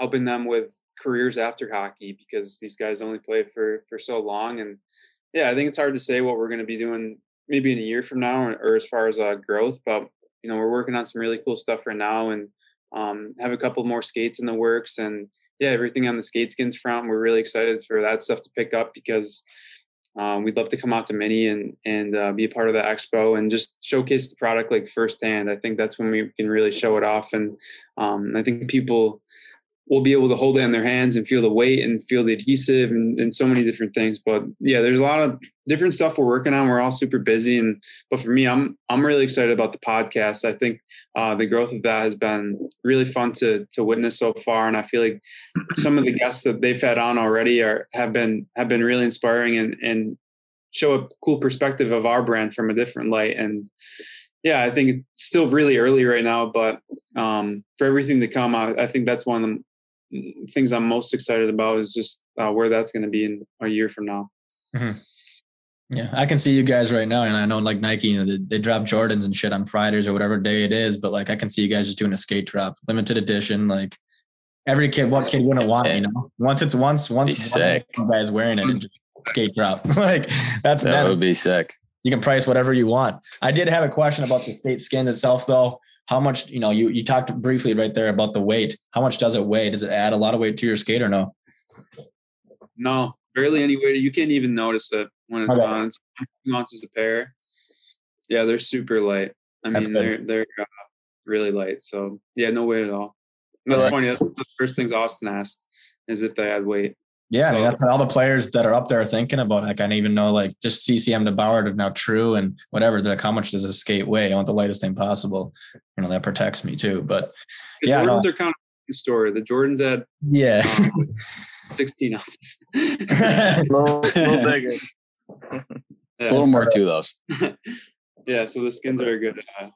helping 0.00 0.24
them 0.24 0.44
with 0.44 0.80
careers 1.00 1.38
after 1.38 1.72
hockey 1.72 2.16
because 2.18 2.58
these 2.58 2.76
guys 2.76 3.02
only 3.02 3.18
played 3.18 3.50
for 3.52 3.84
for 3.88 3.98
so 3.98 4.18
long 4.18 4.60
and 4.60 4.78
yeah 5.32 5.50
i 5.50 5.54
think 5.54 5.68
it's 5.68 5.76
hard 5.76 5.94
to 5.94 6.00
say 6.00 6.20
what 6.20 6.38
we're 6.38 6.48
going 6.48 6.60
to 6.60 6.64
be 6.64 6.78
doing 6.78 7.18
maybe 7.48 7.72
in 7.72 7.78
a 7.78 7.82
year 7.82 8.02
from 8.02 8.20
now 8.20 8.42
or, 8.42 8.52
or 8.62 8.76
as 8.76 8.86
far 8.86 9.08
as 9.08 9.18
uh, 9.18 9.34
growth 9.34 9.78
but 9.84 10.08
you 10.42 10.50
know 10.50 10.56
we're 10.56 10.70
working 10.70 10.94
on 10.94 11.04
some 11.04 11.20
really 11.20 11.40
cool 11.44 11.56
stuff 11.56 11.86
right 11.86 11.96
now 11.96 12.30
and 12.30 12.48
um, 12.94 13.34
have 13.40 13.52
a 13.52 13.56
couple 13.56 13.84
more 13.84 14.02
skates 14.02 14.38
in 14.38 14.46
the 14.46 14.54
works 14.54 14.98
and 14.98 15.28
yeah 15.58 15.70
everything 15.70 16.08
on 16.08 16.16
the 16.16 16.22
skate 16.22 16.52
skins 16.52 16.76
front 16.76 17.06
we're 17.06 17.20
really 17.20 17.40
excited 17.40 17.84
for 17.84 18.00
that 18.00 18.22
stuff 18.22 18.40
to 18.40 18.50
pick 18.56 18.72
up 18.72 18.92
because 18.94 19.42
um, 20.18 20.44
we'd 20.44 20.56
love 20.56 20.68
to 20.70 20.76
come 20.76 20.92
out 20.92 21.04
to 21.06 21.12
mini 21.12 21.48
and 21.48 21.76
and 21.84 22.16
uh, 22.16 22.32
be 22.32 22.44
a 22.44 22.48
part 22.48 22.68
of 22.68 22.74
the 22.74 22.80
expo 22.80 23.38
and 23.38 23.50
just 23.50 23.76
showcase 23.82 24.28
the 24.28 24.36
product 24.36 24.72
like 24.72 24.88
firsthand. 24.88 25.50
I 25.50 25.56
think 25.56 25.76
that's 25.76 25.98
when 25.98 26.10
we 26.10 26.30
can 26.36 26.48
really 26.48 26.72
show 26.72 26.96
it 26.96 27.04
off 27.04 27.32
and 27.32 27.56
um, 27.96 28.34
i 28.36 28.42
think 28.42 28.68
people 28.68 29.20
will 29.88 30.00
be 30.00 30.12
able 30.12 30.28
to 30.28 30.34
hold 30.34 30.58
it 30.58 30.62
in 30.62 30.72
their 30.72 30.82
hands 30.82 31.14
and 31.14 31.26
feel 31.26 31.40
the 31.40 31.52
weight 31.52 31.84
and 31.84 32.02
feel 32.02 32.24
the 32.24 32.32
adhesive 32.32 32.90
and, 32.90 33.20
and 33.20 33.34
so 33.34 33.46
many 33.46 33.62
different 33.62 33.94
things. 33.94 34.18
But 34.18 34.42
yeah, 34.58 34.80
there's 34.80 34.98
a 34.98 35.02
lot 35.02 35.20
of 35.20 35.38
different 35.68 35.94
stuff 35.94 36.18
we're 36.18 36.26
working 36.26 36.54
on. 36.54 36.68
We're 36.68 36.80
all 36.80 36.90
super 36.90 37.18
busy, 37.18 37.58
and 37.58 37.82
but 38.10 38.20
for 38.20 38.30
me, 38.30 38.46
I'm 38.46 38.76
I'm 38.88 39.04
really 39.06 39.22
excited 39.22 39.52
about 39.52 39.72
the 39.72 39.78
podcast. 39.78 40.44
I 40.44 40.54
think 40.54 40.80
uh, 41.14 41.34
the 41.36 41.46
growth 41.46 41.72
of 41.72 41.82
that 41.82 42.02
has 42.02 42.14
been 42.14 42.68
really 42.82 43.04
fun 43.04 43.32
to 43.32 43.66
to 43.72 43.84
witness 43.84 44.18
so 44.18 44.32
far, 44.44 44.66
and 44.66 44.76
I 44.76 44.82
feel 44.82 45.02
like 45.02 45.22
some 45.76 45.98
of 45.98 46.04
the 46.04 46.12
guests 46.12 46.42
that 46.44 46.60
they've 46.60 46.80
had 46.80 46.98
on 46.98 47.18
already 47.18 47.62
are 47.62 47.86
have 47.92 48.12
been 48.12 48.46
have 48.56 48.68
been 48.68 48.82
really 48.82 49.04
inspiring 49.04 49.56
and 49.56 49.76
and 49.82 50.18
show 50.72 50.94
a 50.94 51.08
cool 51.24 51.38
perspective 51.38 51.92
of 51.92 52.04
our 52.04 52.22
brand 52.22 52.54
from 52.54 52.68
a 52.68 52.74
different 52.74 53.08
light 53.08 53.36
and 53.36 53.66
yeah, 54.42 54.62
I 54.62 54.70
think 54.70 54.90
it's 54.90 55.24
still 55.24 55.48
really 55.48 55.76
early 55.76 56.04
right 56.04 56.22
now, 56.22 56.46
but 56.46 56.80
um, 57.16 57.64
for 57.78 57.86
everything 57.88 58.20
to 58.20 58.28
come, 58.28 58.54
I, 58.54 58.74
I 58.74 58.86
think 58.86 59.04
that's 59.04 59.26
one 59.26 59.42
of 59.42 59.48
the 59.48 59.64
things 60.52 60.72
I'm 60.72 60.86
most 60.88 61.12
excited 61.14 61.50
about 61.50 61.78
is 61.78 61.92
just 61.92 62.22
uh, 62.38 62.50
where 62.50 62.68
that's 62.68 62.92
going 62.92 63.02
to 63.02 63.08
be 63.08 63.24
in 63.24 63.46
a 63.62 63.68
year 63.68 63.88
from 63.88 64.06
now. 64.06 64.30
Yeah, 65.90 66.10
I 66.12 66.26
can 66.26 66.36
see 66.38 66.50
you 66.52 66.64
guys 66.64 66.92
right 66.92 67.06
now, 67.06 67.22
and 67.22 67.36
I 67.36 67.46
know 67.46 67.58
like 67.58 67.78
Nike, 67.78 68.08
you 68.08 68.18
know, 68.24 68.30
they, 68.30 68.38
they 68.44 68.58
drop 68.58 68.82
Jordans 68.82 69.24
and 69.24 69.34
shit 69.34 69.52
on 69.52 69.64
Fridays 69.66 70.08
or 70.08 70.12
whatever 70.12 70.36
day 70.36 70.64
it 70.64 70.72
is, 70.72 70.96
but 70.96 71.12
like 71.12 71.30
I 71.30 71.36
can 71.36 71.48
see 71.48 71.62
you 71.62 71.68
guys 71.68 71.86
just 71.86 71.96
doing 71.98 72.12
a 72.12 72.16
skate 72.16 72.46
drop, 72.46 72.74
limited 72.88 73.16
edition, 73.16 73.68
like 73.68 73.96
every 74.66 74.88
kid, 74.88 75.08
what 75.10 75.28
kid 75.28 75.44
wouldn't 75.44 75.68
want, 75.68 75.88
you 75.88 76.00
know? 76.00 76.30
Once 76.38 76.60
it's 76.60 76.74
once, 76.74 77.08
once 77.08 77.34
Be 77.54 77.60
one 77.60 77.82
sick. 77.84 77.86
guys 78.10 78.32
wearing 78.32 78.58
it 78.58 78.64
and 78.64 78.80
just 78.80 78.98
skate 79.28 79.54
drop, 79.54 79.84
like 79.96 80.28
that's 80.64 80.82
That 80.82 80.90
that. 81.04 81.08
would 81.08 81.20
be 81.20 81.32
sick. 81.32 81.72
You 82.02 82.10
can 82.10 82.20
price 82.20 82.48
whatever 82.48 82.72
you 82.72 82.86
want. 82.88 83.20
I 83.40 83.52
did 83.52 83.68
have 83.68 83.84
a 83.84 83.88
question 83.88 84.24
about 84.24 84.44
the 84.44 84.54
skate 84.54 84.80
skin 84.80 85.06
itself, 85.06 85.46
though. 85.46 85.80
How 86.06 86.20
much, 86.20 86.48
you 86.50 86.60
know, 86.60 86.70
you 86.70 86.88
you 86.88 87.04
talked 87.04 87.34
briefly 87.42 87.74
right 87.74 87.92
there 87.92 88.08
about 88.08 88.32
the 88.32 88.40
weight. 88.40 88.78
How 88.92 89.00
much 89.00 89.18
does 89.18 89.34
it 89.34 89.44
weigh? 89.44 89.70
Does 89.70 89.82
it 89.82 89.90
add 89.90 90.12
a 90.12 90.16
lot 90.16 90.34
of 90.34 90.40
weight 90.40 90.56
to 90.58 90.66
your 90.66 90.76
skate 90.76 91.02
or 91.02 91.08
no? 91.08 91.34
No, 92.76 93.14
barely 93.34 93.62
any 93.62 93.76
weight. 93.76 93.96
You 93.96 94.12
can't 94.12 94.30
even 94.30 94.54
notice 94.54 94.92
it 94.92 95.08
when 95.28 95.42
it's 95.42 95.52
Okay. 95.52 95.64
on. 95.64 95.86
It's 95.86 95.98
two 96.46 96.54
ounces 96.54 96.84
a 96.84 96.88
pair. 96.90 97.34
Yeah, 98.28 98.44
they're 98.44 98.58
super 98.60 99.00
light. 99.00 99.32
I 99.64 99.70
That's 99.70 99.86
mean, 99.88 99.94
good. 99.94 100.02
they're 100.02 100.44
they're 100.46 100.46
uh, 100.60 100.64
really 101.24 101.50
light. 101.50 101.82
So 101.82 102.20
yeah, 102.36 102.50
no 102.50 102.64
weight 102.64 102.84
at 102.84 102.90
all. 102.90 103.16
And 103.64 103.72
That's 103.72 103.82
Right. 103.84 103.90
funny. 103.90 104.06
That's 104.06 104.20
the 104.20 104.44
first 104.58 104.76
things 104.76 104.92
Austin 104.92 105.26
asked 105.26 105.66
is 106.06 106.22
if 106.22 106.36
they 106.36 106.46
had 106.46 106.64
weight. 106.64 106.94
Yeah, 107.30 107.50
I 107.50 107.52
mean 107.52 107.62
that's 107.62 107.80
what 107.80 107.90
all 107.90 107.98
the 107.98 108.06
players 108.06 108.50
that 108.52 108.64
are 108.66 108.72
up 108.72 108.88
there 108.88 109.00
are 109.00 109.04
thinking 109.04 109.40
about. 109.40 109.64
Like 109.64 109.80
I 109.80 109.84
don't 109.84 109.92
even 109.92 110.14
know, 110.14 110.32
like 110.32 110.54
just 110.62 110.84
CCM 110.84 111.24
to 111.24 111.32
Bauer 111.32 111.72
now 111.72 111.88
True 111.90 112.36
and 112.36 112.56
whatever. 112.70 113.00
Like, 113.00 113.20
how 113.20 113.32
much 113.32 113.50
does 113.50 113.64
a 113.64 113.72
skate 113.72 114.06
weigh? 114.06 114.32
I 114.32 114.36
want 114.36 114.46
the 114.46 114.52
lightest 114.52 114.80
thing 114.80 114.94
possible. 114.94 115.52
You 115.96 116.04
know 116.04 116.08
that 116.08 116.22
protects 116.22 116.62
me 116.62 116.76
too. 116.76 117.02
But 117.02 117.32
The 117.82 117.88
Yeah, 117.88 118.02
no. 118.02 118.18
Jordans 118.18 118.26
are 118.26 118.32
kind 118.32 118.48
of 118.50 118.54
a 118.88 118.92
story. 118.92 119.32
The 119.32 119.40
Jordans 119.40 119.80
at 119.80 120.06
yeah, 120.30 120.64
um, 120.78 120.90
16 121.74 122.14
ounces. 122.14 122.58
A 122.74 123.64
little, 123.70 124.00
little 124.00 124.44
bigger. 124.44 124.72
A 126.20 126.30
little 126.30 126.46
more 126.46 126.66
to 126.66 126.84
those. 126.84 127.16
yeah, 128.26 128.46
so 128.46 128.62
the 128.62 128.70
skins 128.70 129.02
are 129.02 129.14
a 129.14 129.18
good, 129.18 129.42
uh, 129.60 129.68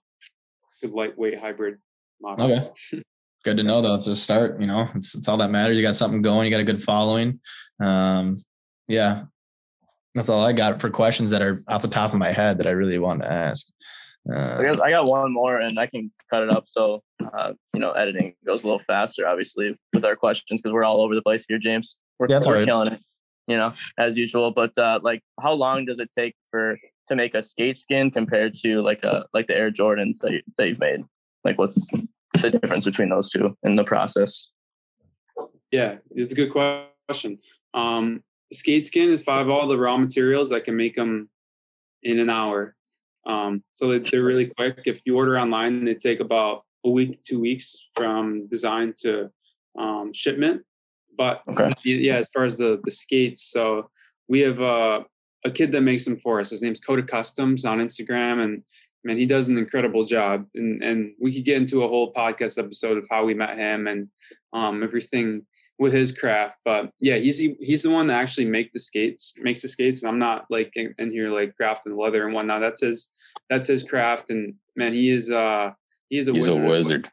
good 0.80 0.92
lightweight 0.92 1.40
hybrid 1.40 1.78
model. 2.20 2.52
okay. 2.52 3.02
Good 3.44 3.56
to 3.56 3.62
know 3.62 3.80
though 3.80 4.02
to 4.02 4.14
start. 4.16 4.60
You 4.60 4.66
know, 4.66 4.86
it's 4.94 5.14
it's 5.14 5.28
all 5.28 5.36
that 5.38 5.50
matters. 5.50 5.78
You 5.78 5.84
got 5.84 5.96
something 5.96 6.20
going. 6.22 6.46
You 6.46 6.50
got 6.50 6.60
a 6.60 6.64
good 6.64 6.82
following. 6.82 7.40
Um, 7.82 8.36
yeah, 8.88 9.24
that's 10.14 10.28
all 10.28 10.44
I 10.44 10.52
got 10.52 10.80
for 10.80 10.90
questions 10.90 11.30
that 11.30 11.40
are 11.40 11.58
off 11.68 11.82
the 11.82 11.88
top 11.88 12.12
of 12.12 12.18
my 12.18 12.32
head 12.32 12.58
that 12.58 12.66
I 12.66 12.72
really 12.72 12.98
wanted 12.98 13.24
to 13.24 13.32
ask. 13.32 13.66
I 14.30 14.34
Uh, 14.34 14.62
guess 14.62 14.78
I 14.80 14.90
got 14.90 15.06
one 15.06 15.32
more, 15.32 15.58
and 15.58 15.78
I 15.78 15.86
can 15.86 16.10
cut 16.30 16.42
it 16.42 16.50
up 16.50 16.64
so 16.66 17.02
uh, 17.32 17.54
you 17.72 17.80
know 17.80 17.92
editing 17.92 18.34
goes 18.44 18.64
a 18.64 18.66
little 18.66 18.82
faster. 18.86 19.26
Obviously, 19.26 19.78
with 19.94 20.04
our 20.04 20.16
questions 20.16 20.60
because 20.60 20.74
we're 20.74 20.84
all 20.84 21.00
over 21.00 21.14
the 21.14 21.22
place 21.22 21.46
here, 21.48 21.58
James. 21.58 21.96
We're, 22.18 22.28
Yeah, 22.28 22.40
we're 22.44 22.56
right. 22.56 22.66
killing 22.66 22.88
it, 22.92 23.00
you 23.46 23.56
know, 23.56 23.72
as 23.96 24.16
usual. 24.18 24.50
But 24.50 24.76
uh, 24.76 25.00
like, 25.02 25.22
how 25.40 25.52
long 25.54 25.86
does 25.86 25.98
it 25.98 26.10
take 26.14 26.34
for 26.50 26.76
to 27.08 27.16
make 27.16 27.34
a 27.34 27.42
skate 27.42 27.80
skin 27.80 28.10
compared 28.10 28.52
to 28.62 28.82
like 28.82 29.02
a 29.02 29.24
like 29.32 29.46
the 29.46 29.56
Air 29.56 29.70
Jordans 29.70 30.18
that, 30.20 30.32
you, 30.32 30.42
that 30.58 30.68
you've 30.68 30.80
made? 30.80 31.00
Like, 31.42 31.56
what's 31.56 31.88
the 32.42 32.50
difference 32.50 32.84
between 32.84 33.08
those 33.08 33.30
two 33.30 33.56
in 33.62 33.76
the 33.76 33.84
process? 33.84 34.48
Yeah, 35.70 35.98
it's 36.10 36.32
a 36.32 36.34
good 36.34 36.52
question. 36.52 37.38
Um, 37.74 38.22
skate 38.52 38.84
skin, 38.84 39.10
if 39.10 39.28
I 39.28 39.38
have 39.38 39.48
all 39.48 39.68
the 39.68 39.78
raw 39.78 39.96
materials, 39.96 40.52
I 40.52 40.60
can 40.60 40.76
make 40.76 40.96
them 40.96 41.30
in 42.02 42.18
an 42.18 42.30
hour. 42.30 42.76
Um, 43.26 43.62
so 43.72 43.88
they- 43.88 44.08
they're 44.10 44.24
really 44.24 44.46
quick. 44.46 44.80
If 44.86 45.02
you 45.04 45.16
order 45.16 45.38
online, 45.38 45.84
they 45.84 45.94
take 45.94 46.20
about 46.20 46.64
a 46.84 46.90
week 46.90 47.12
to 47.12 47.20
two 47.20 47.40
weeks 47.40 47.88
from 47.94 48.46
design 48.48 48.94
to 49.02 49.30
um, 49.78 50.12
shipment. 50.12 50.64
But 51.16 51.42
Okay. 51.46 51.72
yeah, 51.84 52.16
as 52.16 52.28
far 52.34 52.44
as 52.44 52.58
the 52.58 52.80
the 52.82 52.90
skates, 52.90 53.42
so 53.42 53.90
we 54.28 54.40
have 54.40 54.60
uh, 54.60 55.04
a 55.44 55.50
kid 55.50 55.70
that 55.72 55.82
makes 55.82 56.04
them 56.04 56.16
for 56.18 56.40
us. 56.40 56.50
His 56.50 56.62
name's 56.62 56.80
Coda 56.80 57.02
Customs 57.02 57.64
on 57.64 57.78
Instagram, 57.78 58.42
and 58.42 58.62
man, 59.04 59.18
he 59.18 59.26
does 59.26 59.48
an 59.48 59.58
incredible 59.58 60.04
job. 60.04 60.46
And 60.54 60.82
and 60.82 61.14
we 61.20 61.34
could 61.34 61.44
get 61.44 61.56
into 61.56 61.82
a 61.82 61.88
whole 61.88 62.12
podcast 62.12 62.58
episode 62.58 62.98
of 62.98 63.06
how 63.10 63.24
we 63.24 63.34
met 63.34 63.56
him 63.56 63.86
and 63.86 64.08
um, 64.52 64.82
everything 64.82 65.46
with 65.78 65.92
his 65.92 66.12
craft. 66.12 66.58
But 66.64 66.92
yeah, 67.00 67.16
he's 67.16 67.38
he's 67.38 67.82
the 67.82 67.90
one 67.90 68.06
that 68.08 68.20
actually 68.20 68.46
make 68.46 68.72
the 68.72 68.80
skates, 68.80 69.34
makes 69.38 69.62
the 69.62 69.68
skates, 69.68 70.02
and 70.02 70.10
I'm 70.10 70.18
not 70.18 70.46
like 70.50 70.70
in, 70.76 70.94
in 70.98 71.10
here 71.10 71.30
like 71.30 71.54
crafting 71.60 71.98
leather 71.98 72.24
and 72.24 72.34
whatnot. 72.34 72.60
That's 72.60 72.82
his 72.82 73.10
that's 73.48 73.66
his 73.66 73.82
craft, 73.82 74.30
and 74.30 74.54
man, 74.76 74.92
he 74.92 75.08
is 75.10 75.30
uh 75.30 75.72
he 76.08 76.18
is 76.18 76.28
a 76.28 76.32
He's 76.32 76.48
a 76.48 76.54
wizard. 76.56 77.08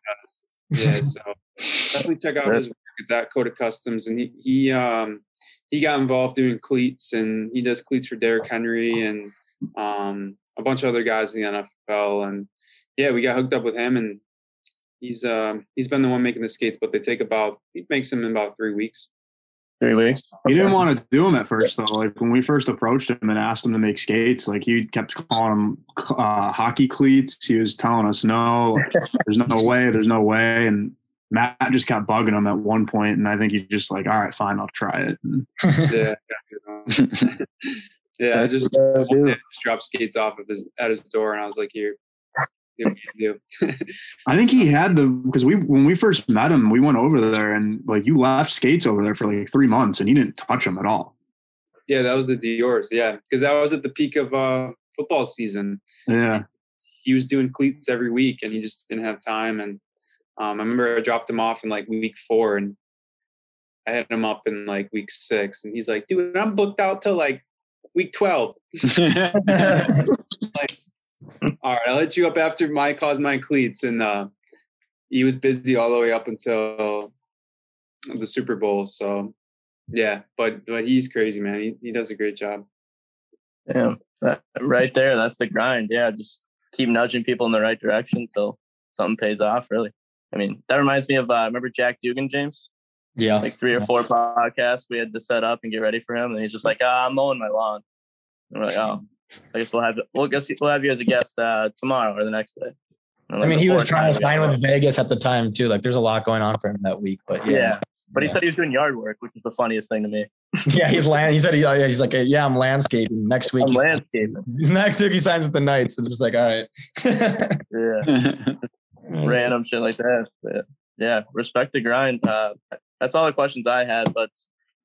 he 0.69 0.77
wizard. 0.79 0.95
Yeah, 0.95 1.01
so 1.01 1.21
definitely 1.93 2.17
check 2.17 2.35
out 2.37 2.53
his 2.53 2.67
work. 2.67 2.77
It's 2.99 3.11
at 3.11 3.31
Coda 3.33 3.51
Customs, 3.51 4.07
and 4.07 4.19
he 4.19 4.33
he 4.41 4.71
um 4.71 5.21
he 5.69 5.79
got 5.79 5.99
involved 5.99 6.35
doing 6.35 6.59
cleats, 6.59 7.13
and 7.13 7.49
he 7.53 7.61
does 7.61 7.81
cleats 7.81 8.07
for 8.07 8.15
Derrick 8.17 8.49
Henry 8.49 9.05
and 9.05 9.31
um 9.77 10.35
a 10.57 10.61
bunch 10.61 10.83
of 10.83 10.89
other 10.89 11.03
guys 11.03 11.35
in 11.35 11.41
the 11.41 11.65
NFL, 11.89 12.27
and 12.27 12.47
yeah, 12.95 13.11
we 13.11 13.21
got 13.21 13.35
hooked 13.35 13.53
up 13.53 13.63
with 13.63 13.75
him, 13.75 13.97
and 13.97 14.19
he's 14.99 15.23
um 15.23 15.65
he's 15.75 15.87
been 15.87 16.01
the 16.01 16.09
one 16.09 16.23
making 16.23 16.41
the 16.41 16.47
skates, 16.47 16.77
but 16.79 16.91
they 16.91 16.99
take 16.99 17.21
about 17.21 17.59
he 17.73 17.85
makes 17.89 18.09
them 18.09 18.23
in 18.23 18.31
about 18.31 18.55
three 18.57 18.73
weeks. 18.73 19.09
Three 19.79 19.93
weeks. 19.93 20.23
He 20.47 20.55
didn't 20.55 20.71
want 20.71 20.97
to 20.97 21.05
do 21.11 21.23
them 21.23 21.35
at 21.35 21.47
first, 21.47 21.77
though. 21.77 21.83
Like 21.83 22.19
when 22.19 22.31
we 22.31 22.41
first 22.41 22.67
approached 22.67 23.11
him 23.11 23.29
and 23.29 23.37
asked 23.37 23.63
him 23.63 23.73
to 23.73 23.77
make 23.77 23.99
skates, 23.99 24.47
like 24.47 24.63
he 24.63 24.85
kept 24.85 25.13
calling 25.29 25.51
them 25.51 25.77
uh, 26.17 26.51
hockey 26.51 26.87
cleats. 26.87 27.45
He 27.45 27.59
was 27.59 27.75
telling 27.75 28.07
us, 28.07 28.23
"No, 28.23 28.79
there's 29.25 29.37
no 29.37 29.61
way, 29.61 29.91
there's 29.91 30.07
no 30.07 30.21
way." 30.21 30.65
And 30.65 30.93
Matt 31.29 31.57
just 31.71 31.85
kept 31.85 32.07
bugging 32.07 32.35
him 32.35 32.47
at 32.47 32.57
one 32.57 32.87
point, 32.87 33.17
and 33.17 33.27
I 33.27 33.37
think 33.37 33.51
he's 33.51 33.67
just 33.67 33.91
like, 33.91 34.07
"All 34.07 34.19
right, 34.19 34.33
fine, 34.33 34.59
I'll 34.59 34.67
try 34.69 35.13
it." 35.13 35.19
Yeah, 35.93 36.15
yeah. 38.19 38.41
I 38.41 38.47
just 38.47 38.69
just 38.71 39.61
dropped 39.61 39.83
skates 39.83 40.15
off 40.15 40.39
of 40.39 40.47
his 40.47 40.67
at 40.79 40.89
his 40.89 41.01
door, 41.01 41.33
and 41.33 41.41
I 41.41 41.45
was 41.45 41.57
like, 41.57 41.69
"Here, 41.73 41.95
do 42.77 42.85
what 42.85 42.97
do." 43.17 43.39
I 44.27 44.37
think 44.37 44.51
he 44.51 44.67
had 44.67 44.95
the 44.95 45.07
because 45.07 45.45
we 45.45 45.55
when 45.55 45.85
we 45.85 45.95
first 45.95 46.27
met 46.29 46.51
him, 46.51 46.69
we 46.69 46.79
went 46.79 46.97
over 46.97 47.31
there 47.31 47.53
and 47.53 47.81
like 47.87 48.05
you 48.05 48.17
left 48.17 48.51
skates 48.51 48.85
over 48.85 49.03
there 49.03 49.15
for 49.15 49.31
like 49.31 49.51
three 49.51 49.67
months, 49.67 49.99
and 49.99 50.07
he 50.09 50.15
didn't 50.15 50.37
touch 50.37 50.65
them 50.65 50.77
at 50.77 50.85
all. 50.85 51.15
yeah, 51.87 52.01
that 52.01 52.13
was 52.13 52.27
the 52.27 52.35
Dior's. 52.35 52.89
Yeah, 52.91 53.17
because 53.29 53.41
that 53.41 53.53
was 53.53 53.73
at 53.73 53.83
the 53.83 53.89
peak 53.89 54.15
of 54.15 54.33
uh, 54.33 54.71
football 54.95 55.25
season. 55.25 55.81
Yeah, 56.07 56.43
he 57.07 57.13
was 57.13 57.25
doing 57.25 57.49
cleats 57.49 57.87
every 57.87 58.11
week 58.11 58.39
and 58.43 58.51
he 58.51 58.61
just 58.61 58.89
didn't 58.89 59.05
have 59.05 59.17
time 59.25 59.61
and 59.61 59.79
um, 60.39 60.59
i 60.59 60.63
remember 60.63 60.97
i 60.97 60.99
dropped 60.99 61.29
him 61.29 61.39
off 61.39 61.63
in 61.63 61.69
like 61.69 61.87
week 61.87 62.17
four 62.27 62.57
and 62.57 62.75
i 63.87 63.91
had 63.91 64.05
him 64.11 64.25
up 64.25 64.41
in 64.45 64.65
like 64.65 64.89
week 64.91 65.09
six 65.09 65.63
and 65.63 65.73
he's 65.73 65.87
like 65.87 66.05
dude 66.07 66.35
i'm 66.35 66.53
booked 66.53 66.81
out 66.81 67.01
till 67.01 67.15
like 67.15 67.41
week 67.97 68.13
12 68.13 68.55
like 68.99 70.77
all 71.63 71.73
right 71.73 71.81
i'll 71.87 71.95
let 71.95 72.15
you 72.15 72.27
up 72.27 72.37
after 72.37 72.67
my 72.67 72.93
cause 72.93 73.17
my 73.17 73.37
cleats 73.37 73.83
and 73.83 74.03
uh, 74.03 74.27
he 75.09 75.23
was 75.23 75.35
busy 75.35 75.75
all 75.75 75.91
the 75.91 75.99
way 75.99 76.11
up 76.11 76.27
until 76.27 77.11
the 78.13 78.27
super 78.27 78.55
bowl 78.55 78.85
so 78.85 79.33
yeah 79.89 80.21
but 80.37 80.63
but 80.65 80.85
he's 80.85 81.07
crazy 81.07 81.41
man 81.41 81.59
he, 81.59 81.75
he 81.81 81.91
does 81.91 82.11
a 82.11 82.15
great 82.15 82.37
job 82.37 82.63
Yeah, 83.67 83.95
that, 84.21 84.41
right 84.61 84.93
there. 84.93 85.15
That's 85.15 85.37
the 85.37 85.47
grind. 85.47 85.89
Yeah, 85.91 86.11
just 86.11 86.41
keep 86.73 86.89
nudging 86.89 87.23
people 87.23 87.45
in 87.45 87.51
the 87.51 87.61
right 87.61 87.79
direction 87.79 88.19
until 88.19 88.57
something 88.93 89.17
pays 89.17 89.41
off. 89.41 89.67
Really, 89.69 89.91
I 90.33 90.37
mean, 90.37 90.63
that 90.69 90.77
reminds 90.77 91.09
me 91.09 91.15
of 91.15 91.29
uh, 91.29 91.43
remember 91.47 91.69
Jack 91.69 91.99
Dugan, 92.01 92.29
James? 92.29 92.71
Yeah. 93.17 93.39
Like 93.39 93.55
three 93.55 93.73
or 93.73 93.81
four 93.81 94.03
podcasts 94.03 94.85
we 94.89 94.97
had 94.97 95.13
to 95.13 95.19
set 95.19 95.43
up 95.43 95.59
and 95.63 95.71
get 95.71 95.79
ready 95.79 95.99
for 95.99 96.15
him, 96.15 96.31
and 96.33 96.41
he's 96.41 96.51
just 96.51 96.65
like, 96.65 96.77
ah, 96.81 97.07
"I'm 97.07 97.15
mowing 97.15 97.39
my 97.39 97.47
lawn." 97.49 97.81
And 98.51 98.61
we're 98.61 98.67
like, 98.67 98.77
"Oh, 98.77 99.03
I 99.55 99.59
guess 99.59 99.73
we'll 99.73 99.83
have 99.83 99.99
we'll 100.13 100.27
guess 100.27 100.47
we'll 100.61 100.69
have 100.71 100.83
you 100.85 100.91
as 100.91 100.99
a 100.99 101.05
guest 101.05 101.37
uh, 101.39 101.69
tomorrow 101.77 102.15
or 102.15 102.23
the 102.23 102.31
next 102.31 102.53
day." 102.53 102.71
And 103.29 103.43
I 103.43 103.47
mean, 103.47 103.59
he 103.59 103.69
was 103.69 103.85
trying 103.85 104.13
to 104.13 104.17
sign 104.17 104.39
with 104.39 104.61
Vegas 104.61 104.97
at 104.97 105.09
the 105.09 105.17
time 105.17 105.53
too. 105.53 105.67
Like, 105.67 105.81
there's 105.81 105.97
a 105.97 105.99
lot 105.99 106.23
going 106.23 106.41
on 106.41 106.57
for 106.59 106.69
him 106.69 106.77
that 106.83 107.01
week. 107.01 107.19
But 107.27 107.45
yeah, 107.45 107.53
Yeah, 107.57 107.79
but 108.13 108.23
he 108.23 108.27
Yeah. 108.27 108.33
said 108.33 108.43
he 108.43 108.47
was 108.47 108.55
doing 108.55 108.71
yard 108.71 108.95
work, 108.95 109.17
which 109.19 109.33
is 109.35 109.43
the 109.43 109.51
funniest 109.51 109.89
thing 109.89 110.03
to 110.03 110.07
me. 110.07 110.27
yeah, 110.67 110.87
he's 110.89 111.05
land. 111.05 111.33
He 111.33 111.39
said 111.39 111.53
he, 111.53 111.65
oh, 111.65 111.85
he's 111.85 111.99
like, 111.99 112.13
yeah, 112.13 112.45
I'm 112.45 112.55
landscaping. 112.55 113.27
Next 113.27 113.51
week, 113.51 113.65
I'm 113.67 113.73
landscaping. 113.73 114.41
next 114.47 115.01
week 115.01 115.11
he 115.11 115.19
signs 115.19 115.43
with 115.43 115.51
the 115.53 115.59
Knights. 115.59 115.99
It's 115.99 116.07
just 116.07 116.21
like, 116.21 116.35
all 116.35 116.47
right. 116.47 116.67
Yeah. 117.03 118.53
random 119.09 119.63
shit 119.65 119.81
like 119.81 119.97
that. 119.97 120.27
But 120.41 120.65
yeah, 120.97 121.23
respect 121.33 121.73
the 121.73 121.81
grind. 121.81 122.25
Uh, 122.25 122.53
that's 122.99 123.15
all 123.15 123.25
the 123.25 123.33
questions 123.33 123.67
I 123.67 123.83
had. 123.85 124.13
But 124.13 124.31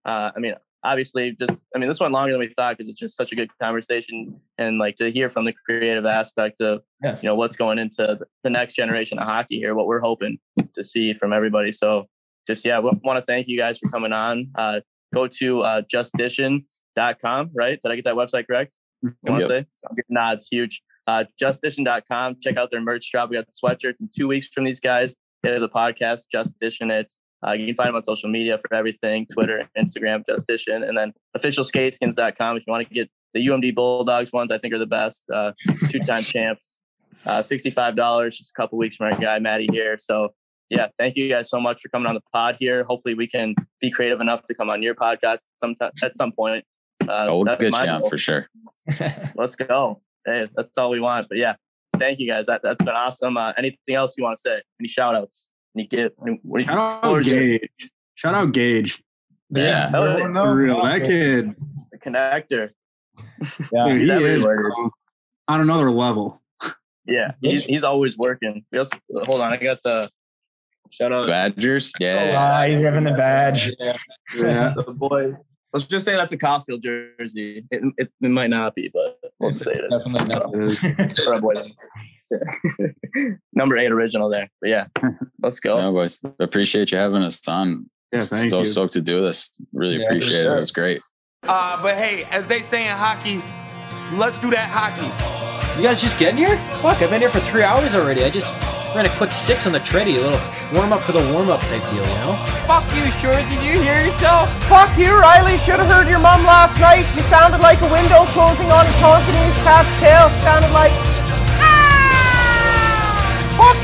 uh, 0.04 0.30
I 0.34 0.38
mean, 0.38 0.54
obviously, 0.84 1.36
just 1.38 1.58
I 1.74 1.78
mean, 1.78 1.88
this 1.88 2.00
went 2.00 2.12
longer 2.12 2.32
than 2.32 2.40
we 2.40 2.52
thought 2.56 2.76
because 2.76 2.90
it's 2.90 2.98
just 2.98 3.16
such 3.16 3.32
a 3.32 3.36
good 3.36 3.50
conversation 3.60 4.40
and 4.58 4.78
like 4.78 4.96
to 4.96 5.10
hear 5.10 5.28
from 5.28 5.44
the 5.44 5.54
creative 5.66 6.04
aspect 6.06 6.60
of 6.60 6.82
Yeah. 7.02 7.16
you 7.22 7.28
know 7.28 7.34
what's 7.34 7.56
going 7.56 7.78
into 7.78 8.18
the 8.42 8.50
next 8.50 8.74
generation 8.74 9.18
of 9.18 9.26
hockey 9.26 9.58
here, 9.58 9.74
what 9.74 9.86
we're 9.86 10.00
hoping 10.00 10.38
to 10.74 10.82
see 10.82 11.14
from 11.14 11.32
everybody. 11.32 11.72
So 11.72 12.06
just 12.48 12.64
yeah, 12.64 12.80
we 12.80 12.90
want 13.04 13.18
to 13.18 13.24
thank 13.26 13.46
you 13.48 13.56
guys 13.58 13.78
for 13.78 13.88
coming 13.88 14.12
on. 14.12 14.50
Uh, 14.56 14.80
go 15.14 15.26
to 15.28 15.60
uh, 15.62 15.82
justdition.com, 15.92 17.50
right? 17.54 17.78
Did 17.82 17.90
I 17.92 17.96
get 17.96 18.04
that 18.04 18.14
website 18.14 18.46
correct? 18.46 18.72
You 19.02 19.12
want 19.24 19.42
to 19.42 19.48
say? 19.48 19.66
So 19.76 19.88
I'm 19.90 19.96
getting 19.96 20.14
nods, 20.14 20.48
huge. 20.50 20.80
Uh, 21.06 21.24
justdition.com. 21.40 22.36
Check 22.40 22.56
out 22.56 22.70
their 22.70 22.80
merch 22.80 23.10
drop. 23.10 23.30
We 23.30 23.36
got 23.36 23.46
the 23.46 23.52
sweatshirts 23.52 24.00
in 24.00 24.08
two 24.16 24.28
weeks 24.28 24.48
from 24.48 24.64
these 24.64 24.78
guys. 24.80 25.14
They 25.42 25.50
have 25.50 25.60
the 25.60 25.68
podcast, 25.68 26.22
Just 26.30 26.54
Dition 26.60 26.90
It. 26.92 27.12
Uh, 27.47 27.53
you 27.53 27.66
can 27.66 27.74
find 27.74 27.88
them 27.88 27.97
on 27.97 28.05
social 28.05 28.28
media 28.28 28.59
for 28.59 28.74
everything 28.74 29.26
Twitter, 29.32 29.68
Instagram, 29.76 30.22
Just 30.26 30.47
Dition, 30.49 30.86
and 30.88 30.97
then 30.97 31.12
officialskateskins.com 31.36 32.57
if 32.57 32.62
you 32.66 32.70
want 32.70 32.86
to 32.86 32.95
get 32.95 33.11
the 33.34 33.47
UMD 33.47 33.74
Bulldogs 33.74 34.32
ones. 34.32 34.53
I 34.53 34.59
think 34.59 34.74
are 34.74 34.78
the 34.78 34.86
best. 34.86 35.24
Uh, 35.32 35.53
Two 35.88 35.99
time 36.01 36.22
champs. 36.22 36.76
Uh, 37.24 37.40
$65, 37.40 38.32
just 38.32 38.51
a 38.51 38.61
couple 38.61 38.78
weeks 38.78 38.97
from 38.97 39.12
our 39.12 39.18
guy, 39.18 39.38
Maddie, 39.38 39.68
here. 39.70 39.97
So, 40.01 40.30
yeah, 40.70 40.88
thank 40.99 41.16
you 41.16 41.28
guys 41.28 41.49
so 41.49 41.61
much 41.61 41.80
for 41.80 41.88
coming 41.88 42.09
on 42.09 42.14
the 42.14 42.20
pod 42.32 42.57
here. 42.59 42.82
Hopefully, 42.82 43.14
we 43.14 43.28
can 43.28 43.55
be 43.80 43.90
creative 43.90 44.20
enough 44.20 44.45
to 44.47 44.55
come 44.55 44.70
on 44.70 44.82
your 44.82 44.95
podcast 44.95 45.38
sometime 45.57 45.93
at 46.03 46.16
some 46.16 46.32
point. 46.32 46.64
Uh, 47.03 47.26
oh, 47.28 47.45
we'll 47.45 47.57
get 47.57 47.72
you 47.72 47.90
on 47.90 48.09
for 48.09 48.18
sure. 48.18 48.49
let's 49.36 49.55
go. 49.55 50.01
Hey, 50.26 50.49
that's 50.57 50.76
all 50.78 50.90
we 50.90 50.99
want. 50.99 51.28
But 51.28 51.38
yeah, 51.38 51.55
thank 51.99 52.18
you 52.18 52.28
guys. 52.28 52.47
That 52.47 52.62
that's 52.62 52.84
been 52.84 52.95
awesome. 52.95 53.36
Uh, 53.36 53.53
anything 53.57 53.95
else 53.95 54.14
you 54.16 54.24
want 54.24 54.36
to 54.36 54.40
say? 54.40 54.62
Any 54.80 54.88
shout 54.88 55.14
outs? 55.14 55.51
Any 55.76 55.86
get? 55.86 56.14
What 56.16 56.58
do 56.58 56.62
you 56.62 56.66
Shout 56.66 57.04
out 57.04 57.22
Gage. 57.24 57.90
Shout 58.14 58.34
out 58.34 58.52
Gage. 58.52 59.02
Yeah. 59.50 59.90
Hell 59.90 60.04
no, 60.04 60.16
yeah. 60.18 60.26
no, 60.28 60.44
For 60.44 60.54
real, 60.54 60.78
no, 60.78 60.84
that 60.84 61.00
kid, 61.00 61.54
The 61.90 61.98
connector. 61.98 62.70
Yeah. 63.72 63.88
dude, 63.88 64.02
he 64.02 64.10
is 64.10 64.44
everywhere. 64.44 64.72
on 65.48 65.60
another 65.60 65.90
level. 65.90 66.40
Yeah, 67.06 67.32
he's, 67.40 67.64
he's 67.64 67.82
always 67.82 68.16
working. 68.16 68.64
We 68.70 68.78
also, 68.78 68.96
hold 69.24 69.40
on, 69.40 69.52
I 69.52 69.56
got 69.56 69.82
the 69.82 70.08
shout 70.90 71.12
out 71.12 71.28
Badgers. 71.28 71.92
Yeah. 71.98 72.30
Ah, 72.34 72.66
he's 72.66 72.82
having 72.82 73.04
the 73.04 73.10
badge. 73.12 73.72
Yeah. 73.78 73.96
the 74.76 74.94
boy. 74.96 75.34
Let's 75.72 75.86
just 75.86 76.04
say 76.04 76.12
that's 76.12 76.32
a 76.32 76.36
Caulfield 76.36 76.82
jersey. 76.82 77.64
It, 77.70 77.82
it, 77.96 78.12
it 78.20 78.28
might 78.28 78.50
not 78.50 78.74
be, 78.74 78.90
but 78.92 79.18
we'll 79.40 79.56
say 79.56 79.70
it. 79.72 79.84
is. 79.90 80.02
Definitely 80.04 80.28
not. 80.28 81.16
For 81.24 81.40
boy. 81.40 81.54
Number 83.52 83.76
eight 83.76 83.90
original 83.90 84.28
there. 84.28 84.48
But 84.60 84.70
yeah, 84.70 84.86
let's 85.42 85.60
go. 85.60 85.80
No, 85.80 85.92
boys. 85.92 86.18
Appreciate 86.40 86.92
you 86.92 86.98
having 86.98 87.22
us 87.22 87.40
on. 87.48 87.88
Yeah, 88.12 88.20
thank 88.20 88.50
so 88.50 88.58
you. 88.60 88.64
stoked 88.66 88.92
to 88.94 89.00
do 89.00 89.22
this. 89.22 89.50
Really 89.72 89.96
Yeah, 89.96 90.08
for 90.08 90.14
appreciate 90.16 90.40
it. 90.40 90.42
sure. 90.44 90.56
It 90.56 90.60
was 90.60 90.72
great. 90.72 91.00
Uh, 91.44 91.82
but 91.82 91.96
hey, 91.96 92.24
as 92.30 92.46
they 92.46 92.58
say 92.58 92.86
in 92.88 92.94
hockey, 92.96 93.42
let's 94.18 94.38
do 94.38 94.50
that 94.50 94.68
hockey. 94.70 95.06
You 95.80 95.88
guys 95.88 96.00
just 96.02 96.18
getting 96.18 96.36
here? 96.36 96.58
Fuck, 96.82 97.00
I've 97.00 97.08
been 97.10 97.20
here 97.22 97.30
for 97.30 97.40
three 97.40 97.62
hours 97.62 97.94
already. 97.94 98.22
I 98.24 98.30
just 98.30 98.52
ran 98.95 99.07
a 99.07 99.16
quick 99.16 99.32
six 99.32 99.66
on 99.66 99.72
the 99.72 99.80
treadie, 99.80 100.18
a 100.18 100.20
little 100.20 100.40
warm 100.72 100.93
up 100.93 101.03
for 101.03 101.12
the 101.12 101.24
warm 101.32 101.49
up 101.49 101.61
type 101.72 101.82
deal, 101.88 102.05
you 102.05 102.18
know? 102.20 102.36
Fuck 102.68 102.84
you, 102.95 103.09
Shores. 103.20 103.45
Did 103.49 103.64
you 103.64 103.80
hear 103.80 104.05
yourself? 104.05 104.53
Fuck 104.68 104.97
you, 104.99 105.16
Riley. 105.16 105.57
Should 105.59 105.80
have 105.80 105.88
heard 105.88 106.09
your 106.09 106.18
mom 106.18 106.45
last 106.45 106.78
night. 106.78 107.09
You 107.16 107.22
sounded 107.22 107.61
like 107.61 107.80
a 107.80 107.90
window 107.90 108.24
closing 108.36 108.70
on 108.70 108.86
a 108.86 108.95
Tonkinese 109.01 109.57
cat's 109.64 109.93
tail. 110.01 110.28
Sounded 110.45 110.70
like. 110.72 110.93
Ah! 111.61 112.12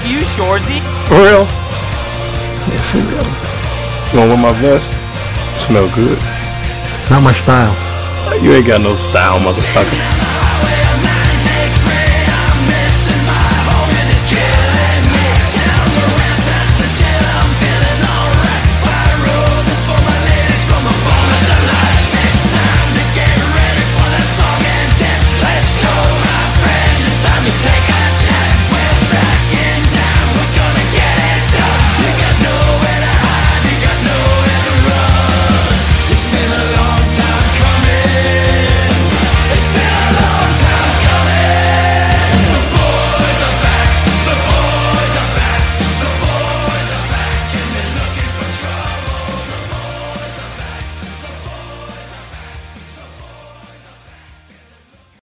to 0.02 0.08
you, 0.08 0.20
Shoresy. 0.36 0.80
For 1.08 1.16
real? 1.16 1.44
Yeah, 2.68 2.82
for 2.92 3.00
real. 3.00 3.28
You 4.12 4.18
wanna 4.18 4.34
wear 4.34 4.52
my 4.52 4.60
vest? 4.60 4.92
Smell 5.56 5.88
good. 5.94 6.18
Not 7.10 7.22
my 7.22 7.32
style. 7.32 7.74
You 8.42 8.52
ain't 8.52 8.66
got 8.66 8.80
no 8.82 8.94
style, 8.94 9.38
motherfucker. 9.40 10.37